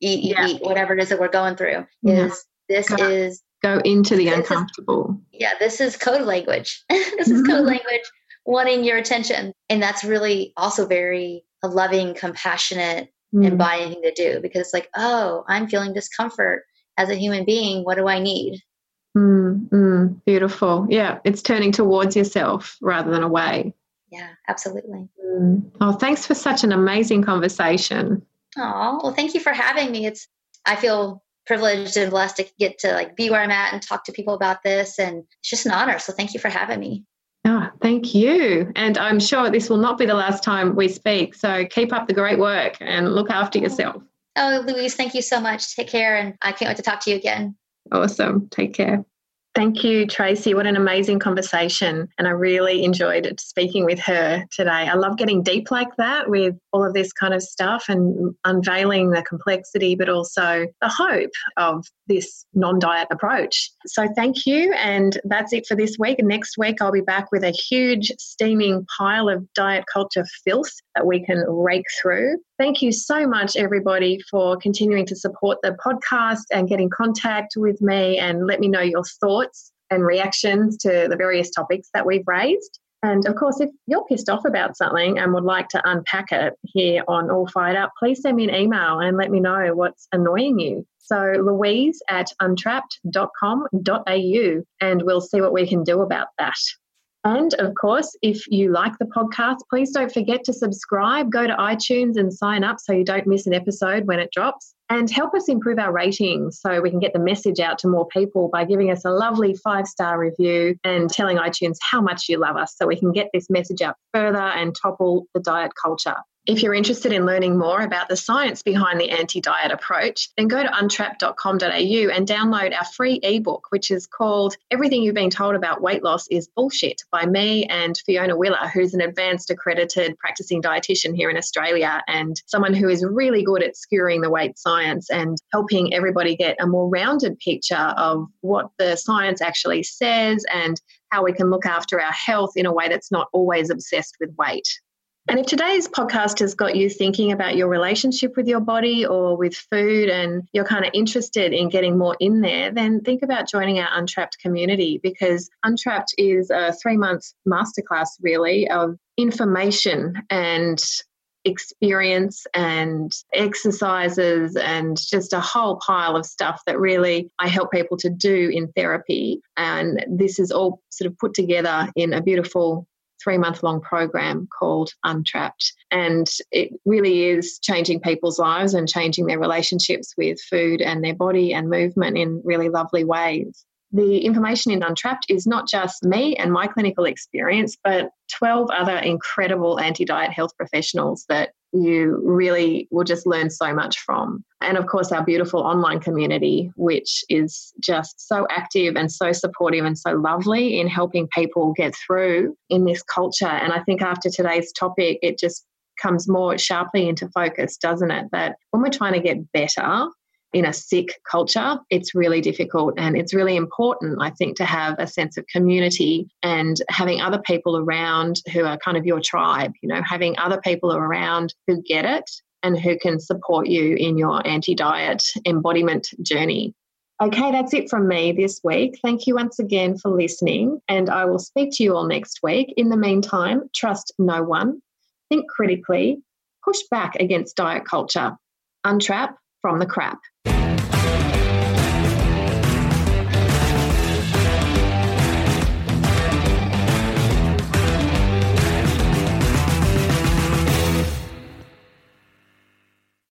eat, 0.00 0.24
yeah. 0.24 0.46
eat, 0.48 0.62
whatever 0.62 0.92
it 0.92 1.02
is 1.02 1.08
that 1.08 1.20
we're 1.20 1.28
going 1.28 1.56
through. 1.56 1.86
Yeah. 2.02 2.26
Is 2.26 2.44
this 2.68 2.90
go, 2.90 3.08
is 3.08 3.42
go 3.62 3.78
into 3.84 4.16
the 4.16 4.28
uncomfortable? 4.28 5.20
Is, 5.32 5.40
yeah, 5.40 5.52
this 5.58 5.80
is 5.80 5.96
code 5.96 6.22
language. 6.22 6.84
this 6.90 7.28
is 7.28 7.42
code 7.42 7.58
mm-hmm. 7.58 7.66
language 7.66 8.02
wanting 8.44 8.84
your 8.84 8.98
attention, 8.98 9.52
and 9.68 9.82
that's 9.82 10.04
really 10.04 10.52
also 10.56 10.86
very 10.86 11.44
a 11.62 11.68
loving, 11.68 12.14
compassionate, 12.14 13.12
mm. 13.34 13.44
embodying 13.44 13.90
thing 13.90 14.02
to 14.02 14.12
do 14.14 14.40
because 14.40 14.60
it's 14.62 14.74
like, 14.74 14.88
oh, 14.96 15.44
I'm 15.46 15.68
feeling 15.68 15.94
discomfort 15.94 16.64
as 16.96 17.08
a 17.08 17.14
human 17.14 17.44
being. 17.44 17.84
What 17.84 17.96
do 17.96 18.08
I 18.08 18.18
need? 18.18 18.60
Mm, 19.16 19.68
mm, 19.68 20.24
beautiful. 20.24 20.86
Yeah, 20.90 21.18
it's 21.24 21.42
turning 21.42 21.70
towards 21.70 22.16
yourself 22.16 22.76
rather 22.80 23.10
than 23.10 23.22
away 23.22 23.74
yeah, 24.12 24.28
absolutely. 24.46 25.08
Mm. 25.24 25.70
Oh, 25.80 25.92
thanks 25.92 26.26
for 26.26 26.34
such 26.34 26.62
an 26.64 26.72
amazing 26.72 27.22
conversation. 27.22 28.22
Oh, 28.58 29.00
well, 29.02 29.14
thank 29.14 29.32
you 29.32 29.40
for 29.40 29.52
having 29.52 29.90
me. 29.90 30.04
It's 30.04 30.28
I 30.66 30.76
feel 30.76 31.24
privileged 31.46 31.96
and 31.96 32.10
blessed 32.10 32.36
to 32.36 32.46
get 32.58 32.78
to 32.80 32.92
like 32.92 33.16
be 33.16 33.30
where 33.30 33.40
I'm 33.40 33.50
at 33.50 33.72
and 33.72 33.82
talk 33.82 34.04
to 34.04 34.12
people 34.12 34.34
about 34.34 34.62
this, 34.62 34.98
and 34.98 35.24
it's 35.40 35.50
just 35.50 35.66
an 35.66 35.72
honor. 35.72 35.98
So 35.98 36.12
thank 36.12 36.34
you 36.34 36.40
for 36.40 36.48
having 36.48 36.80
me. 36.80 37.04
Oh, 37.44 37.68
thank 37.80 38.14
you. 38.14 38.70
And 38.76 38.96
I'm 38.96 39.18
sure 39.18 39.50
this 39.50 39.68
will 39.68 39.78
not 39.78 39.98
be 39.98 40.06
the 40.06 40.14
last 40.14 40.44
time 40.44 40.76
we 40.76 40.88
speak. 40.88 41.34
So 41.34 41.64
keep 41.66 41.92
up 41.92 42.06
the 42.06 42.14
great 42.14 42.38
work 42.38 42.76
and 42.80 43.14
look 43.14 43.30
after 43.30 43.58
yourself. 43.58 44.02
Oh, 44.36 44.64
Louise, 44.66 44.94
thank 44.94 45.14
you 45.14 45.22
so 45.22 45.40
much. 45.40 45.74
Take 45.74 45.88
care, 45.88 46.16
and 46.16 46.34
I 46.40 46.52
can't 46.52 46.68
wait 46.70 46.76
to 46.76 46.82
talk 46.82 47.00
to 47.00 47.10
you 47.10 47.16
again. 47.16 47.56
Awesome. 47.90 48.48
Take 48.50 48.74
care. 48.74 49.04
Thank 49.54 49.84
you, 49.84 50.06
Tracy. 50.06 50.54
What 50.54 50.66
an 50.66 50.76
amazing 50.76 51.18
conversation. 51.18 52.08
And 52.16 52.26
I 52.26 52.30
really 52.30 52.84
enjoyed 52.84 53.38
speaking 53.38 53.84
with 53.84 53.98
her 54.00 54.46
today. 54.50 54.70
I 54.70 54.94
love 54.94 55.18
getting 55.18 55.42
deep 55.42 55.70
like 55.70 55.94
that 55.98 56.30
with 56.30 56.56
all 56.72 56.82
of 56.86 56.94
this 56.94 57.12
kind 57.12 57.34
of 57.34 57.42
stuff 57.42 57.84
and 57.88 58.34
unveiling 58.46 59.10
the 59.10 59.22
complexity, 59.22 59.94
but 59.94 60.08
also 60.08 60.66
the 60.80 60.88
hope 60.88 61.32
of 61.58 61.84
this 62.06 62.46
non 62.54 62.78
diet 62.78 63.08
approach. 63.10 63.70
So 63.86 64.08
thank 64.16 64.46
you. 64.46 64.72
And 64.72 65.20
that's 65.24 65.52
it 65.52 65.66
for 65.66 65.76
this 65.76 65.96
week. 65.98 66.22
Next 66.22 66.56
week, 66.56 66.80
I'll 66.80 66.90
be 66.90 67.02
back 67.02 67.30
with 67.30 67.44
a 67.44 67.50
huge 67.50 68.10
steaming 68.18 68.86
pile 68.96 69.28
of 69.28 69.46
diet 69.52 69.84
culture 69.92 70.24
filth 70.44 70.72
that 70.94 71.06
we 71.06 71.24
can 71.24 71.44
rake 71.46 71.86
through. 72.00 72.38
Thank 72.58 72.80
you 72.80 72.92
so 72.92 73.26
much, 73.26 73.56
everybody, 73.56 74.20
for 74.30 74.56
continuing 74.56 75.04
to 75.06 75.16
support 75.16 75.58
the 75.62 75.76
podcast 75.84 76.44
and 76.52 76.68
get 76.68 76.80
in 76.80 76.90
contact 76.90 77.54
with 77.56 77.80
me 77.82 78.18
and 78.18 78.46
let 78.46 78.60
me 78.60 78.68
know 78.68 78.80
your 78.80 79.02
thoughts 79.20 79.41
and 79.90 80.04
reactions 80.04 80.76
to 80.78 81.06
the 81.08 81.16
various 81.16 81.50
topics 81.50 81.88
that 81.94 82.06
we've 82.06 82.26
raised. 82.26 82.80
And 83.02 83.26
of 83.26 83.34
course, 83.34 83.60
if 83.60 83.70
you're 83.86 84.04
pissed 84.04 84.28
off 84.28 84.44
about 84.44 84.76
something 84.76 85.18
and 85.18 85.34
would 85.34 85.44
like 85.44 85.68
to 85.70 85.82
unpack 85.84 86.30
it 86.30 86.54
here 86.62 87.02
on 87.08 87.30
All 87.30 87.48
Fired 87.48 87.76
Up, 87.76 87.92
please 87.98 88.22
send 88.22 88.36
me 88.36 88.48
an 88.48 88.54
email 88.54 89.00
and 89.00 89.16
let 89.16 89.30
me 89.30 89.40
know 89.40 89.74
what's 89.74 90.06
annoying 90.12 90.60
you. 90.60 90.86
So, 90.98 91.34
louise 91.44 92.00
at 92.08 92.32
untrapped.com.au, 92.40 94.62
and 94.80 95.02
we'll 95.02 95.20
see 95.20 95.40
what 95.40 95.52
we 95.52 95.66
can 95.66 95.82
do 95.82 96.00
about 96.00 96.28
that. 96.38 96.54
And 97.24 97.54
of 97.54 97.74
course, 97.74 98.16
if 98.22 98.44
you 98.48 98.72
like 98.72 98.96
the 98.98 99.06
podcast, 99.06 99.58
please 99.68 99.90
don't 99.90 100.12
forget 100.12 100.44
to 100.44 100.52
subscribe. 100.52 101.30
Go 101.30 101.46
to 101.46 101.54
iTunes 101.54 102.16
and 102.16 102.32
sign 102.32 102.64
up 102.64 102.78
so 102.80 102.92
you 102.92 103.04
don't 103.04 103.26
miss 103.26 103.46
an 103.46 103.54
episode 103.54 104.06
when 104.06 104.20
it 104.20 104.30
drops. 104.32 104.74
And 104.92 105.10
help 105.10 105.34
us 105.34 105.48
improve 105.48 105.78
our 105.78 105.90
ratings 105.90 106.60
so 106.60 106.82
we 106.82 106.90
can 106.90 106.98
get 106.98 107.14
the 107.14 107.18
message 107.18 107.60
out 107.60 107.78
to 107.78 107.88
more 107.88 108.06
people 108.08 108.50
by 108.52 108.66
giving 108.66 108.90
us 108.90 109.06
a 109.06 109.10
lovely 109.10 109.54
five 109.54 109.86
star 109.86 110.18
review 110.18 110.76
and 110.84 111.08
telling 111.08 111.38
iTunes 111.38 111.78
how 111.80 112.02
much 112.02 112.28
you 112.28 112.36
love 112.36 112.58
us 112.58 112.74
so 112.76 112.86
we 112.86 112.98
can 112.98 113.10
get 113.10 113.30
this 113.32 113.48
message 113.48 113.80
out 113.80 113.96
further 114.12 114.36
and 114.36 114.76
topple 114.76 115.24
the 115.32 115.40
diet 115.40 115.72
culture. 115.82 116.16
If 116.44 116.60
you're 116.60 116.74
interested 116.74 117.12
in 117.12 117.24
learning 117.24 117.56
more 117.56 117.82
about 117.82 118.08
the 118.08 118.16
science 118.16 118.64
behind 118.64 119.00
the 119.00 119.10
anti 119.10 119.40
diet 119.40 119.70
approach, 119.70 120.28
then 120.36 120.48
go 120.48 120.60
to 120.60 120.68
untrap.com.au 120.68 121.68
and 121.68 122.26
download 122.26 122.76
our 122.76 122.84
free 122.84 123.20
ebook, 123.22 123.68
which 123.70 123.92
is 123.92 124.08
called 124.08 124.56
Everything 124.72 125.04
You've 125.04 125.14
Been 125.14 125.30
Told 125.30 125.54
About 125.54 125.82
Weight 125.82 126.02
Loss 126.02 126.26
is 126.32 126.48
Bullshit 126.48 127.04
by 127.12 127.26
me 127.26 127.66
and 127.66 127.96
Fiona 128.04 128.36
Willer, 128.36 128.68
who's 128.74 128.92
an 128.92 129.00
advanced 129.00 129.50
accredited 129.50 130.18
practicing 130.18 130.60
dietitian 130.60 131.14
here 131.14 131.30
in 131.30 131.36
Australia 131.36 132.02
and 132.08 132.34
someone 132.46 132.74
who 132.74 132.88
is 132.88 133.04
really 133.04 133.44
good 133.44 133.62
at 133.62 133.76
skewering 133.76 134.20
the 134.20 134.30
weight 134.30 134.58
science 134.58 135.10
and 135.10 135.38
helping 135.52 135.94
everybody 135.94 136.34
get 136.34 136.56
a 136.58 136.66
more 136.66 136.88
rounded 136.88 137.38
picture 137.38 137.94
of 137.96 138.26
what 138.40 138.68
the 138.78 138.96
science 138.96 139.40
actually 139.40 139.84
says 139.84 140.44
and 140.52 140.80
how 141.10 141.22
we 141.22 141.32
can 141.32 141.50
look 141.50 141.66
after 141.66 142.00
our 142.00 142.10
health 142.10 142.54
in 142.56 142.66
a 142.66 142.72
way 142.72 142.88
that's 142.88 143.12
not 143.12 143.28
always 143.32 143.70
obsessed 143.70 144.16
with 144.18 144.34
weight. 144.36 144.66
And 145.28 145.38
if 145.38 145.46
today's 145.46 145.88
podcast 145.88 146.40
has 146.40 146.54
got 146.54 146.74
you 146.74 146.90
thinking 146.90 147.30
about 147.30 147.54
your 147.54 147.68
relationship 147.68 148.36
with 148.36 148.48
your 148.48 148.60
body 148.60 149.06
or 149.06 149.36
with 149.36 149.54
food 149.54 150.08
and 150.08 150.42
you're 150.52 150.64
kind 150.64 150.84
of 150.84 150.90
interested 150.94 151.52
in 151.52 151.68
getting 151.68 151.96
more 151.96 152.16
in 152.18 152.40
there, 152.40 152.72
then 152.72 153.00
think 153.00 153.22
about 153.22 153.48
joining 153.48 153.78
our 153.78 153.88
Untrapped 153.92 154.38
community 154.40 154.98
because 155.00 155.48
Untrapped 155.62 156.12
is 156.18 156.50
a 156.50 156.72
three 156.72 156.96
month 156.96 157.32
masterclass, 157.48 158.08
really, 158.20 158.68
of 158.68 158.96
information 159.16 160.14
and 160.28 160.82
experience 161.44 162.46
and 162.54 163.12
exercises 163.32 164.56
and 164.56 164.96
just 164.96 165.32
a 165.32 165.40
whole 165.40 165.76
pile 165.76 166.16
of 166.16 166.26
stuff 166.26 166.62
that 166.66 166.78
really 166.78 167.30
I 167.38 167.48
help 167.48 167.70
people 167.70 167.96
to 167.98 168.10
do 168.10 168.50
in 168.52 168.72
therapy. 168.72 169.40
And 169.56 170.04
this 170.08 170.38
is 170.38 170.50
all 170.50 170.80
sort 170.90 171.10
of 171.10 171.18
put 171.18 171.34
together 171.34 171.88
in 171.96 172.12
a 172.12 172.22
beautiful 172.22 172.86
three 173.22 173.38
month 173.38 173.62
long 173.62 173.80
program 173.80 174.48
called 174.58 174.92
Untrapped. 175.04 175.72
And 175.90 176.26
it 176.50 176.70
really 176.84 177.24
is 177.24 177.58
changing 177.60 178.00
people's 178.00 178.38
lives 178.38 178.74
and 178.74 178.88
changing 178.88 179.26
their 179.26 179.38
relationships 179.38 180.14
with 180.16 180.40
food 180.40 180.80
and 180.80 181.02
their 181.02 181.14
body 181.14 181.52
and 181.52 181.70
movement 181.70 182.16
in 182.16 182.42
really 182.44 182.68
lovely 182.68 183.04
ways. 183.04 183.64
The 183.92 184.20
information 184.20 184.72
in 184.72 184.82
Untrapped 184.82 185.26
is 185.28 185.46
not 185.46 185.68
just 185.68 186.02
me 186.02 186.34
and 186.36 186.50
my 186.50 186.66
clinical 186.66 187.04
experience, 187.04 187.76
but 187.84 188.10
12 188.38 188.70
other 188.70 188.96
incredible 188.96 189.78
anti 189.78 190.06
diet 190.06 190.32
health 190.32 190.56
professionals 190.56 191.26
that 191.28 191.52
you 191.72 192.20
really 192.24 192.88
will 192.90 193.04
just 193.04 193.26
learn 193.26 193.50
so 193.50 193.74
much 193.74 193.98
from. 194.00 194.44
And 194.60 194.76
of 194.76 194.86
course, 194.86 195.10
our 195.10 195.24
beautiful 195.24 195.60
online 195.60 196.00
community, 196.00 196.70
which 196.76 197.24
is 197.28 197.72
just 197.80 198.26
so 198.26 198.46
active 198.50 198.96
and 198.96 199.10
so 199.10 199.32
supportive 199.32 199.84
and 199.84 199.98
so 199.98 200.12
lovely 200.12 200.78
in 200.78 200.86
helping 200.86 201.28
people 201.28 201.72
get 201.76 201.94
through 202.06 202.56
in 202.68 202.84
this 202.84 203.02
culture. 203.02 203.46
And 203.46 203.72
I 203.72 203.82
think 203.82 204.02
after 204.02 204.30
today's 204.30 204.72
topic, 204.72 205.18
it 205.22 205.38
just 205.38 205.64
comes 206.00 206.28
more 206.28 206.58
sharply 206.58 207.08
into 207.08 207.28
focus, 207.28 207.76
doesn't 207.76 208.10
it? 208.10 208.26
That 208.32 208.56
when 208.70 208.82
we're 208.82 208.90
trying 208.90 209.14
to 209.14 209.20
get 209.20 209.50
better, 209.52 210.06
in 210.52 210.64
a 210.64 210.72
sick 210.72 211.20
culture, 211.30 211.78
it's 211.90 212.14
really 212.14 212.40
difficult. 212.40 212.94
And 212.98 213.16
it's 213.16 213.34
really 213.34 213.56
important, 213.56 214.18
I 214.20 214.30
think, 214.30 214.56
to 214.58 214.64
have 214.64 214.96
a 214.98 215.06
sense 215.06 215.36
of 215.36 215.46
community 215.46 216.28
and 216.42 216.76
having 216.88 217.20
other 217.20 217.38
people 217.38 217.76
around 217.76 218.40
who 218.52 218.64
are 218.64 218.76
kind 218.76 218.96
of 218.96 219.06
your 219.06 219.20
tribe, 219.20 219.72
you 219.82 219.88
know, 219.88 220.02
having 220.04 220.38
other 220.38 220.60
people 220.60 220.92
around 220.92 221.54
who 221.66 221.82
get 221.82 222.04
it 222.04 222.30
and 222.62 222.78
who 222.78 222.98
can 222.98 223.18
support 223.18 223.66
you 223.66 223.96
in 223.96 224.18
your 224.18 224.46
anti 224.46 224.74
diet 224.74 225.22
embodiment 225.46 226.08
journey. 226.22 226.74
Okay, 227.22 227.52
that's 227.52 227.72
it 227.72 227.88
from 227.88 228.08
me 228.08 228.32
this 228.32 228.60
week. 228.64 228.98
Thank 229.02 229.26
you 229.26 229.36
once 229.36 229.58
again 229.58 229.96
for 229.96 230.10
listening, 230.10 230.80
and 230.88 231.08
I 231.08 231.24
will 231.24 231.38
speak 231.38 231.70
to 231.74 231.84
you 231.84 231.94
all 231.94 232.06
next 232.06 232.40
week. 232.42 232.74
In 232.76 232.88
the 232.88 232.96
meantime, 232.96 233.70
trust 233.74 234.12
no 234.18 234.42
one, 234.42 234.82
think 235.28 235.48
critically, 235.48 236.20
push 236.64 236.80
back 236.90 237.14
against 237.16 237.56
diet 237.56 237.84
culture, 237.84 238.36
untrap 238.84 239.34
from 239.62 239.78
the 239.78 239.86
crap. 239.86 240.20